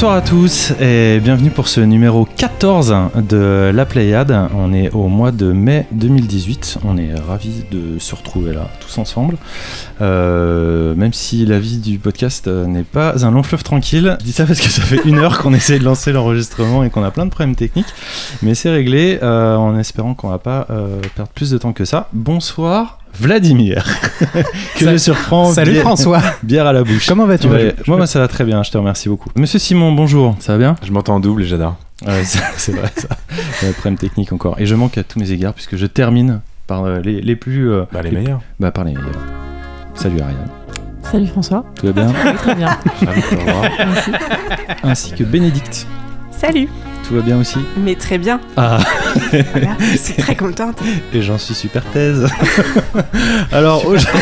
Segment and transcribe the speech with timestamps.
[0.00, 4.34] Bonsoir à tous et bienvenue pour ce numéro 14 de La Pléiade.
[4.56, 6.78] On est au mois de mai 2018.
[6.86, 9.36] On est ravis de se retrouver là tous ensemble.
[10.00, 14.16] Euh, même si la vie du podcast n'est pas un long fleuve tranquille.
[14.20, 16.88] Je dis ça parce que ça fait une heure qu'on essaie de lancer l'enregistrement et
[16.88, 17.92] qu'on a plein de problèmes techniques.
[18.40, 21.84] Mais c'est réglé euh, en espérant qu'on va pas euh, perdre plus de temps que
[21.84, 22.08] ça.
[22.14, 23.84] Bonsoir Vladimir.
[24.78, 25.52] que je surprends.
[25.52, 26.22] Salut bière- François.
[26.42, 27.06] Bière à la bouche.
[27.08, 29.28] Comment vas-tu Ouais, Moi, moi, ça va très bien, je te remercie beaucoup.
[29.36, 30.76] Monsieur Simon, bonjour, ça va bien?
[30.84, 31.76] Je m'entends en double et j'adore.
[32.06, 33.08] Ouais, c'est c'est vrai ça.
[33.60, 34.56] Il y a un problème technique encore.
[34.58, 37.70] Et je manque à tous mes égards puisque je termine par euh, les, les plus.
[37.70, 38.40] euh, Bah, les meilleurs.
[38.58, 39.10] Bah, par les meilleurs.
[39.94, 40.48] Salut Ariane.
[41.10, 41.64] Salut François.
[41.74, 42.68] Tout va bien Oui, très bien.
[43.04, 43.64] Ravi de te revoir.
[44.84, 45.86] Ainsi que Bénédicte.
[46.30, 46.68] Salut,
[47.10, 48.38] Tout va bien aussi mais très bien.
[48.56, 48.78] Ah,
[49.32, 50.78] Voilà, je suis très contente.
[51.12, 52.28] et j'en suis super thèse.
[53.52, 54.20] Alors, aujourd'hui.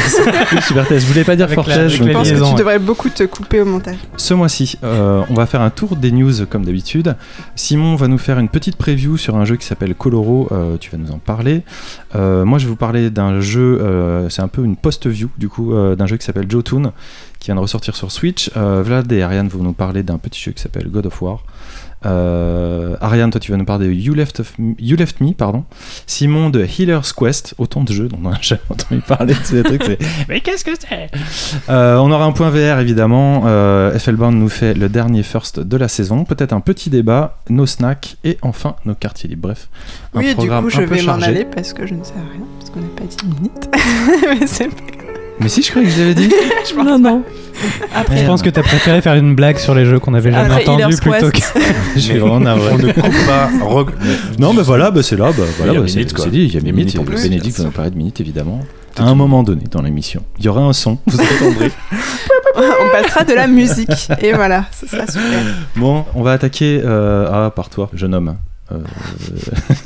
[0.53, 1.03] Oui, super thèse.
[1.03, 1.95] Je voulais pas dire Avec fort la- thèse.
[2.01, 2.55] avec Je pense que tu ouais.
[2.55, 3.97] devrais beaucoup te couper au montage.
[4.17, 7.15] Ce mois-ci, euh, on va faire un tour des news comme d'habitude.
[7.57, 10.49] Simon va nous faire une petite preview sur un jeu qui s'appelle Coloro.
[10.53, 11.63] euh, tu vas nous en parler.
[12.15, 13.79] Euh, moi, je vais vous parler d'un jeu.
[13.83, 16.93] euh, c'est un peu une post-view du coup euh, d'un jeu qui s'appelle Jotun
[17.39, 18.51] qui vient de ressortir sur Switch.
[18.57, 21.45] Euh, Vlad et Ariane vont nous parler d'un petit jeu qui s'appelle God of War.
[22.07, 25.65] Euh, Ariane, toi, tu vas nous parler de You Left, of- you Left Me, pardon.
[26.07, 29.63] Simon de Healer's Quest, autant de jeux dont on n'a jamais entendu parler de ces
[29.63, 29.83] trucs.
[29.83, 31.11] c'est- Mais qu'est-ce que c'est?
[31.69, 33.43] Euh, On aura un point VR évidemment.
[33.47, 36.25] Euh, FL nous fait le dernier first de la saison.
[36.25, 39.49] Peut-être un petit débat, nos snacks et enfin nos quartiers libres.
[39.49, 39.69] Bref,
[40.15, 42.45] un Oui, et du coup, je vais m'en aller parce que je ne sais rien,
[42.59, 43.69] parce qu'on n'a pas 10 minutes.
[44.41, 44.98] Mais c'est pas
[45.41, 46.29] Mais si je croyais que je l'avais dit.
[46.69, 47.23] je pense Non, non.
[48.11, 50.69] Je pense que t'as préféré faire une blague sur les jeux qu'on avait jamais Après
[50.69, 51.39] entendus Healer's plutôt que.
[51.95, 51.99] Quest.
[51.99, 52.73] suis vraiment navré.
[52.73, 53.51] On ne coupe pas.
[54.39, 55.33] Non, mais voilà, bah, c'est là.
[55.37, 56.25] Bah, voilà, Il y a bah, c'est Minute, quoi.
[56.25, 56.45] c'est dit.
[56.45, 56.95] Il y a Il y a Minute.
[56.95, 57.23] Minute en plus.
[57.23, 58.61] Bénédicte va nous parler de Minute évidemment.
[58.97, 60.99] À un moment donné dans l'émission, il y aura un son.
[61.07, 61.71] Vous entendrez.
[62.57, 63.89] On passera de la musique.
[64.21, 65.39] Et voilà, ce sera super.
[65.77, 66.81] Bon, on va attaquer.
[66.85, 67.29] Euh...
[67.31, 68.35] Ah, par toi, jeune homme.
[68.71, 68.79] Euh,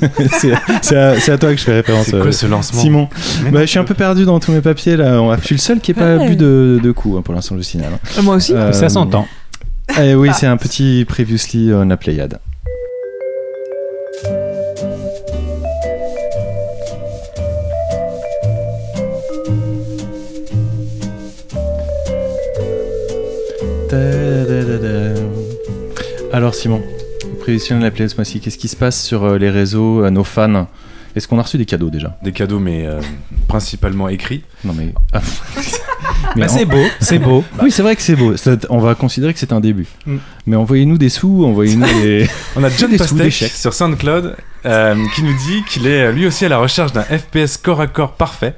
[0.81, 0.97] c'est
[1.31, 2.07] à, toi que je fais référence.
[2.07, 3.07] C'est euh, quoi ce lancement Simon,
[3.51, 5.21] bah, je suis un peu perdu dans tous mes papiers là.
[5.21, 6.29] On- Je suis le seul qui n'ait pas Ouais.
[6.29, 7.93] bu de, de coups hein, pour l'instant, je signale.
[7.95, 8.21] hein.
[8.21, 8.53] Moi aussi.
[8.53, 9.25] Euh, Ça s'entend.
[10.01, 12.39] eh oui, c'est un petit previously on la Pléiade.
[26.31, 26.81] Alors Simon,
[27.43, 30.23] prévision de la ce mois-ci, qu'est-ce qui se passe sur euh, les réseaux, à nos
[30.23, 30.67] fans?
[31.15, 32.17] Est-ce qu'on a reçu des cadeaux déjà?
[32.23, 33.01] Des cadeaux, mais euh,
[33.47, 34.43] principalement écrits.
[34.63, 34.93] Non mais...
[35.13, 35.21] Ah.
[36.35, 37.43] Mais Bah, en- c'est beau, c'est beau.
[37.61, 38.35] Oui, c'est vrai que c'est beau.
[38.37, 39.87] Ça- On va considérer que c'est un début.
[40.05, 40.15] Mm.
[40.47, 42.27] Mais envoyez-nous des sous, envoyez-nous des.
[42.55, 43.51] On a John Des sous d'échecs.
[43.51, 47.03] sur SoundCloud euh, qui nous dit qu'il est euh, lui aussi à la recherche d'un
[47.03, 48.55] FPS corps à corps parfait.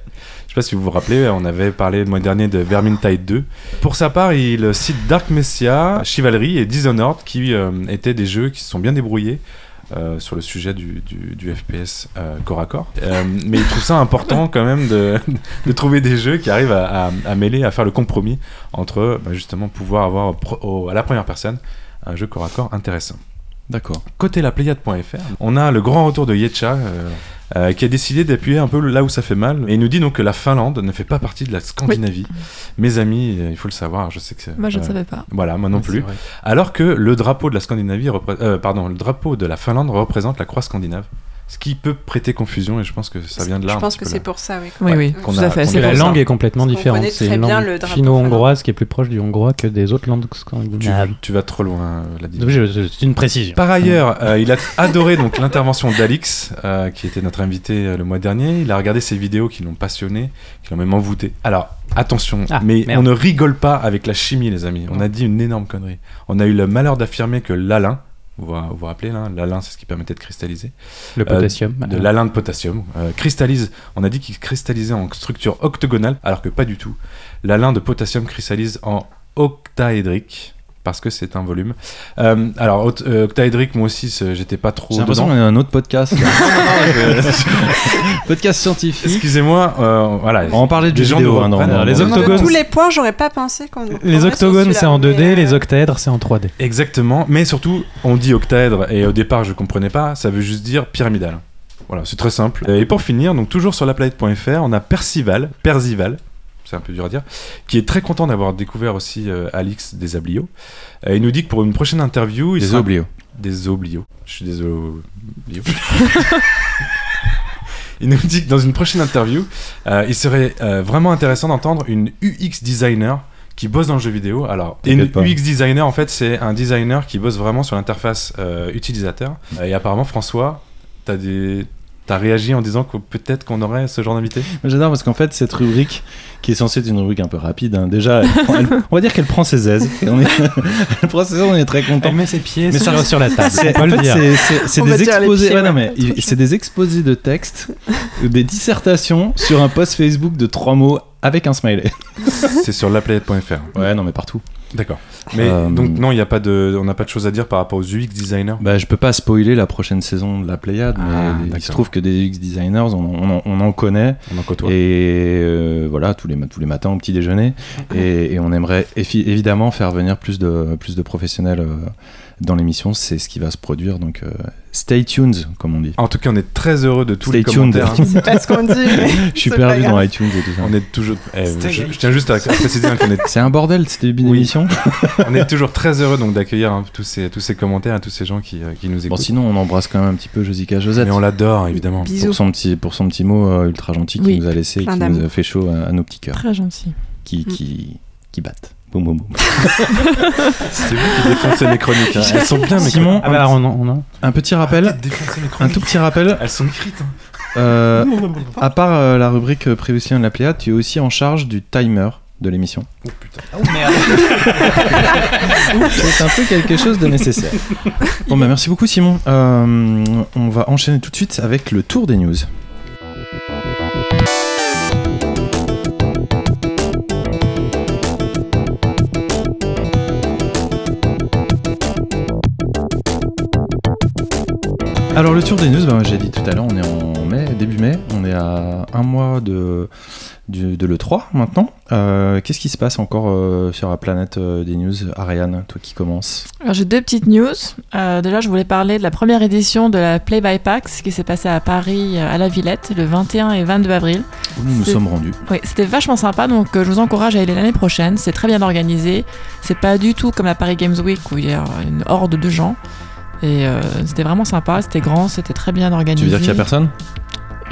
[0.55, 3.25] Je sais pas si vous vous rappelez, on avait parlé le mois dernier de Vermintide
[3.25, 3.43] 2.
[3.81, 8.47] Pour sa part, il cite Dark Messiah, Chivalry et Dishonored qui euh, étaient des jeux
[8.51, 9.41] qui se sont bien débrouillés.
[9.97, 12.87] euh, sur le sujet du, du- du FPS euh, corps à corps.
[13.03, 15.19] Euh, mais il trouve ça important quand même de,
[15.67, 18.39] de trouver des jeux qui arrivent à, à- à mêler, à faire le compromis
[18.73, 21.57] entre bah, justement pouvoir avoir pro- au- à la première personne
[22.05, 23.17] un jeu corps à corps intéressant.
[23.69, 24.01] D'accord.
[24.17, 26.77] Côté lapléiade.fr, on a le grand retour de Yetcha
[27.55, 29.65] euh, qui a décidé d'appuyer un peu là où ça fait mal.
[29.67, 32.25] Et il nous dit donc que la Finlande ne fait pas partie de la Scandinavie.
[32.77, 34.57] Mes amis, euh, il faut le savoir, je sais que c'est.
[34.57, 35.25] Moi, je ne euh, savais pas.
[35.31, 36.03] Voilà, moi non plus.
[36.43, 40.39] Alors que le drapeau de la Scandinavie, euh, pardon, le drapeau de la Finlande représente
[40.39, 41.05] la croix scandinave.
[41.47, 43.73] Ce qui peut prêter confusion et je pense que ça vient de là.
[43.73, 44.69] Je pense que c'est pour ça, oui.
[44.81, 45.65] Oui, Ouais, oui, tout à fait.
[45.79, 46.03] la ça.
[46.03, 46.97] langue est complètement différente.
[46.97, 49.53] connaît C'est très une bien langue le drapeau finno-hongroise qui est plus proche du hongrois
[49.53, 51.09] que des autres langues Tu, scandinaves.
[51.21, 53.53] tu vas trop loin, euh, je- C'est une précision.
[53.53, 57.95] Par ailleurs, euh, il a adoré donc l'intervention d'Alix, euh, qui était notre invité euh,
[57.97, 58.61] le mois dernier.
[58.61, 60.31] Il a regardé ses vidéos qui l'ont passionné,
[60.63, 61.31] qui l'ont même envoûté.
[61.43, 62.99] Alors, attention, Ah, mais merde.
[62.99, 64.87] on ne rigole pas avec la chimie, les amis.
[64.91, 65.99] On a dit une énorme connerie.
[66.27, 67.99] On a eu le malheur d'affirmer que l'alun,
[68.37, 70.71] vous vous rappelez, l'alun, c'est ce qui permettait de cristalliser,
[71.15, 71.73] Le potassium.
[71.73, 73.71] de l'alun de potassium, euh, cristallise.
[73.95, 76.95] On a dit qu'il cristallisait en structure octogonale, alors que pas du tout.
[77.43, 80.54] L'alun de potassium cristallise en octaédrique.
[80.85, 81.73] Parce que c'est un volume.
[82.19, 84.93] Euh, alors, euh, octaédrique, moi aussi, j'étais pas trop.
[84.93, 86.13] J'ai l'impression qu'on est dans un autre podcast.
[88.27, 89.11] podcast scientifique.
[89.11, 90.45] Excusez-moi, euh, voilà.
[90.51, 91.39] On parlait de gens vidéo.
[91.39, 92.37] hein, Les octogones.
[92.37, 93.85] de tous les points, j'aurais pas pensé qu'on.
[94.03, 96.49] Les octogones, c'est en celui-là, 2D, mais, les euh, octaèdres, c'est en 3D.
[96.59, 100.61] Exactement, mais surtout, on dit octaèdre, et au départ, je comprenais pas, ça veut juste
[100.61, 101.39] dire pyramidal.
[101.87, 102.69] Voilà, c'est très simple.
[102.69, 106.17] Et pour finir, donc toujours sur laplanète.fr, on a Percival, Percival,
[106.65, 107.21] c'est un peu dur à dire,
[107.67, 110.47] qui est très content d'avoir découvert aussi euh, Alix des Ablio.
[111.07, 113.05] Euh, il nous dit que pour une prochaine interview, il Des sera- oblios.
[113.39, 114.05] Des oblios.
[114.25, 114.71] Je suis désolé.
[118.01, 119.45] il nous dit que dans une prochaine interview,
[119.87, 123.21] euh, il serait euh, vraiment intéressant d'entendre une UX designer
[123.55, 124.45] qui bosse dans le jeu vidéo.
[124.45, 125.21] Alors, et pas.
[125.21, 128.33] UX designer, en fait, c'est un designer qui bosse vraiment sur l'interface
[128.73, 129.35] utilisateur.
[129.63, 130.61] Et apparemment, François,
[131.05, 131.65] t'as des...
[132.07, 135.33] T'as réagi en disant que peut-être qu'on aurait ce genre d'invité J'adore parce qu'en fait,
[135.33, 136.03] cette rubrique,
[136.43, 138.95] qui est censée être une rubrique un peu rapide, hein, déjà, elle prend- elle- on
[138.95, 139.89] va dire qu'elle prend ses aises.
[140.03, 140.27] Et on est,
[141.01, 142.11] elle prend ses aises, on est très content.
[142.11, 143.49] met ses pieds Mais sur, ça- sur la table.
[143.51, 145.47] C'est- en fait, des exposés.
[145.47, 145.73] pieds, ouais, non, ouais.
[145.73, 147.69] mais il- c'est des exposés de texte,
[148.21, 151.91] des dissertations sur un post Facebook de trois mots avec un smiley.
[152.63, 153.79] C'est sur laplanète.fr.
[153.79, 154.41] Ouais, non, mais partout.
[154.73, 154.99] D'accord.
[155.35, 156.77] Mais Euh, donc, non, il y a pas de...
[156.79, 158.55] on n'a pas de choses à dire par rapport aux UX designers?
[158.59, 161.63] Bah, je peux pas spoiler la prochaine saison de la Pléiade, Ah, mais il d'accord.
[161.65, 164.15] se trouve que des UX designers, on, en- on en- on en connaît.
[164.33, 164.69] On en côtoie.
[164.71, 164.73] Et
[165.43, 167.53] euh, voilà, tous les, tous les matins au petit déjeuner.
[167.93, 171.75] Et, et on aimerait évidemment faire venir plus de, plus de professionnels euh,
[172.41, 172.93] dans l'émission.
[172.93, 173.97] C'est ce qui va se produire.
[173.99, 174.29] Donc, euh,
[174.71, 175.93] stay tuned, comme on dit.
[175.97, 177.73] En tout cas, on est très heureux de tous Stay les tuned.
[177.73, 177.93] commentaires.
[177.99, 178.05] hein.
[178.11, 178.73] C'est pas ce qu'on dit.
[179.35, 180.61] Je suis perdu dans iTunes et tout ça.
[180.69, 181.15] On est toujours.
[181.33, 184.07] eh, Stay je, je tiens juste à, préciser hein, qu'on est, C'est un bordel, c'était
[184.07, 184.31] début Oui.
[184.33, 184.67] d'émission.
[185.27, 188.09] on est toujours très heureux donc d'accueillir hein, tous ces tous ces commentaires et tous
[188.09, 189.19] ces gens qui, euh, qui nous Bon, écoutent.
[189.19, 191.05] sinon, on embrasse quand même un petit peu Josica Josette.
[191.07, 192.03] Mais on l'adore évidemment.
[192.03, 192.27] Bisous.
[192.27, 194.81] Pour son, petit, pour son petit mot euh, ultra gentil qui Oui, nous a laissé,
[194.83, 196.91] plein qui nous a fait chaud à, à nos petits cœurs, Très gentil.
[197.23, 197.51] qui, Mm.
[197.51, 197.97] qui,
[198.33, 198.74] qui battent.
[198.95, 199.27] Boum, boum, boum.
[200.71, 202.15] C'était vous qui défoncez mes chroniques.
[202.15, 202.21] hein.
[202.33, 204.95] Elles sont bien mes Simon, Ah bah, on, en- un petit rappel,
[205.59, 206.37] un tout petit rappel.
[206.39, 206.95] Elles sont écrites.
[207.01, 207.05] hein.
[207.57, 208.05] Euh,
[208.59, 211.47] à part euh, la rubrique euh, Prévision de la Pléiade, tu es aussi en charge
[211.47, 212.07] du timer
[212.39, 212.85] de l'émission.
[213.05, 213.41] Oh putain.
[215.91, 217.51] C'est un peu quelque chose de nécessaire.
[218.29, 219.19] Bon, bah merci beaucoup, Simon.
[219.27, 220.03] Euh,
[220.37, 222.35] on va enchaîner tout de suite avec le tour des news.
[235.15, 237.45] Alors le tour des news, bah, j'ai dit tout à l'heure, on est en mai,
[237.57, 239.87] début mai, on est à un mois de,
[240.49, 241.69] du- de l'E3 maintenant.
[241.93, 245.79] Euh, Qu'est-ce qui se passe encore euh, sur la planète euh, des news Ariane, toi
[245.81, 247.53] qui commences Alors j'ai deux petites news.
[247.93, 251.23] Déjà, je voulais parler de la première édition de la Play by Pax qui s'est
[251.23, 254.21] passée à Paris, à la Villette, le 21 et 22 avril.
[254.59, 257.41] Où nous nous sommes rendus Oui, c'était vachement sympa, donc je vous encourage à y
[257.43, 258.17] aller l'année prochaine.
[258.17, 259.23] C'est très bien organisé.
[259.61, 262.35] C'est pas du tout comme la Paris Games Week où il y a une horde
[262.35, 262.75] de gens.
[263.43, 266.25] Et euh, c'était vraiment sympa, c'était grand, c'était très bien organisé.
[266.27, 266.89] Tu veux dire qu'il y a personne?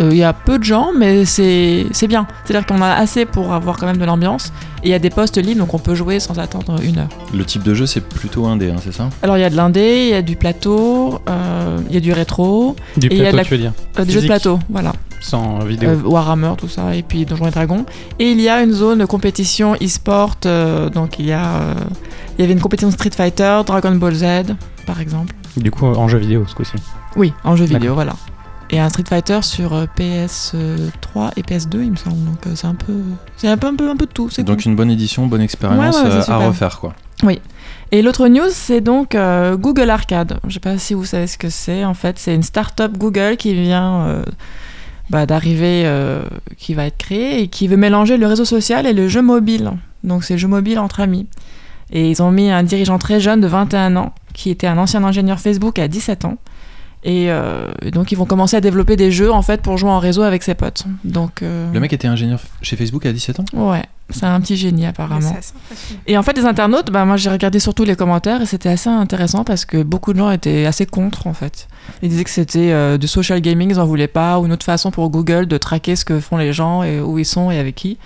[0.01, 2.25] Euh, Il y a peu de gens, mais c'est c'est bien.
[2.44, 4.51] C'est-à-dire qu'on a assez pour avoir quand même de l'ambiance.
[4.83, 7.10] Et il y a des postes libres, donc on peut jouer sans attendre une heure.
[7.33, 9.10] Le type de jeu, c'est plutôt indé, hein, c'est ça?
[9.21, 12.01] Alors il y a de l'indé, il y a du plateau, euh, il y a
[12.01, 13.71] du rétro, Du Et il y a plateau, de la- tu veux dire?
[14.00, 14.92] Euh, des jeux de plateau, voilà.
[15.21, 15.89] Sans vidéo.
[15.92, 17.86] Euh, Warhammer, tout ça, et puis Donjons et Dragons.
[18.19, 21.74] Et il y a une zone compétition e-sport, euh, donc il y a, euh,
[22.38, 24.25] il y avait une compétition Street Fighter, Dragon Ball Z,
[24.86, 25.33] par exemple.
[25.58, 26.74] Du coup, en jeu vidéo ce coup-ci.
[27.16, 28.14] Oui, en jeu vidéo, voilà.
[28.70, 32.24] Et un Street Fighter sur euh, PS3 et PS2, il me semble.
[32.26, 32.94] Donc euh, c'est un peu,
[33.38, 34.30] c'est un peu, un peu, un peu de tout.
[34.30, 34.72] C'est Donc cool.
[34.72, 36.94] une bonne édition, bonne expérience Ouais, ouais, c'est euh, à refaire quoi.
[37.92, 40.40] Et l'autre news, c'est donc euh, Google Arcade.
[40.48, 41.86] Je sais pas si vous savez ce que c'est.
[41.86, 44.24] En fait, c'est une start-up Google qui vient euh,
[45.10, 46.24] bah, d'arriver, euh,
[46.57, 49.72] qui va être créée et qui veut mélanger le réseau social et le jeu mobile.
[50.04, 51.28] Donc, c'est le jeu mobile entre amis.
[51.94, 55.04] Et ils ont mis un dirigeant très jeune de 21 ans, qui était un ancien
[55.04, 56.38] ingénieur Facebook à 17 ans.
[57.06, 60.00] Et euh, donc, ils vont commencer à développer des jeux en fait pour jouer en
[60.00, 60.85] réseau avec ses potes.
[61.04, 63.45] Donc, euh, Le mec était ingénieur chez Facebook à 17 ans?
[63.54, 65.35] Ouais, c'est un petit génie apparemment.
[66.07, 68.90] Et en fait, les internautes, bah, moi j'ai regardé surtout les commentaires et c'était assez
[68.90, 71.68] intéressant parce que beaucoup de gens étaient assez contre en fait.
[72.02, 74.66] Ils disaient que c'était euh, du social gaming, ils en voulaient pas, ou une autre
[74.66, 77.59] façon pour Google de traquer ce que font les gens et où ils sont et
[77.59, 77.97] avec qui.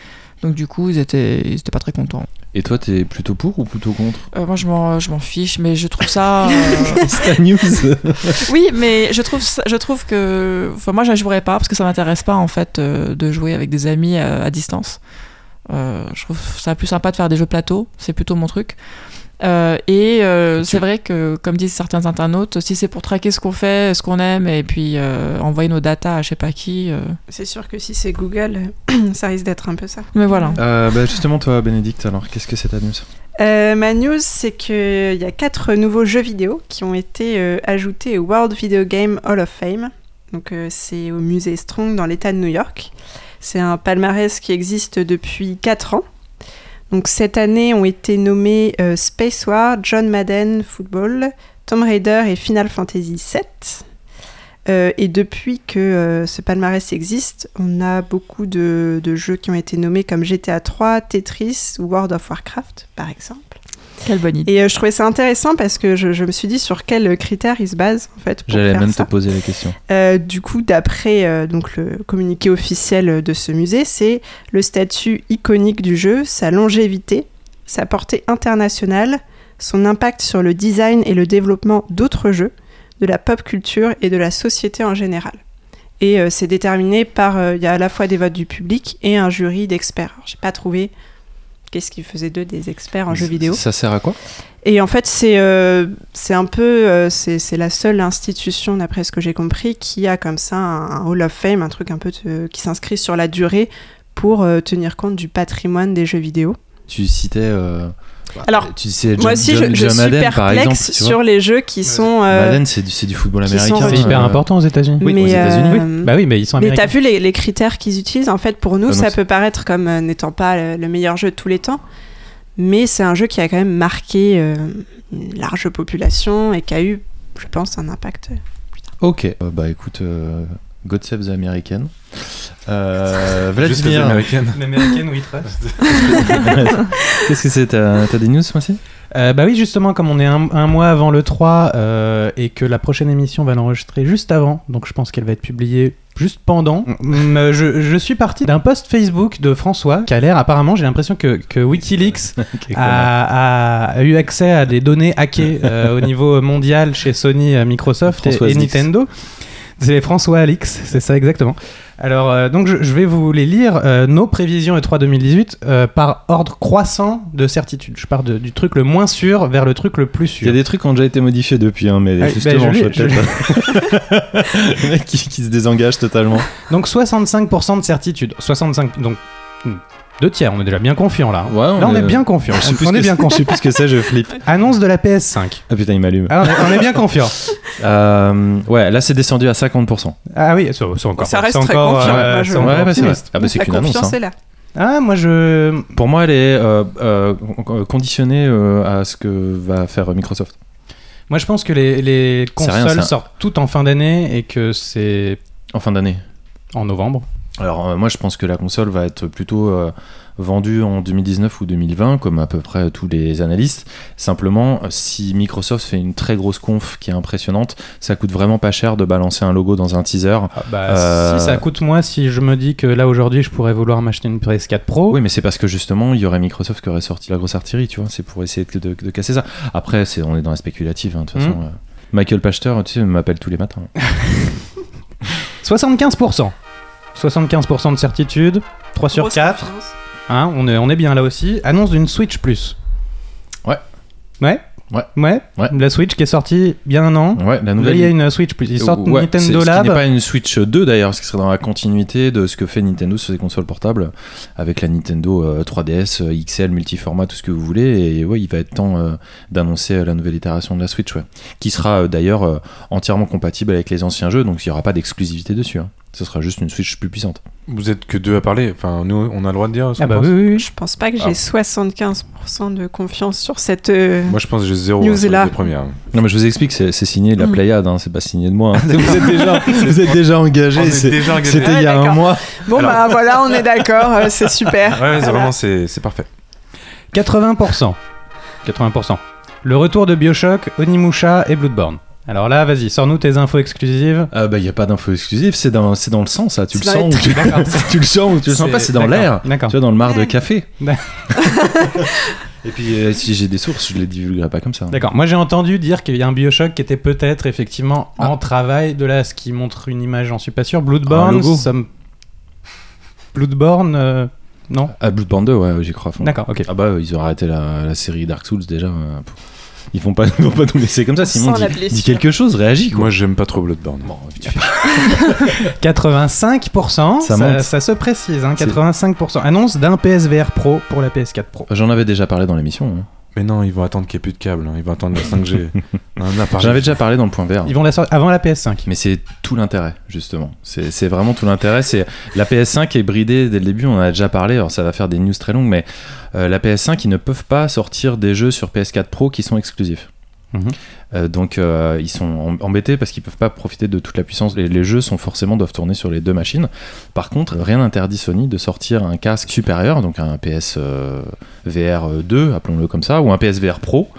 [0.42, 2.26] Donc du coup, ils étaient, ils étaient pas très contents.
[2.54, 5.60] Et toi, t'es plutôt pour ou plutôt contre Euh, moi, je m'en, je m'en fiche,
[5.60, 6.48] mais je trouve ça.
[6.50, 7.58] euh, news
[8.52, 11.68] oui, mais je trouve, ça- je trouve que, enfin, moi, je ne jouerais pas parce
[11.68, 15.02] que ça m'intéresse pas en fait euh, de jouer avec des amis à, à distance.
[15.72, 18.76] Euh, je trouve ça plus sympa de faire des jeux plateau, c'est plutôt mon truc.
[19.44, 23.40] Euh, et euh, c'est vrai que, comme disent certains internautes, si c'est pour traquer ce
[23.40, 26.52] qu'on fait, ce qu'on aime, et puis euh, envoyer nos datas à je sais pas
[26.52, 28.72] qui, euh, C'est sûr que si c'est Google,
[29.14, 30.02] ça risque d'être un peu ça.
[30.16, 30.54] mais voilà.
[30.58, 32.92] Euh, bah, Justement, toi, Bénédicte, alors qu'est-ce que c'est ta news?
[33.40, 37.60] Euh, ma news, c'est qu'il y a quatre nouveaux jeux vidéo qui ont été euh,
[37.66, 39.92] ajoutés au World Video Game Hall of Fame.
[40.34, 42.92] Donc, euh, c'est au musée Strong dans l'État de New York.
[43.40, 46.04] C'est un palmarès qui existe depuis 4 ans.
[46.92, 51.32] Donc, cette année ont été nommés euh, Space War, John Madden Football,
[51.66, 53.42] Tomb Raider et Final Fantasy VII.
[54.70, 59.50] Euh, et depuis que euh, ce palmarès existe, on a beaucoup de, de jeux qui
[59.50, 63.47] ont été nommés comme GTA 3, Tetris ou World of Warcraft, par exemple.
[64.06, 64.54] Quelle bonne idée.
[64.54, 67.18] Et euh, je trouvais ça intéressant parce que je, je me suis dit sur quels
[67.18, 69.06] critères ils se basent en fait J'allais même ça.
[69.06, 69.74] te poser la question.
[69.92, 75.24] Euh, du coup, d'après euh, donc le communiqué officiel de ce musée, c'est le statut
[75.30, 77.26] iconique du jeu, sa longévité,
[77.66, 79.20] sa portée internationale,
[79.60, 82.52] son impact sur le design et le développement d'autres jeux,
[83.02, 85.34] de la pop culture et de la société en général.
[86.00, 88.46] Et euh, c'est déterminé par, euh, il y a à la fois des votes du
[88.46, 90.16] public et un jury d'experts.
[90.26, 90.92] J'ai pas trouvé
[91.72, 93.54] qu'est-ce qui faisait d'eux des experts en jeux vidéo.
[93.54, 94.14] Ça sert à quoi?
[94.64, 95.88] Et en fait, c'est euh,
[96.30, 100.38] un peu, euh, c'est la seule institution, d'après ce que j'ai compris, qui a comme
[100.38, 103.70] ça un, un Hall of Fame, un truc un peu qui s'inscrit sur la durée
[104.14, 106.56] pour euh, tenir compte du patrimoine des jeux vidéo.
[106.88, 107.52] Tu citais.
[108.36, 111.08] Euh, Alors, tu Moi aussi, John- je, je John suis Madden, perplexe exemple.
[111.10, 112.22] sur les jeux qui sont.
[112.24, 113.88] euh, Madden, c'est du, football américain.
[113.90, 115.00] C'est hyper euh, important aux États-Unis.
[115.02, 115.80] Oui, mais, aux États-Unis, Oui.
[115.82, 116.84] euh, Bah oui, mais ils sont Mais américains.
[116.84, 118.30] t'as vu les, les critères qu'ils utilisent?
[118.30, 121.16] En fait, pour nous, Ah ça peut paraître comme euh, n'étant pas le, le meilleur
[121.18, 121.80] jeu de tous les temps,
[122.58, 124.56] mais c'est un jeu qui a quand même marqué euh,
[125.14, 127.02] une large population et qui a eu,
[127.40, 128.30] je pense, un impact.
[129.02, 129.26] Ok.
[129.26, 130.44] Euh, bah écoute, euh,
[130.86, 131.84] God Save the American.
[132.70, 134.54] Euh, Vladimir, américaines.
[134.60, 135.74] L'américaine, oui, trust.
[137.28, 138.78] qu'est-ce que c'est T'as des news ce mois-ci
[139.16, 142.50] Euh, bah oui, justement, comme on est un, un mois avant le 3 euh, et
[142.50, 145.96] que la prochaine émission va l'enregistrer juste avant, donc je pense qu'elle va être publiée
[146.18, 150.20] juste pendant, mm, euh, je, je suis parti d'un post Facebook de François qui a
[150.20, 152.34] l'air, apparemment, j'ai l'impression que, que Wikileaks
[152.76, 157.56] a, a- a eu accès à des données hackées euh, au niveau mondial chez Sony,
[157.66, 158.54] Microsoft et.
[158.56, 159.08] Nintendo.
[159.80, 161.56] C'est François Alix, c'est ça exactement.
[162.00, 165.88] Alors, euh, donc je, je vais vous les lire, euh, nos prévisions E3 2018 euh,
[165.88, 167.96] par ordre croissant de certitude.
[167.98, 170.50] Je pars de- du truc le moins sûr vers le truc le plus Il y
[170.50, 170.54] a sûr.
[170.54, 172.84] des trucs qui ont déjà été modifiés depuis, hein, mais Ah, justement, bah, je je
[173.04, 173.16] peut-être.
[174.84, 176.38] Le mec qui, qui se désengage totalement.
[176.72, 178.34] Donc 65% de certitude.
[178.38, 179.16] 65, donc
[179.66, 179.72] hmm,
[180.22, 181.46] deux tiers, on est déjà bien confiant là.
[181.52, 182.56] Ouais, Là, on est bien confiant.
[182.56, 183.38] Je sais plus On est bien confiant.
[183.38, 184.28] sais plus ce que c'est, je flippe.
[184.48, 185.62] Annonce de la PS5.
[185.70, 186.28] Ah putain, il m'allume.
[186.30, 187.28] Ah, on, est, on est bien confiant.
[187.84, 190.12] Euh, ouais, là c'est descendu à 50%.
[190.36, 191.28] Ah oui, c'est c'est encore.
[191.28, 192.16] Ça reste c'est très encore, confiant.
[192.16, 193.30] euh, Moi, je- Ouais, bah, c'est.
[193.36, 193.92] Ah bah c'est La qu'une annonce.
[193.94, 194.18] confiance hein.
[194.18, 194.32] est là.
[194.76, 195.80] Ah, moi je.
[195.96, 200.56] Pour moi, elle est euh, euh, con- conditionnée euh, à ce que va faire Microsoft.
[201.30, 203.08] Moi je pense que les, les C'est rien, consoles ça.
[203.08, 205.38] sortent toutes en fin d'année et que c'est
[205.74, 206.18] En fin d'année.
[206.74, 207.22] en novembre.
[207.60, 209.92] Alors euh, moi je pense que la console va être plutôt euh,
[210.38, 213.90] vendue en 2019 ou 2020 comme à peu près tous les analystes.
[214.16, 218.70] Simplement si Microsoft fait une très grosse conf qui est impressionnante, ça coûte vraiment pas
[218.70, 220.38] cher de balancer un logo dans un teaser.
[220.56, 223.50] Ah, bah, Euh, Si ça coûte moi, si je me dis que là aujourd'hui je
[223.50, 225.12] pourrais vouloir m'acheter une PS4 Pro.
[225.14, 227.56] Oui mais c'est parce que justement il y aurait Microsoft qui aurait sorti la grosse
[227.56, 229.44] artillerie, tu vois, c'est pour essayer de, de- de casser ça.
[229.74, 231.56] Après on est dans la spéculative hein, de toute façon.
[231.58, 231.64] Mhm.
[231.66, 231.70] euh.
[232.14, 233.82] Michael Pachter, tu sais, m'appelle tous les matins.
[235.64, 236.52] 75%.
[237.22, 238.62] 75% de certitude.
[238.96, 239.60] 3 sur Grosse 4.
[239.60, 239.84] confiance.
[240.30, 241.60] Hein, on, est, on est bien là aussi.
[241.64, 242.78] Annonce d'une Switch Plus.
[243.66, 243.78] Ouais.
[244.42, 244.60] Ouais?
[244.92, 245.04] Ouais.
[245.18, 245.42] Ouais?
[245.58, 245.68] Ouais.
[245.78, 247.36] La Switch qui est sortie bien un an.
[247.40, 248.70] Ouais, la Là, nouvelle il y a une Switch Plus.
[248.70, 249.86] Ils sortent Ouais, Nintendo c'est- Ce qui Lab.
[249.88, 252.66] n'est pas une Switch 2 d'ailleurs, ce qui serait dans la continuité de ce que
[252.66, 254.12] fait Nintendo sur ses consoles portables,
[254.56, 258.00] avec la Nintendo euh, 3DS, euh, XL, multiformat, tout ce que vous voulez.
[258.18, 259.16] Et ouais, il va être temps euh,
[259.52, 261.24] d'annoncer euh, la nouvelle itération de la Switch, ouais.
[261.60, 262.60] qui sera euh, d'ailleurs euh,
[262.90, 265.80] entièrement compatible avec les anciens jeux, donc il n'y aura pas d'exclusivité dessus.
[265.80, 265.90] hein.
[266.18, 267.44] Ce sera juste une Switch plus puissante.
[267.68, 268.72] Vous êtes que deux à parler.
[268.76, 270.26] Enfin, nous, on a le droit de dire ce Ah bah pense.
[270.26, 270.60] oui, oui, oui.
[270.60, 271.34] Je pense pas que j'ai Ah.
[271.34, 273.90] 75% de confiance sur cette.
[273.90, 275.46] euh, Moi, je pense que j'ai zéro News sur là.
[275.46, 275.84] les premières.
[276.16, 277.52] Non, mais je vous explique, c'est signé de la Mm.
[277.52, 278.76] Pléiade, hein, c'est pas signé de moi.
[278.76, 278.82] hein.
[278.88, 280.90] vous, êtes déjà, vous êtes déjà engagé.
[280.90, 282.16] C'était il y a un d'accord.
[282.16, 282.38] mois.
[282.68, 284.94] Bon, Alors- bah voilà, on est d'accord, euh, c'est super.
[284.94, 285.20] Ouais, Voilà.
[285.32, 286.26] vraiment, c'est c'est parfait.
[287.14, 287.94] 80%.
[288.66, 289.18] 80%.
[289.62, 291.98] Le retour de Bioshock, Onimusha et Bloodborne.
[292.28, 294.28] Alors là, vas-y, sors-nous tes infos exclusives.
[294.34, 296.68] Ah bah il y a pas d'info exclusive, c'est dans, c'est dans le sang ça,
[296.68, 297.34] tu le sens ou tu,
[297.92, 299.40] tu le sens ou tu le sens pas, c'est dans l'air.
[299.46, 299.70] D'accord.
[299.70, 300.66] Tu vois, dans le mar de café.
[300.82, 301.04] D'accord.
[302.66, 304.86] Et puis, euh, si j'ai des sources, je les divulguerai pas comme ça.
[304.88, 305.16] D'accord.
[305.16, 308.30] Moi, j'ai entendu dire qu'il y a un Bioshock qui était peut-être effectivement Ah.
[308.30, 308.94] en travail.
[308.94, 310.82] De là, ce qui montre une image, j'en suis pas sûr.
[310.82, 311.56] Bloodborne, logo.
[311.56, 311.86] ça me-
[313.36, 314.26] Bloodborne, euh,
[314.70, 314.90] non?
[315.00, 316.10] Ah, Bloodborne 2, ouais, j'y crois.
[316.10, 316.24] à fond.
[316.26, 316.64] D'accord, ok.
[316.68, 318.88] Ah bah, ils ont arrêté la, la série Dark Souls déjà.
[318.88, 319.36] euh, pour-
[319.94, 321.26] Ils vont pas, ils vont pas nous laisser comme ça.
[321.26, 321.90] Simon, blessure.
[321.90, 323.00] dis quelque chose, réagis quoi.
[323.02, 324.02] Moi, j'aime pas trop Bloodborne.
[324.08, 324.60] Bon, tu fais-
[325.82, 327.62] 85%, Ça ça, monte.
[327.62, 329.42] ça se précise, hein, C'est- 85%.
[329.44, 331.66] Annonce d'un PSVR Pro pour la PS4 Pro.
[331.72, 332.88] J'en avais déjà parlé dans l'émission.
[333.00, 333.04] hein.
[333.38, 334.68] Mais non, ils vont attendre qu'il n'y ait plus de câble.
[334.68, 334.74] hein.
[334.78, 335.70] Ils vont attendre la 5G.
[336.20, 336.64] on en a parlé.
[336.64, 337.66] J'en avais déjà parlé dans le point vert.
[337.68, 338.86] Ils vont la sortir avant la PS5.
[338.88, 340.50] Mais c'est tout l'intérêt, justement.
[340.64, 341.84] C'est c'est vraiment tout l'intérêt.
[341.84, 343.86] C'est la PS5 est bridée dès le début.
[343.86, 344.56] On en a déjà parlé.
[344.56, 345.86] Alors ça va faire des news très longues, mais
[346.34, 349.56] euh, la PS5, ils ne peuvent pas sortir des jeux sur PS4 Pro qui sont
[349.56, 350.10] exclusifs.
[350.54, 350.70] Mhm.
[351.14, 354.24] Euh, donc euh, ils sont em- embêtés parce qu'ils peuvent pas profiter de toute la
[354.24, 354.56] puissance.
[354.56, 356.70] Les, les jeux sont forcément doivent tourner sur les deux machines.
[357.14, 360.78] Par contre, rien n'interdit Sony de sortir un casque supérieur, donc un PS
[361.66, 364.10] VR 2, appelons-le comme ça, ou un PSVR Pro,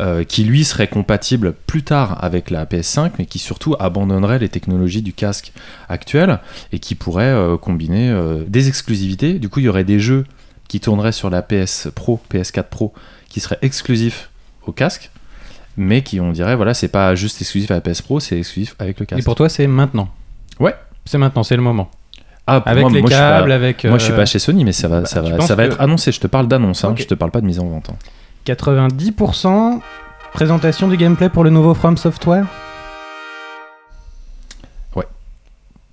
[0.00, 4.48] euh, qui lui serait compatible plus tard avec la PS5, mais qui surtout abandonnerait les
[4.48, 5.52] technologies du casque
[5.90, 6.38] actuel
[6.72, 8.14] et qui pourrait combiner
[8.48, 9.34] des exclusivités.
[9.38, 10.24] Du coup, il y aurait des jeux
[10.68, 12.94] qui tournerait sur la PS Pro, PS4 Pro,
[13.28, 14.30] qui serait exclusif
[14.66, 15.10] au casque,
[15.76, 18.74] mais qui on dirait voilà c'est pas juste exclusif à la PS Pro, c'est exclusif
[18.78, 19.24] avec le Et casque.
[19.24, 20.08] pour toi, c'est maintenant.
[20.60, 20.74] Ouais.
[21.04, 21.90] C'est maintenant, c'est le moment.
[22.46, 23.84] Ah, pour Avec moi, les moi, pas- câbles, avec.
[23.84, 25.66] Moi, je suis euh, pas chez Sony, mais ça va, bah, ça va, ça va
[25.66, 26.12] que- être annoncé.
[26.12, 27.88] Je te parle d'annonce, hein, je te parle pas de mise en vente.
[27.90, 27.96] hein.
[28.44, 29.80] 90%
[30.32, 32.44] présentation du gameplay pour le nouveau From Software?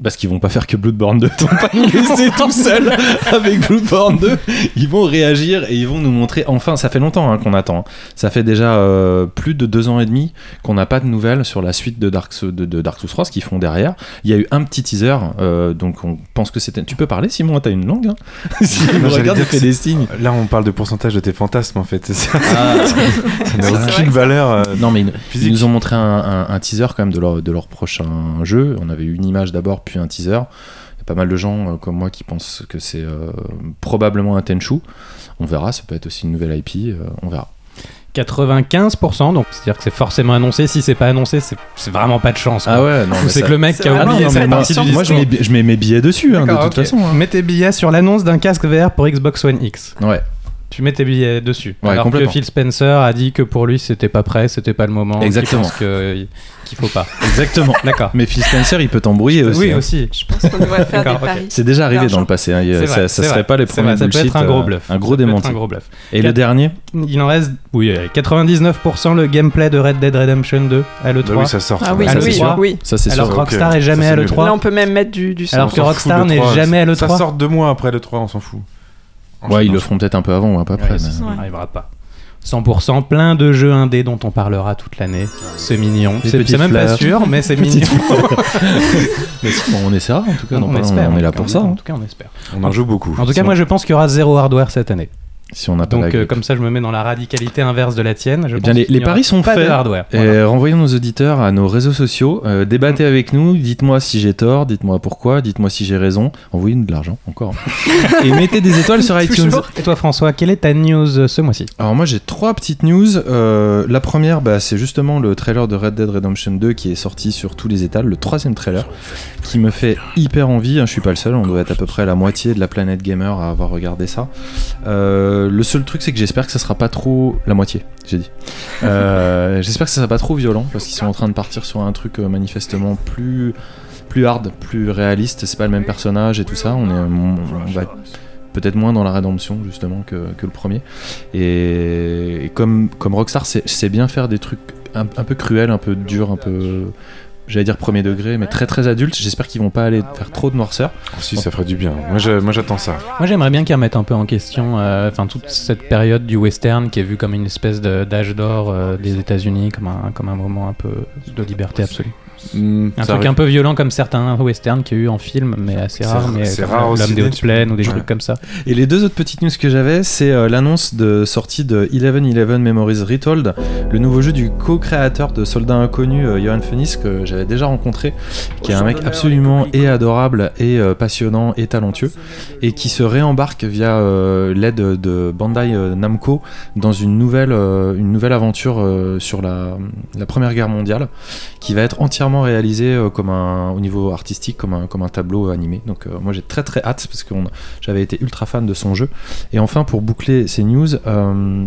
[0.03, 1.29] Parce qu'ils vont pas faire que Bloodborne 2.
[1.39, 2.91] Ils vont pas nous laisser tout seuls
[3.31, 4.37] avec Bloodborne 2.
[4.75, 6.43] Ils vont réagir et ils vont nous montrer.
[6.47, 7.79] Enfin, ça fait longtemps hein, qu'on attend.
[7.79, 7.83] hein.
[8.15, 11.45] Ça fait déjà euh, plus de deux ans et demi qu'on n'a pas de nouvelles
[11.45, 13.93] sur la suite de Dark, Souls- de, de Dark Souls 3, ce qu'ils font derrière.
[14.23, 16.83] Il y a eu un petit teaser, euh, donc on pense que c'était.
[16.83, 17.59] Tu peux parler, Simon?
[17.59, 18.15] T'as une langue hein?
[18.61, 20.07] Si Non, me j'allais regarde, dire il fait que des signes.
[20.19, 22.07] Là, on parle de pourcentage de tes fantasmes en fait.
[22.11, 22.75] Ça Ah.
[23.45, 25.47] ça n'a aucune valeur euh, Non, mais ils, physique.
[25.47, 28.05] ils nous ont montré un, un- un teaser quand même de leur, de leur prochain
[28.43, 28.75] jeu.
[28.81, 30.29] On avait eu une image d'abord, un teaser.
[30.29, 33.31] Il y a pas mal de gens euh, comme moi qui pensent que c'est euh,
[33.81, 34.75] probablement un Tenchu.
[35.39, 37.49] On verra, ça peut être aussi une nouvelle IP, euh, on verra.
[38.13, 40.67] 95%, donc c'est-à-dire que c'est forcément annoncé.
[40.67, 42.65] Si c'est pas annoncé, c'est vraiment pas de chance.
[42.65, 42.73] quoi.
[42.73, 43.15] Ah ouais, non.
[43.27, 45.63] C'est que le mec qui a oublié cette partie du moi je mets, je mets
[45.63, 46.97] mes billets dessus, hein, de toute façon.
[46.99, 47.13] hein.
[47.13, 49.95] Mets tes billets sur l'annonce d'un casque VR pour Xbox One X.
[50.01, 50.21] Ouais,
[50.71, 51.75] Tu mets tes billets dessus.
[51.83, 52.31] Ouais, Alors que complètement.
[52.31, 55.19] Phil Spencer a dit que pour lui c'était pas prêt, c'était pas le moment.
[55.19, 55.69] qu'il Exactement.
[55.77, 56.25] que-
[56.65, 57.05] qu'il faut pas.
[57.23, 57.73] exactement.
[57.83, 58.11] D'accord.
[58.13, 59.59] Mais Phil Spencer, il peut t'embrouiller aussi.
[59.59, 59.77] oui hein.
[59.77, 60.07] aussi.
[60.13, 61.45] Je pense qu'on devrait faire des paris.
[61.49, 62.53] C'est déjà arrivé dans le passé.
[62.53, 62.63] hein.
[62.63, 63.43] Ça vrai, ça serait vrai.
[63.43, 64.27] pas les premiers vrai, ça peut bullshit.
[64.27, 64.89] être un gros euh, bluff.
[64.89, 65.49] Un gros démenti.
[65.49, 65.83] Un gros bluff.
[66.13, 70.61] Et le dernier Il en reste, oui, euh, 99% le gameplay de Red Dead Redemption
[70.61, 71.23] 2 à l'E3.
[71.27, 71.79] Bah oui, ça sort.
[71.81, 71.95] Ah ça.
[71.95, 72.55] oui, ça, le c'est oui, sûr.
[72.57, 72.77] oui.
[72.83, 73.35] Ça, c'est Alors sûr.
[73.35, 74.45] Rockstar est jamais à c'est l'E3.
[74.45, 75.57] Là, on peut même mettre du, du son.
[75.57, 76.95] Alors que Rockstar n'est 3, jamais à l'E3.
[76.95, 78.61] Ça sort deux mois après le 3, on s'en fout.
[79.49, 80.91] Ouais, ils le feront peut-être un peu avant ou un peu après.
[80.91, 81.89] Ouais, mais- ça n'arrivera pas.
[82.43, 85.27] 100%, plein de jeux indés dont on parlera toute l'année.
[85.57, 86.15] C'est mignon.
[86.23, 87.87] C'est même pas sûr, mais c'est mignon.
[89.43, 90.57] Mais si, bon, on essaiera en tout cas.
[90.57, 91.09] on, espère.
[91.11, 91.61] on est là en tout pour cas, ça.
[91.61, 91.75] En hein.
[91.75, 92.29] tout cas, on espère.
[92.55, 93.15] On en joue beaucoup.
[93.19, 95.09] En tout cas, moi, je pense qu'il y aura zéro hardware cette année.
[95.53, 98.13] Si on Donc, euh, comme ça, je me mets dans la radicalité inverse de la
[98.13, 98.45] tienne.
[98.47, 99.57] Je Eh bien, pense les- paris sont faits.
[99.59, 100.05] de hardware.
[100.13, 100.47] Et Voilà.
[100.47, 102.41] renvoyons nos auditeurs à nos réseaux sociaux.
[102.45, 103.57] Euh, débattez avec nous.
[103.57, 104.65] Dites-moi si j'ai tort.
[104.65, 105.41] Dites-moi pourquoi.
[105.41, 106.31] Dites-moi si j'ai raison.
[106.53, 107.53] Envoyez-nous de l'argent encore.
[108.23, 109.51] et mettez des étoiles sur iTunes.
[109.77, 111.65] Et toi, François, quelle est ta news euh, ce mois-ci?
[111.79, 113.17] Alors moi j'ai trois petites news.
[113.17, 116.95] Euh, la première, bah, c'est justement le trailer de Red Dead Redemption 2 qui est
[116.95, 118.85] sorti sur tous les étals, le troisième trailer,
[119.43, 120.79] qui me fait hyper envie.
[120.79, 122.59] hein, je suis pas le seul, on doit être à peu près la moitié de
[122.59, 124.27] la planète gamer à avoir regardé ça.
[124.87, 127.83] Euh, le seul truc, c'est que j'espère que ça sera pas trop la moitié.
[128.05, 128.31] J'ai dit.
[128.83, 131.65] Euh, j'espère que ça sera pas trop violent parce qu'ils sont en train de partir
[131.65, 133.53] sur un truc euh, manifestement plus
[134.09, 135.45] plus hard, plus réaliste.
[135.45, 136.75] C'est pas le même personnage et tout ça.
[136.75, 137.35] On est, on,
[137.67, 137.95] on va
[138.53, 140.81] peut-être moins dans la rédemption justement que, que le premier.
[141.33, 144.59] Et, et comme, comme Rockstar sait, sait bien faire des trucs
[144.93, 146.91] un, un peu cruels, un peu durs, un peu,
[147.51, 150.49] j'allais dire premier degré, mais très très adultes, j'espère qu'ils vont pas aller faire trop
[150.49, 150.91] de noirceur.
[151.19, 151.93] Si, ça ferait du bien.
[152.09, 152.97] Moi, je- moi, j'attends ça.
[153.19, 156.35] Moi, j'aimerais bien qu'ils remettent un peu en question euh, enfin toute cette période du
[156.37, 160.11] western qui est vue comme une espèce de- d'âge d'or euh, des États-Unis, comme un,
[160.13, 160.89] comme un moment un peu
[161.35, 162.11] de liberté absolue.
[162.53, 163.27] Hmm, Un truc arrive.
[163.29, 166.27] un peu violent comme certains westerns qu'il y a eu en film, mais assez rare.
[166.29, 167.89] Mais c'est rare L'homme des hautes plaines ou des Ouais.
[167.93, 168.33] trucs comme ça.
[168.65, 172.57] Et les deux autres petites news que j'avais, c'est euh, l'annonce de sortie de 11-11
[172.61, 173.53] Memories Retold,
[173.91, 178.13] le nouveau jeu du co-créateur de Soldat Inconnu, euh, Johan Phoenix, que j'avais déjà rencontré,
[178.63, 182.11] qui est un mec absolument et adorable et euh, passionnant et talentueux,
[182.61, 186.41] et qui se réembarque via euh, l'aide de Bandai euh, Namco
[186.75, 189.77] dans une nouvelle, euh, une nouvelle aventure euh, sur la,
[190.17, 191.07] la Première Guerre mondiale,
[191.59, 195.09] qui va être entièrement réalisée euh, comme un, au niveau artistique, comme un, comme un
[195.09, 195.81] tableau animé.
[195.85, 197.33] Donc euh, moi j'ai très très hâte, parce que
[197.81, 199.09] j'avais été ultra fan de son jeu.
[199.51, 201.65] Et enfin, pour boucler ces news, euh,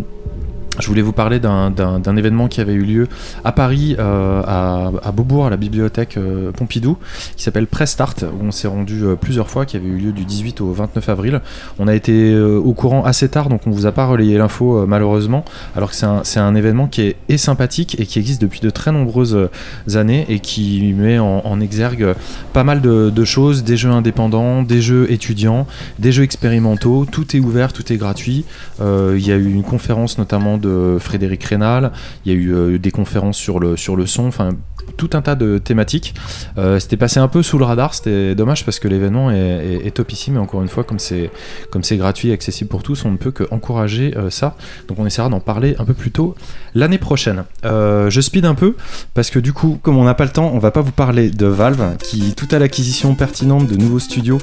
[0.79, 3.07] je voulais vous parler d'un- événement qui avait eu lieu
[3.43, 6.97] à Paris, euh, à, Beaubourg, à la bibliothèque euh, Pompidou,
[7.35, 10.11] qui s'appelle Press Start, où on s'est rendu euh, plusieurs fois, qui avait eu lieu
[10.11, 11.41] du 18 au 29 avril.
[11.77, 15.43] On a été au courant assez tard, donc on vous a pas relayé l'info malheureusement,
[15.75, 19.49] alors que c'est un, événement qui est sympathique et qui existe depuis de très nombreuses
[19.93, 22.13] années et qui met en, exergue
[22.53, 25.67] pas mal de, de choses, des jeux indépendants, des jeux étudiants,
[25.99, 28.45] des jeux expérimentaux, tout est ouvert, tout est gratuit.
[28.79, 30.64] Il y a eu une conférence notamment de
[30.99, 31.91] Frédéric Rénal,
[32.25, 34.49] il y a eu euh, des conférences sur le, sur le son, enfin
[34.97, 36.13] tout un tas de thématiques.
[36.57, 39.87] Euh, c'était passé un peu sous le radar, c'était dommage parce que l'événement est, est,
[39.87, 41.31] est topissime, mais encore une fois, comme c'est
[41.71, 44.55] comme c'est gratuit et accessible pour tous, on ne peut que encourager euh, ça.
[44.87, 46.35] Donc on essaiera d'en parler un peu plus tôt
[46.73, 47.43] l'année prochaine.
[47.63, 48.75] Je speed un peu
[49.13, 51.29] parce que du coup, comme on n'a pas le temps, on va pas vous parler
[51.29, 54.37] de Valve qui, tout à l'acquisition pertinente de nouveaux studios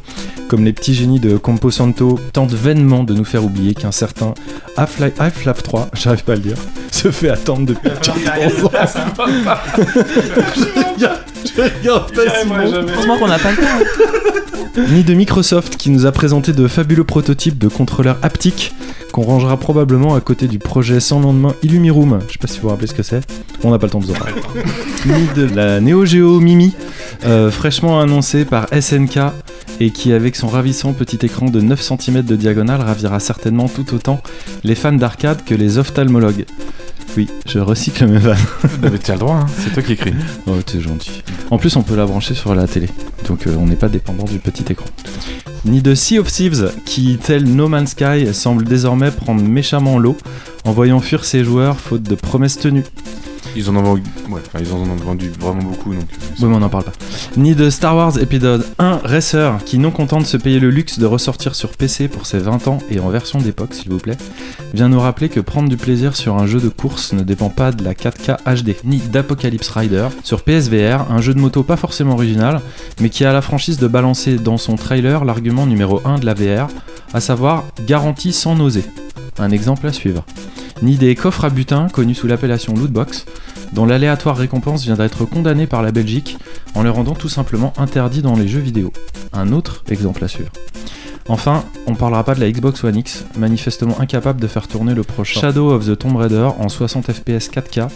[0.49, 4.35] comme les petits génies de Composanto, tentent vainement de nous faire oublier qu'un certain
[4.77, 6.57] Half-Life 3, j'arrive pas à le dire,
[6.91, 8.17] se fait attendre depuis 14
[8.59, 8.71] ans.
[10.57, 12.57] je regarde, je regarde pas Simon.
[12.59, 14.83] Heureusement qu'on n'a pas le temps.
[14.91, 18.73] ni de Microsoft qui nous a présenté de fabuleux prototypes de contrôleurs haptiques
[19.13, 22.21] qu'on rangera probablement à côté du projet sans lendemain Illumiroom.
[22.29, 23.21] Je sais pas si vous vous rappelez ce que c'est.
[23.63, 24.33] On n'a pas le temps de vous en parler.
[25.05, 26.73] ni de la Neo Geo Mimi,
[27.27, 29.19] euh, fraîchement annoncée par SNK
[29.81, 33.95] et qui, avec son ravissant petit écran de 9 cm de diagonale, ravira certainement tout
[33.95, 34.23] autant
[34.65, 35.79] les fans d'arcade que les
[37.17, 38.39] Oui, je recycle mes vannes.
[38.81, 39.47] Mais tu as le droit, hein.
[39.59, 40.15] c'est toi qui écris.
[40.47, 41.23] Oh, t'es gentil.
[41.51, 42.89] En plus, on peut la brancher sur la télé,
[43.29, 44.87] donc euh, on n'est pas dépendant du petit écran.
[45.65, 50.17] Ni de Sea of Thieves, qui, tel No Man's Sky, semble désormais prendre méchamment l'eau
[50.65, 52.85] en voyant fuir ses joueurs faute de promesses tenues.
[53.55, 56.05] Ils en ont vendu, vraiment beaucoup, donc.
[56.13, 56.93] euh, Oui, mais on n'en parle pas.
[57.37, 60.99] Ni de Star Wars épisode 1 Racer, qui, non content de se payer le luxe
[60.99, 64.17] de ressortir sur PC pour ses 20 ans et en version d'époque, s'il vous plaît,
[64.73, 67.73] vient nous rappeler que prendre du plaisir sur un jeu de course ne dépend pas
[67.73, 72.15] de la 4K HD, ni d'Apocalypse Rider sur PSVR, un jeu de moto pas forcément
[72.15, 72.61] original,
[73.01, 76.35] mais qui a la franchise de balancer dans son trailer l'argument numéro 1 de la
[76.35, 76.69] VR,
[77.13, 78.85] à savoir garantie sans nausée.
[79.39, 80.25] Un exemple à suivre.
[80.83, 83.25] Ni des coffres à butin, connus sous l'appellation lootbox,
[83.73, 86.39] dont l'aléatoire récompense vient d'être condamné par la Belgique
[86.75, 88.93] en le rendant tout simplement interdit dans les jeux vidéo.
[89.33, 90.51] Un autre exemple à suivre.
[91.29, 95.05] Enfin, on parlera pas de la Xbox One X, manifestement incapable de faire tourner le
[95.05, 97.89] prochain Shadow of the Tomb Raider en 60 fps 4K,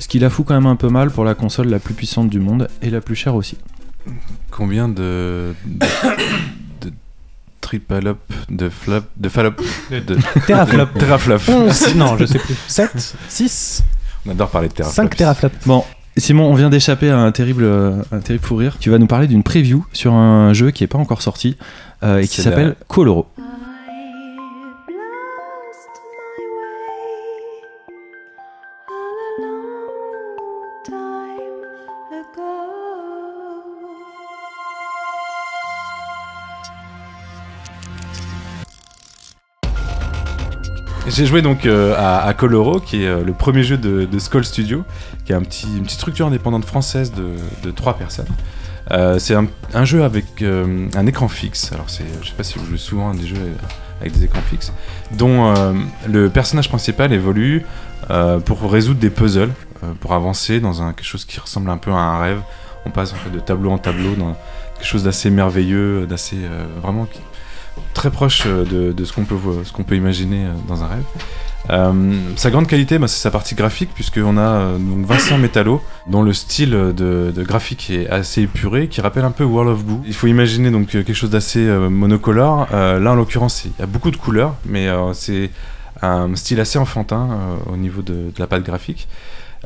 [0.00, 2.28] ce qui la fout quand même un peu mal pour la console la plus puissante
[2.28, 3.56] du monde et la plus chère aussi.
[4.50, 5.54] Combien de.
[7.70, 8.18] De, de triple up,
[8.50, 9.54] de flop, de fallop,
[9.90, 10.98] de Teraflop.
[10.98, 11.40] teraflop.
[11.48, 12.54] 11, non, je sais plus.
[12.68, 13.84] 7, 6,
[14.26, 14.94] On adore parler de teraflop.
[14.94, 15.66] 5 teraflops.
[15.66, 15.84] Bon,
[16.16, 17.64] Simon, on vient d'échapper à un terrible,
[18.12, 18.76] un terrible fou rire.
[18.78, 21.56] Tu vas nous parler d'une preview sur un jeu qui est pas encore sorti
[22.02, 23.26] euh, et qui la- s'appelle Coloro.
[23.38, 23.42] I
[41.08, 44.84] J'ai joué donc euh, à, Coloro, qui est euh, le premier jeu de, Skull Studio,
[45.24, 48.28] qui est une petite structure indépendante française de, trois personnes.
[48.92, 51.72] Euh, c'est un, jeu avec un écran fixe.
[51.72, 53.36] Alors, c'est, je sais pas si vous jouez souvent à des jeux
[54.00, 54.72] avec des écrans fixes,
[55.12, 55.52] dont
[56.08, 57.64] le personnage principal évolue
[58.44, 59.52] pour résoudre des puzzles,
[60.00, 62.40] pour avancer dans quelque chose qui ressemble un peu à un rêve.
[62.86, 64.36] On passe en fait de tableau en tableau dans
[64.74, 66.38] quelque chose d'assez merveilleux, d'assez
[66.80, 67.06] vraiment
[67.94, 71.04] très proche euh, de, ce qu'on peut imaginer euh, dans un rêve.
[71.70, 71.92] Euh,
[72.36, 76.22] sa grande qualité, bah, c'est sa partie graphique, puisqu'on a euh, donc Vincent Metallo, dont
[76.22, 80.00] le style de, de graphique est assez épuré, qui rappelle un peu World of Goo.
[80.06, 82.66] Il faut imaginer donc quelque chose d'assez euh, monocolore.
[82.72, 85.50] Là, en l'occurrence, il y a beaucoup de couleurs, mais c'est
[86.00, 87.28] un style assez enfantin
[87.72, 89.08] au niveau de, de la patte graphique.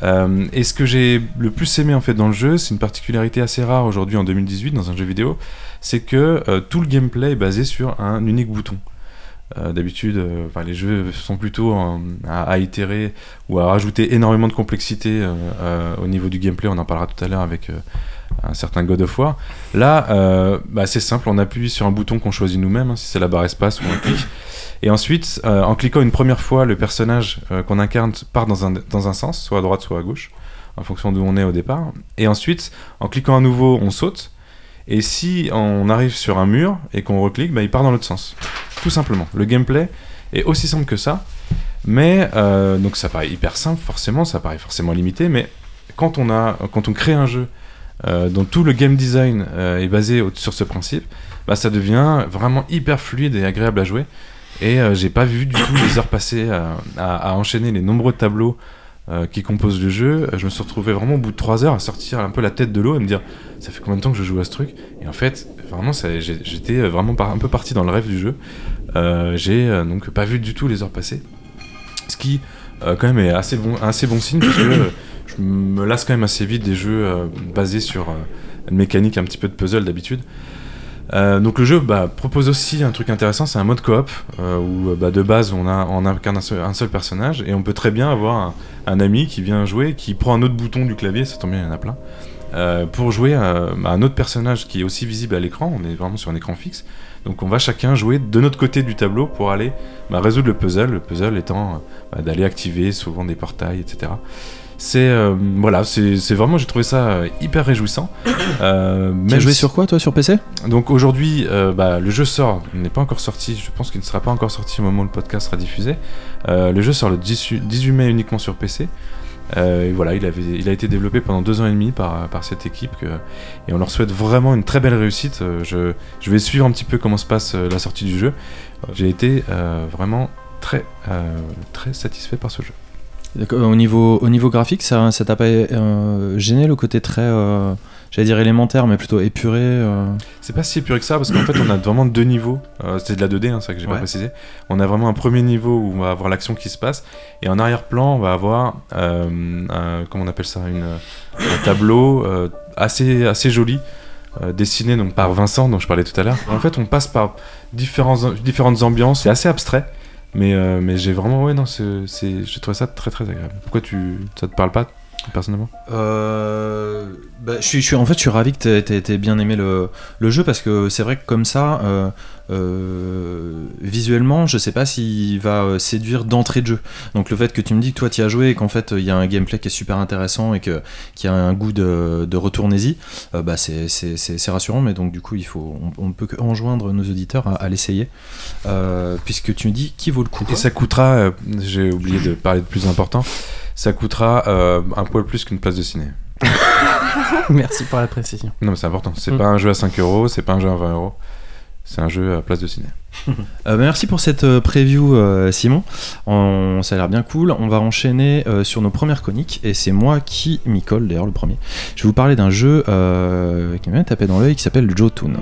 [0.02, 2.78] Euh, et ce que j'ai le plus aimé en fait dans le jeu, c'est une
[2.78, 5.38] particularité assez rare aujourd'hui en 2018 dans un jeu vidéo,
[5.80, 8.76] c'est que euh, tout le gameplay est basé sur un unique bouton.
[9.56, 11.74] Euh, D'habitude, enfin, les jeux sont plutôt
[12.28, 13.14] à, itérer
[13.48, 15.26] ou à rajouter énormément de complexité
[16.02, 16.68] au niveau du gameplay.
[16.68, 17.70] On en parlera tout à l'heure avec
[18.42, 19.36] un certain God of War.
[19.72, 23.20] Là, bah, c'est simple, on appuie sur un bouton qu'on choisit nous-mêmes, hein, si c'est
[23.20, 24.26] la barre espace ou un clic.
[24.82, 28.66] Et ensuite, euh, en cliquant une première fois, le personnage euh, qu'on incarne part dans
[28.66, 30.30] un, dans un sens, soit à droite, soit à gauche,
[30.76, 31.92] en fonction d'où on est au départ.
[32.18, 34.32] Et ensuite, en cliquant à nouveau, on saute.
[34.88, 38.04] Et si on arrive sur un mur et qu'on reclique, bah, il part dans l'autre
[38.04, 38.36] sens.
[38.82, 39.26] Tout simplement.
[39.34, 39.88] Le gameplay
[40.32, 41.24] est aussi simple que ça.
[41.84, 45.48] Mais, euh, donc ça paraît hyper simple, forcément, ça paraît forcément limité, mais
[45.94, 47.48] quand on, a, quand on crée un jeu
[48.04, 51.04] dont tout le game design est basé sur ce principe,
[51.46, 54.04] bah, ça devient vraiment hyper fluide et agréable à jouer.
[54.60, 58.12] Et euh, j'ai pas vu du tout les heures passées à, à- enchaîner les nombreux
[58.12, 58.56] tableaux
[59.08, 60.28] euh, qui composent le jeu.
[60.36, 62.50] Je me suis retrouvé vraiment au bout de 3 heures à sortir un peu la
[62.50, 63.20] tête de l'eau et me dire
[63.60, 64.70] ça fait combien de temps que je joue à ce truc?
[65.02, 68.34] Et en fait, vraiment, j'étais vraiment un peu parti dans le rêve du jeu.
[68.96, 71.22] Euh, j'ai euh, donc pas vu du tout les heures passées.
[72.08, 72.40] Ce qui,
[72.82, 74.84] euh, quand même, est assez bon, assez bon signe parce que euh,
[75.26, 78.14] je me lasse quand même assez vite des jeux euh, basés sur euh,
[78.70, 80.20] une mécanique un petit peu de puzzle d'habitude.
[81.12, 84.58] Euh, donc le jeu bah, propose aussi un truc intéressant, c'est un mode coop euh,
[84.58, 87.74] où euh, bah, de base on a on incarne un seul, personnage et on peut
[87.74, 88.54] très bien avoir
[88.86, 91.60] un, ami qui vient jouer, qui prend un autre bouton du clavier, ça tombe bien,
[91.60, 91.96] il y en a plein,
[92.92, 95.72] pour jouer à, à un autre personnage qui est aussi visible à l'écran.
[95.78, 96.84] On est vraiment sur un écran fixe,
[97.24, 99.72] donc on va chacun jouer de notre côté du tableau pour aller
[100.10, 100.90] bah, résoudre le puzzle.
[100.90, 104.12] Le puzzle étant bah, d'aller activer souvent des portails, etc.
[104.78, 108.10] C'est euh, voilà, c'est vraiment j'ai trouvé ça euh, hyper réjouissant.
[108.60, 112.24] Euh, Tu as joué si- sur quoi toi sur PC donc aujourd'hui, bah, le jeu
[112.24, 114.84] sort, il n'est pas encore sorti, je pense qu'il ne sera pas encore sorti au
[114.84, 115.96] moment où le podcast sera diffusé.
[116.48, 118.88] Le jeu sort le 18 18 mai uniquement sur PC.
[119.56, 122.26] Euh, et voilà, il, avait, il a été développé pendant deux ans et demi par,
[122.28, 123.06] par cette équipe que-
[123.68, 125.40] et on leur souhaite vraiment une très belle réussite.
[125.62, 128.32] Je, je vais suivre un petit peu comment se passe la sortie du jeu.
[128.92, 131.38] J'ai été euh, vraiment très, euh,
[131.72, 132.72] très satisfait par ce jeu.
[133.52, 137.74] Au niveau, au niveau graphique, ça t'a pas euh, gêné le côté très, euh,
[138.10, 140.06] j'allais dire élémentaire, mais plutôt épuré euh
[140.40, 142.60] C'est pas si épuré que ça parce qu'en fait on a vraiment deux niveaux.
[142.98, 144.30] C'est de la 2D, hein, c'est ça que j'ai pas précisé.
[144.70, 147.04] On a vraiment un premier niveau où on va avoir l'action qui se passe
[147.42, 150.84] et en arrière-plan on va avoir un, comment on appelle ça une,
[151.38, 152.24] un tableau
[152.76, 153.78] assez assez joli
[154.54, 156.38] dessiné donc par Vincent dont je parlais tout à l'heure.
[156.50, 157.36] En fait on passe par
[157.72, 159.22] différents, différentes ambiances.
[159.22, 159.86] C'est assez abstrait.
[160.34, 163.54] Mais, euh, mais j'ai vraiment ouais non c'est j'ai trouvé ça très très agréable.
[163.62, 164.86] Pourquoi tu ça te parle pas
[165.32, 167.06] personnellement Euh,
[167.40, 169.56] bah, je suis, je suis- en fait, je suis ravi que t'aies t'aies bien aimé
[169.56, 172.08] le, le jeu parce que c'est vrai que comme ça, euh,
[172.50, 176.78] euh, visuellement, je sais pas s'il va séduire d'entrée de jeu.
[177.14, 178.92] Donc le fait que tu me dis que toi tu as joué et qu'en fait
[178.96, 180.80] il y a un gameplay qui est super intéressant et que
[181.14, 182.96] qui a un goût de, de retournez-y,
[183.34, 184.80] euh, bah c'est rassurant.
[184.80, 187.68] Mais donc du coup, il faut, on, on peut que enjoindre nos auditeurs à, à
[187.68, 188.08] l'essayer
[189.24, 190.44] puisque tu me dis qui vaut le coup.
[190.50, 193.24] Et ça coûtera, j'ai oublié de parler de plus important,
[193.76, 196.06] ça coûtera euh, un poil plus qu'une place de ciné.
[197.48, 198.50] Merci pour la précision.
[198.60, 199.38] Non mais c'est important, c'est Mm.
[199.38, 201.12] pas un jeu à 5 euros, c'est pas un jeu à 20 euros,
[201.84, 202.86] c'est un jeu à place de ciné.
[203.28, 203.32] Euh,
[203.76, 205.82] bah, merci pour cette euh, preview, euh, Simon.
[206.26, 207.50] On- ça a l'air bien cool.
[207.50, 211.26] On va enchaîner euh, sur nos premières coniques et c'est moi qui m'y colle d'ailleurs
[211.26, 211.56] le premier.
[211.96, 215.32] Je vais vous parler d'un jeu euh, qui m'a tapé dans l'œil qui s'appelle Jotun.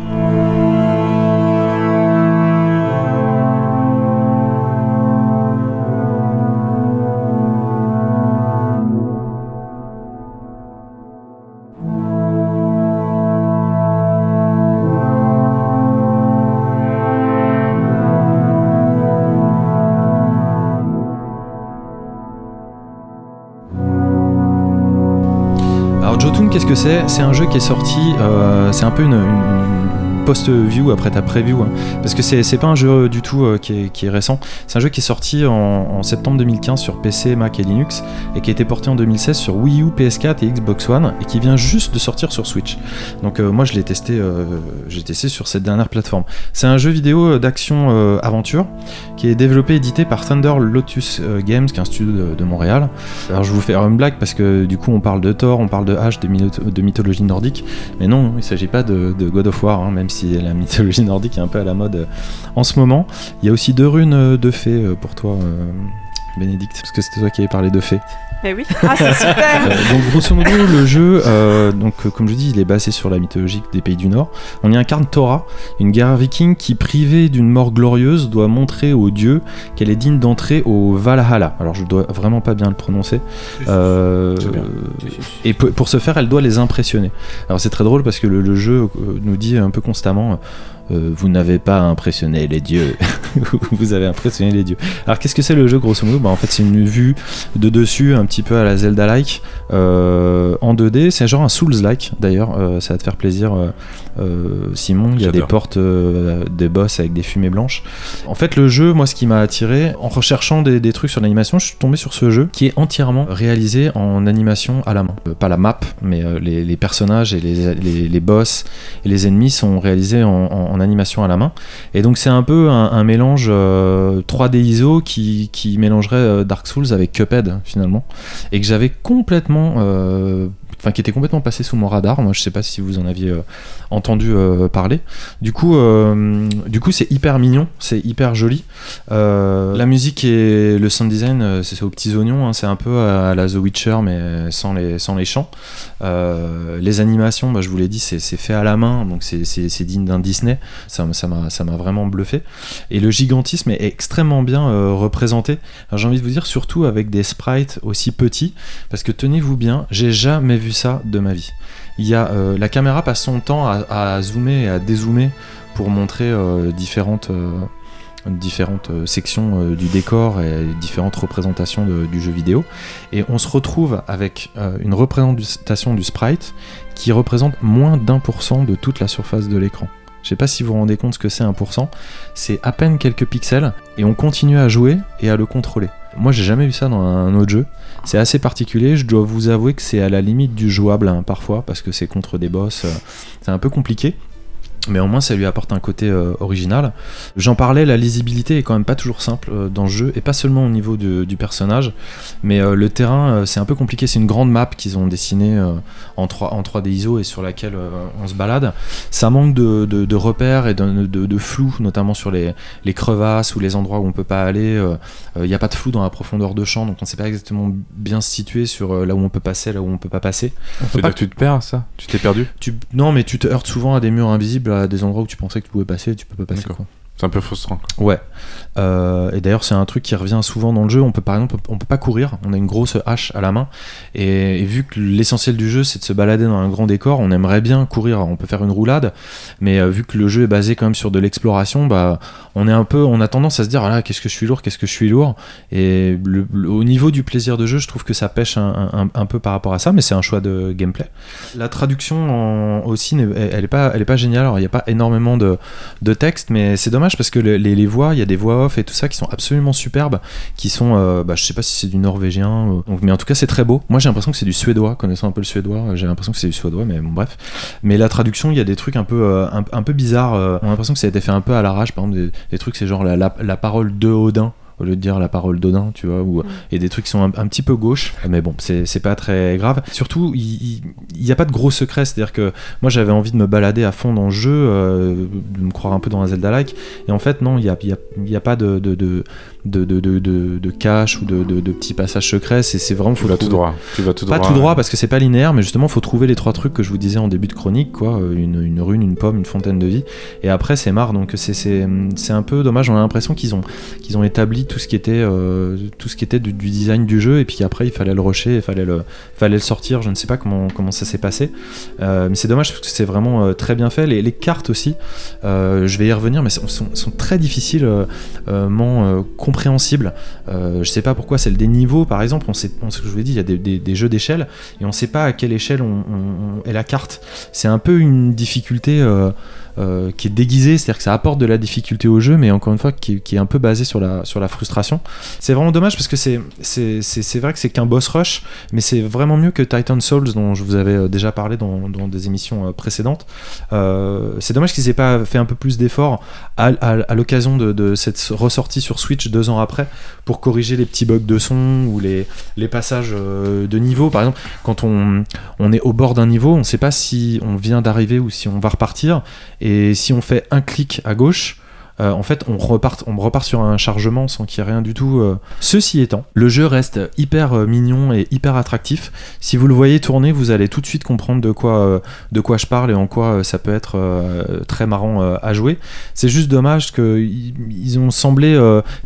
[26.74, 29.20] C'est un jeu qui est sorti, euh, c'est un peu une
[30.24, 31.68] post-view après ta preview, hein.
[32.02, 34.78] parce que c'est pas un jeu du tout euh, qui, est, qui est récent, c'est
[34.78, 38.02] un jeu qui est sorti en, septembre 2015 sur PC, Mac et Linux,
[38.36, 41.24] et qui a été porté en 2016 sur Wii U, PS4 et Xbox One, et
[41.24, 42.78] qui vient juste de sortir sur Switch.
[43.22, 44.44] Donc euh, moi je l'ai testé, euh,
[44.88, 46.24] j'ai testé sur cette dernière plateforme.
[46.52, 48.66] C'est un jeu vidéo d'action euh, aventure
[49.16, 52.44] qui est développé et édité par Thunder Lotus euh, Games, qui est un studio de,
[52.44, 52.90] Montréal.
[53.30, 55.68] Alors je vous faire une blague parce que du coup on parle de Thor, on
[55.68, 57.64] parle de H, de, mytho- de mythologie nordique,
[57.98, 61.02] mais non, il s'agit pas de, de God of War, hein, même si la mythologie
[61.04, 62.06] nordique est un peu à la mode euh,
[62.56, 63.06] en ce moment.
[63.42, 65.38] Il y a aussi deux runes euh, de fées euh, pour toi,
[66.38, 68.00] Bénédicte, parce que c'était toi qui avais parlé de fées.
[68.44, 68.64] Mais oui.
[68.82, 69.66] Ah, c'est super.
[69.66, 72.90] Euh, donc grosso modo le jeu, euh, donc euh, comme je dis, il est basé
[72.90, 74.30] sur la mythologie des pays du Nord.
[74.62, 75.46] On y incarne Thora,
[75.80, 79.40] une guerrière viking qui, privée d'une mort glorieuse, doit montrer aux dieux
[79.76, 81.56] qu'elle est digne d'entrer au Valhalla.
[81.58, 83.22] Alors je dois vraiment pas bien le prononcer.
[83.66, 84.36] Euh,
[85.46, 87.12] et pour, pour ce faire, elle doit les impressionner.
[87.48, 88.90] Alors c'est très drôle parce que le, le jeu
[89.22, 90.38] nous dit un peu constamment.
[90.90, 92.96] Euh, vous n'avez pas impressionné les dieux,
[93.72, 94.76] vous avez impressionné les dieux.
[95.06, 96.18] Alors qu'est-ce que c'est le jeu grosso modo?
[96.18, 97.14] Bah, En fait c'est une vue
[97.56, 99.42] de dessus un petit peu à la Zelda-like
[99.72, 101.10] euh, en 2D.
[101.10, 103.52] C'est genre un Souls-like d'ailleurs, euh, ça va te faire plaisir
[104.74, 105.12] Simon.
[105.14, 107.82] Il y a des portes, des boss avec des fumées blanches.
[108.26, 111.20] En fait le jeu, moi ce qui m'a attiré, en recherchant des, des trucs sur
[111.20, 115.02] l'animation, je suis tombé sur ce jeu qui est entièrement réalisé en animation à la
[115.02, 115.16] main.
[115.38, 118.64] Pas la map, mais les, les personnages et les, les, les boss
[119.04, 121.52] et les ennemis sont réalisés en, en- en animation à la main.
[121.94, 126.92] Et donc c'est un peu un, mélange euh, 3D ISO qui, mélangerait euh, Dark Souls
[126.92, 128.04] avec Cuphead finalement,
[128.52, 132.20] et que j'avais complètement, euh, enfin qui était complètement passé sous mon radar.
[132.20, 133.42] Moi je sais pas si vous en aviez euh,
[133.94, 135.00] entendu euh, parler.
[135.40, 138.64] Du coup, euh, du coup c'est hyper mignon, c'est hyper joli.
[139.10, 142.98] Euh, la musique et le sound design, c'est aux petits oignons, hein, c'est un peu
[142.98, 145.50] à la The Witcher mais sans les, sans les chants.
[146.00, 150.04] Les animations, bah, je vous l'ai dit, c'est fait à la main, donc c'est- digne
[150.04, 150.58] d'un Disney.
[150.88, 152.42] Ça m'a ça m'a vraiment bluffé.
[152.90, 155.58] Et le gigantisme est extrêmement bien représenté.
[155.92, 158.54] J'ai envie de vous dire, surtout avec des sprites aussi petits,
[158.88, 161.52] parce que tenez-vous bien, j'ai jamais vu ça de ma vie.
[161.98, 165.30] Euh, la caméra passe son temps à, zoomer et à dézoomer
[165.74, 172.64] pour montrer euh, différentes, euh, sections du décor et différentes représentations du jeu vidéo.
[173.12, 176.54] Et on se retrouve avec une représentation du sprite
[176.94, 179.88] qui représente moins d'un pour cent de toute la surface de l'écran.
[180.22, 181.86] Je sais pas si vous vous rendez compte ce que c'est 1%,
[182.34, 185.88] c'est à peine quelques pixels et on continue à jouer et à le contrôler.
[186.16, 187.66] Moi j'ai jamais vu ça dans un autre jeu,
[188.04, 191.22] c'est assez particulier, je dois vous avouer que c'est à la limite du jouable hein,
[191.26, 192.88] parfois parce que c'est contre des boss, euh,
[193.40, 194.14] c'est un peu compliqué.
[194.88, 196.92] Mais au moins ça lui apporte un côté euh, original.
[197.36, 200.20] J'en parlais, la lisibilité est quand même pas toujours simple euh, dans le jeu, et
[200.20, 201.92] pas seulement au niveau de- du personnage,
[202.42, 204.06] mais euh, le terrain euh, c'est un peu compliqué.
[204.06, 205.72] C'est une grande map qu'ils ont dessinée euh,
[206.16, 207.90] en, 3, en 3D ISO et sur laquelle euh,
[208.22, 208.72] on se balade.
[209.10, 212.52] Ça manque de, de- de repères et de, de- de flou, notamment sur les,
[212.84, 214.82] les crevasses ou les endroits où on peut pas aller.
[215.36, 217.26] Il n'y a pas de flou dans la profondeur de champ, donc on sait pas
[217.26, 220.08] exactement bien se situer sur euh, là où on peut passer, là où on peut
[220.08, 220.52] pas passer.
[220.82, 221.84] On peut pas dire que tu te perds, ça?
[221.96, 222.46] Tu t'es perdu?
[222.60, 225.26] Tu, non, mais tu te heurtes souvent à des murs invisibles, à des endroits où
[225.26, 226.68] tu pensais que tu pouvais passer tu peux pas passer.
[226.68, 226.86] Quoi.
[227.16, 227.80] C'est un peu frustrant.
[227.98, 228.18] Ouais.
[228.76, 231.00] Euh, et d'ailleurs, c'est un truc qui revient souvent dans le jeu.
[231.00, 232.38] On peut par exemple, on peut pas courir.
[232.44, 233.68] On a une grosse hache à la main.
[234.16, 237.30] Et, vu que l'essentiel du jeu, c'est de se balader dans un grand décor, on
[237.30, 238.20] aimerait bien courir.
[238.20, 239.12] On peut faire une roulade,
[239.60, 242.18] mais euh, vu que le jeu est basé quand même sur de l'exploration, bah,
[242.56, 244.34] on est un peu, on a tendance à se dire, ah là, qu'est-ce que je
[244.34, 245.36] suis lourd, qu'est-ce que je suis lourd.
[245.70, 246.18] Et
[246.66, 249.72] au niveau du plaisir de jeu, je trouve que ça pêche un, peu par rapport
[249.72, 251.08] à ça, mais c'est un choix de gameplay.
[251.56, 254.50] La traduction aussi, n'est- elle est pas, elle est pas géniale.
[254.56, 255.58] Il n'y a pas énormément de,
[256.02, 258.36] de texte, mais c'est dommage parce que le- les, les voix, il y a des
[258.36, 260.18] voix off et tout ça qui sont absolument superbes,
[260.56, 263.26] qui sont, euh, bah, je sais pas si c'est du norvégien, euh, mais en tout
[263.26, 263.82] cas c'est très beau.
[263.88, 266.32] Moi j'ai l'impression que c'est du suédois, connaissant un peu le suédois, euh, j'ai l'impression
[266.32, 267.36] que c'est du suédois, mais bon, bref.
[267.82, 270.32] Mais la traduction, il y a des trucs un peu, un, un peu bizarres.
[270.62, 271.92] on a l'impression que ça a été fait un peu à l'arrache.
[271.92, 274.96] Par exemple, des, des trucs, c'est genre la, la, la parole de Odin au lieu
[274.96, 277.46] de dire la parole d'Odin, tu vois, ou, et des trucs qui sont un, un
[277.46, 279.82] petit peu gauche, mais bon, c'est pas très grave.
[279.92, 280.82] Surtout, il
[281.16, 283.92] n'y a pas de gros secret, c'est-à-dire que moi j'avais envie de me balader à
[283.92, 285.26] fond dans le jeu, euh,
[285.58, 286.74] de me croire un peu dans un Zelda-like,
[287.08, 288.94] et en fait, non, il n'y a, y a, il y a pas de, de,
[288.94, 289.24] de,
[289.64, 293.22] de, de, de, de- de cache ou de, petits passages secrets, c'est c'est vraiment Tu
[293.22, 293.74] faut vas tout droit.
[293.96, 294.48] Tu vas tout pas droit.
[294.48, 296.82] tout droit parce que c'est pas linéaire, mais justement faut trouver les trois trucs que
[296.82, 299.44] je vous disais en début de chronique, quoi, euh, une, une rune, une pomme, une
[299.44, 300.04] fontaine de vie,
[300.42, 301.12] et après c'est marre.
[301.12, 302.90] Donc c'est c'est c'est un peu dommage.
[302.90, 303.62] On a l'impression qu'ils ont
[304.02, 307.06] qu'ils ont établi tout ce qui était euh, tout ce qui était du, du design
[307.06, 309.02] du jeu, et puis après il fallait le rusher, il fallait le
[309.36, 310.02] fallait le sortir.
[310.02, 311.50] Je ne sais pas comment comment ça s'est passé,
[312.00, 314.06] Euh, mais c'est dommage parce que c'est vraiment euh, très bien fait.
[314.06, 314.94] Les, les cartes aussi,
[315.42, 318.04] je vais y revenir, mais sont, sont, sont très difficilement
[319.66, 320.12] ment,
[320.48, 323.06] euh, je sais pas pourquoi, celle des niveaux par exemple, on sait, on, ce que
[323.06, 324.48] je vous ai dit, il y a des, jeux d'échelle
[324.80, 327.20] et on sait pas à quelle échelle on- est la carte.
[327.52, 329.30] C'est un peu une difficulté euh,
[329.76, 332.72] euh, qui est déguisée, c'est-à-dire que ça apporte de la difficulté au jeu, mais encore
[332.72, 335.00] une fois qui, est un peu basée sur la, sur la frustration.
[335.40, 336.36] C'est vraiment dommage parce que c'est
[337.40, 340.62] vrai que c'est qu'un boss rush, mais c'est vraiment mieux que Titan Souls dont je
[340.62, 343.26] vous avais euh, déjà parlé dans, dans des émissions euh, précédentes.
[344.40, 346.22] C'est dommage qu'ils aient pas fait un peu plus d'efforts
[346.56, 349.88] à, à- l'occasion de, cette ressortie sur Switch deux ans après
[350.24, 354.10] pour corriger les petits bugs de son ou les, les passages de niveau.
[354.10, 355.24] Par exemple, quand on,
[355.58, 358.30] on est au bord d'un niveau, on ne sait pas si on vient d'arriver ou
[358.30, 359.22] si on va repartir.
[359.94, 361.56] Si on fait un clic à gauche,
[362.00, 363.04] euh, en fait, on repart,
[363.44, 365.20] sur un chargement sans qu'il y ait rien du tout.
[365.20, 365.38] euh.
[365.60, 369.12] Ceci étant, le jeu reste hyper euh, mignon et hyper attractif.
[369.40, 372.02] Si vous le voyez tourner, vous allez tout de suite comprendre de quoi,
[372.32, 373.98] je parle et en quoi ça peut être
[374.66, 375.78] très marrant à jouer.
[376.14, 378.58] C'est juste dommage qu'ils ils ont semblé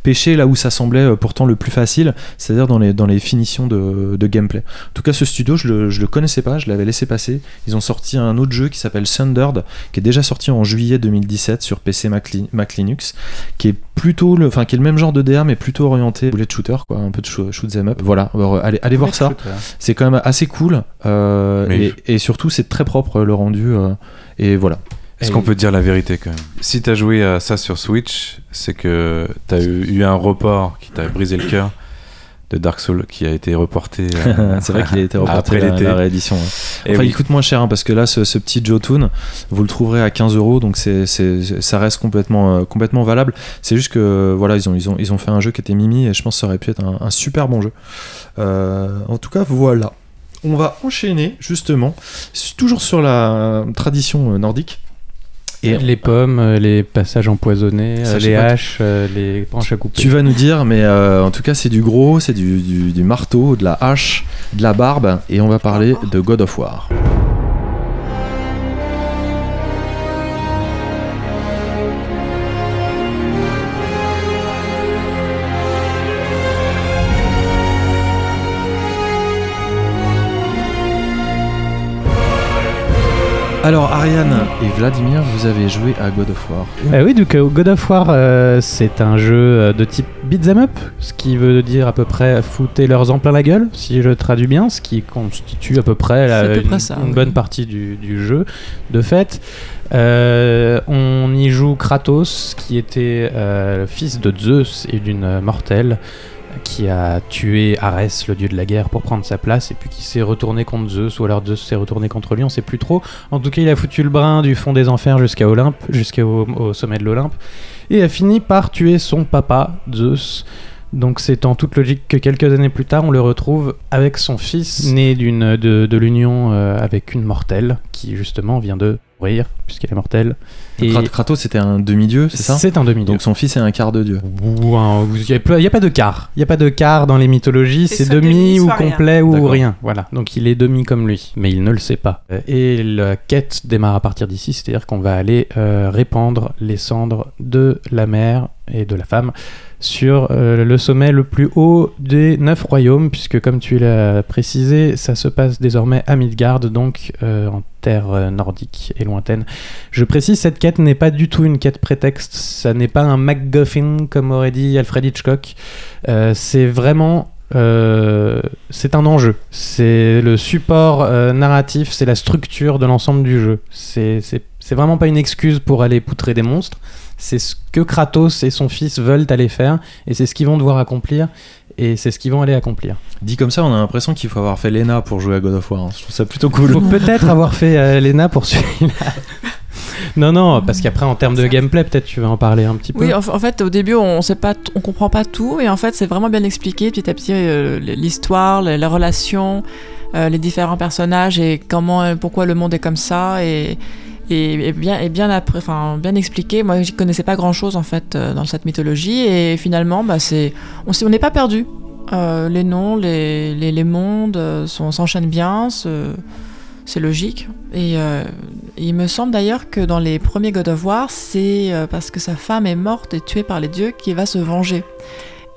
[0.02, 4.60] pêcher là où ça semblait pourtant le plus facile, c'est-à-dire dans les, finitions de, gameplay.
[4.60, 7.40] En tout cas, ce studio, je le, le connaissais pas, je l'avais laissé passer.
[7.66, 10.98] Ils ont sorti un autre jeu qui s'appelle Sundered, qui est déjà sorti en juillet
[10.98, 13.14] 2017 sur PC Mac, Mac Linux,
[13.58, 16.30] qui est plutôt le, enfin qui est le même genre de DA mais plutôt orienté
[16.30, 18.00] bullet shooter, quoi, un peu de shoot, shoot 'em up.
[18.02, 19.32] Voilà, alors, euh, allez, allez voir ça.
[19.78, 23.74] C'est quand même assez cool euh, Mais et, et surtout c'est très propre le rendu
[23.74, 23.90] euh,
[24.38, 24.78] et voilà.
[25.20, 26.38] Est-ce qu'on peut dire la vérité quand même?
[26.60, 30.92] Si t'as joué à ça sur Switch, c'est que t'as eu, eu un report qui
[30.92, 31.72] t'a brisé le cœur
[32.50, 34.06] de Dark Souls qui a été reporté.
[34.26, 35.84] euh, c'est vrai qu'il a été reporté Après la, l'été.
[35.84, 36.36] la réédition.
[36.86, 36.96] ouais.
[36.96, 37.06] Oui.
[37.08, 39.10] il coûte moins cher hein, parce que là, ce, ce petit Jotun,
[39.50, 43.34] vous le trouverez à 15 euros, donc c'est, ça reste complètement, euh, complètement valable.
[43.60, 45.74] C'est juste que voilà, ils ont, ils ont, ils ont fait un jeu qui était
[45.74, 47.72] mimi et je pense que ça aurait pu être un, un super bon jeu.
[48.38, 49.92] Euh, en tout cas, voilà.
[50.44, 51.94] On va enchaîner justement,
[52.56, 54.80] toujours sur la tradition euh, nordique.
[55.62, 59.76] Et les pommes, euh, les passages empoisonnés, Ça, euh, les haches, euh, les branches à
[59.76, 60.00] couper.
[60.00, 62.92] Tu vas nous dire, mais euh, en tout cas, c'est du gros, c'est du, du-
[62.92, 66.58] du marteau, de la hache, de la barbe, et on va parler de God of
[66.58, 66.88] War.
[83.68, 86.64] Alors, Ariane et Vladimir, vous avez joué à God of War.
[86.94, 90.56] Euh, oui, donc euh, God of War, euh, c'est un jeu euh, de type beat'em
[90.56, 94.00] up, ce qui veut dire à peu près foutez leurs en plein la gueule, si
[94.00, 96.78] je traduis bien, ce qui constitue à peu près, la- C'est à peu une, près
[96.78, 97.14] ça, une oui.
[97.14, 98.46] bonne partie du, du jeu.
[98.90, 99.38] De fait,
[99.94, 105.96] Euh, on y joue Kratos, qui était euh, le fils de Zeus et d'une mortelle,
[106.64, 109.88] qui a tué Arès, le dieu de la guerre, pour prendre sa place, et puis
[109.88, 112.78] qui s'est retourné contre Zeus, ou alors Zeus s'est retourné contre lui, on sait plus
[112.78, 113.02] trop.
[113.30, 116.46] En tout cas, il a foutu le brin du fond des enfers jusqu'à Olympe, jusqu'au
[116.56, 117.34] au sommet de l'Olympe,
[117.90, 120.44] et a fini par tuer son papa, Zeus.
[120.92, 124.38] Donc c'est en toute logique que quelques années plus tard, on le retrouve avec son
[124.38, 129.46] fils, né d'une de, de l'union euh, avec une mortelle, qui justement vient de mourir,
[129.66, 130.36] puisqu'elle est mortelle.
[130.80, 132.54] Et Krat- Kratos c'était un demi-dieu, c'est ça?
[132.56, 133.12] C'est un demi-dieu.
[133.12, 134.20] Donc son fils est un quart de dieu.
[134.64, 135.26] Ou un- vous- Il
[135.58, 136.30] n'y a, pas de quart.
[136.36, 137.86] Il n'y a pas de quart dans les mythologies.
[137.88, 138.90] C'est C'est soit demi demi, ou soit rien.
[138.90, 139.50] complet ou D'accord.
[139.50, 139.76] rien.
[139.82, 140.06] Voilà.
[140.12, 141.32] Donc il est demi comme lui.
[141.36, 142.24] Mais il ne le sait pas.
[142.32, 144.52] Euh, Et la quête démarre à partir d'ici.
[144.54, 149.32] C'est-à-dire qu'on va aller euh, répandre les cendres de la mère et de la femme
[149.80, 154.96] sur euh, le sommet le plus haut des neuf royaumes, puisque comme tu l'as précisé,
[154.96, 159.44] ça se passe désormais à Midgard, donc euh, en terre euh, nordique et lointaine.
[159.90, 163.16] Je précise, cette quête n'est pas du tout une quête prétexte, ça n'est pas un
[163.16, 165.54] MacGuffin comme aurait dit Alfred Hitchcock,
[166.34, 167.30] c'est vraiment...
[167.50, 173.60] c'est un enjeu, c'est le support narratif, c'est la structure de l'ensemble du jeu.
[173.70, 174.20] C'est
[174.72, 176.78] vraiment pas une excuse pour aller poutrer des monstres,
[177.18, 180.56] c'est ce que Kratos et son fils veulent aller faire, et c'est ce qu'ils vont
[180.56, 181.28] devoir accomplir,
[181.76, 182.96] et c'est ce qu'ils vont aller accomplir.
[183.20, 185.54] Dit comme ça, on a l'impression qu'il faut avoir fait l'ENA pour jouer à God
[185.54, 185.82] of War.
[185.82, 185.88] hein.
[185.94, 186.72] Je trouve ça plutôt cool.
[186.72, 189.12] Faut peut-être avoir fait euh, Lena pour celui-là.
[190.16, 192.92] non, non, parce qu'après, en termes de gameplay, peut-être tu vas en parler un petit
[192.92, 193.04] peu.
[193.04, 195.94] Oui, en, fait, au début, on sait pas, on comprend pas tout, et en fait,
[195.94, 199.62] c'est vraiment bien expliqué petit à petit euh, l'histoire, les, les relations,
[200.14, 203.76] euh, les différents personnages et comment, euh, pourquoi le monde est comme ça et
[204.30, 206.62] et, bien expliqué.
[206.62, 210.18] Moi, j'y connaissais pas grand chose en fait euh, dans cette mythologie et finalement, bah
[210.18, 210.52] c'est,
[210.86, 211.66] on n'est pas perdu.
[212.12, 215.70] Euh, les noms, les, les, les mondes euh, s'enchaînent bien.
[215.70, 216.14] ce-
[216.86, 217.48] c'est logique.
[217.74, 217.96] Et
[218.78, 222.34] il me semble d'ailleurs que dans les premiers God of War, c'est parce que sa
[222.34, 224.84] femme est morte et tuée par les dieux qu'il va se venger.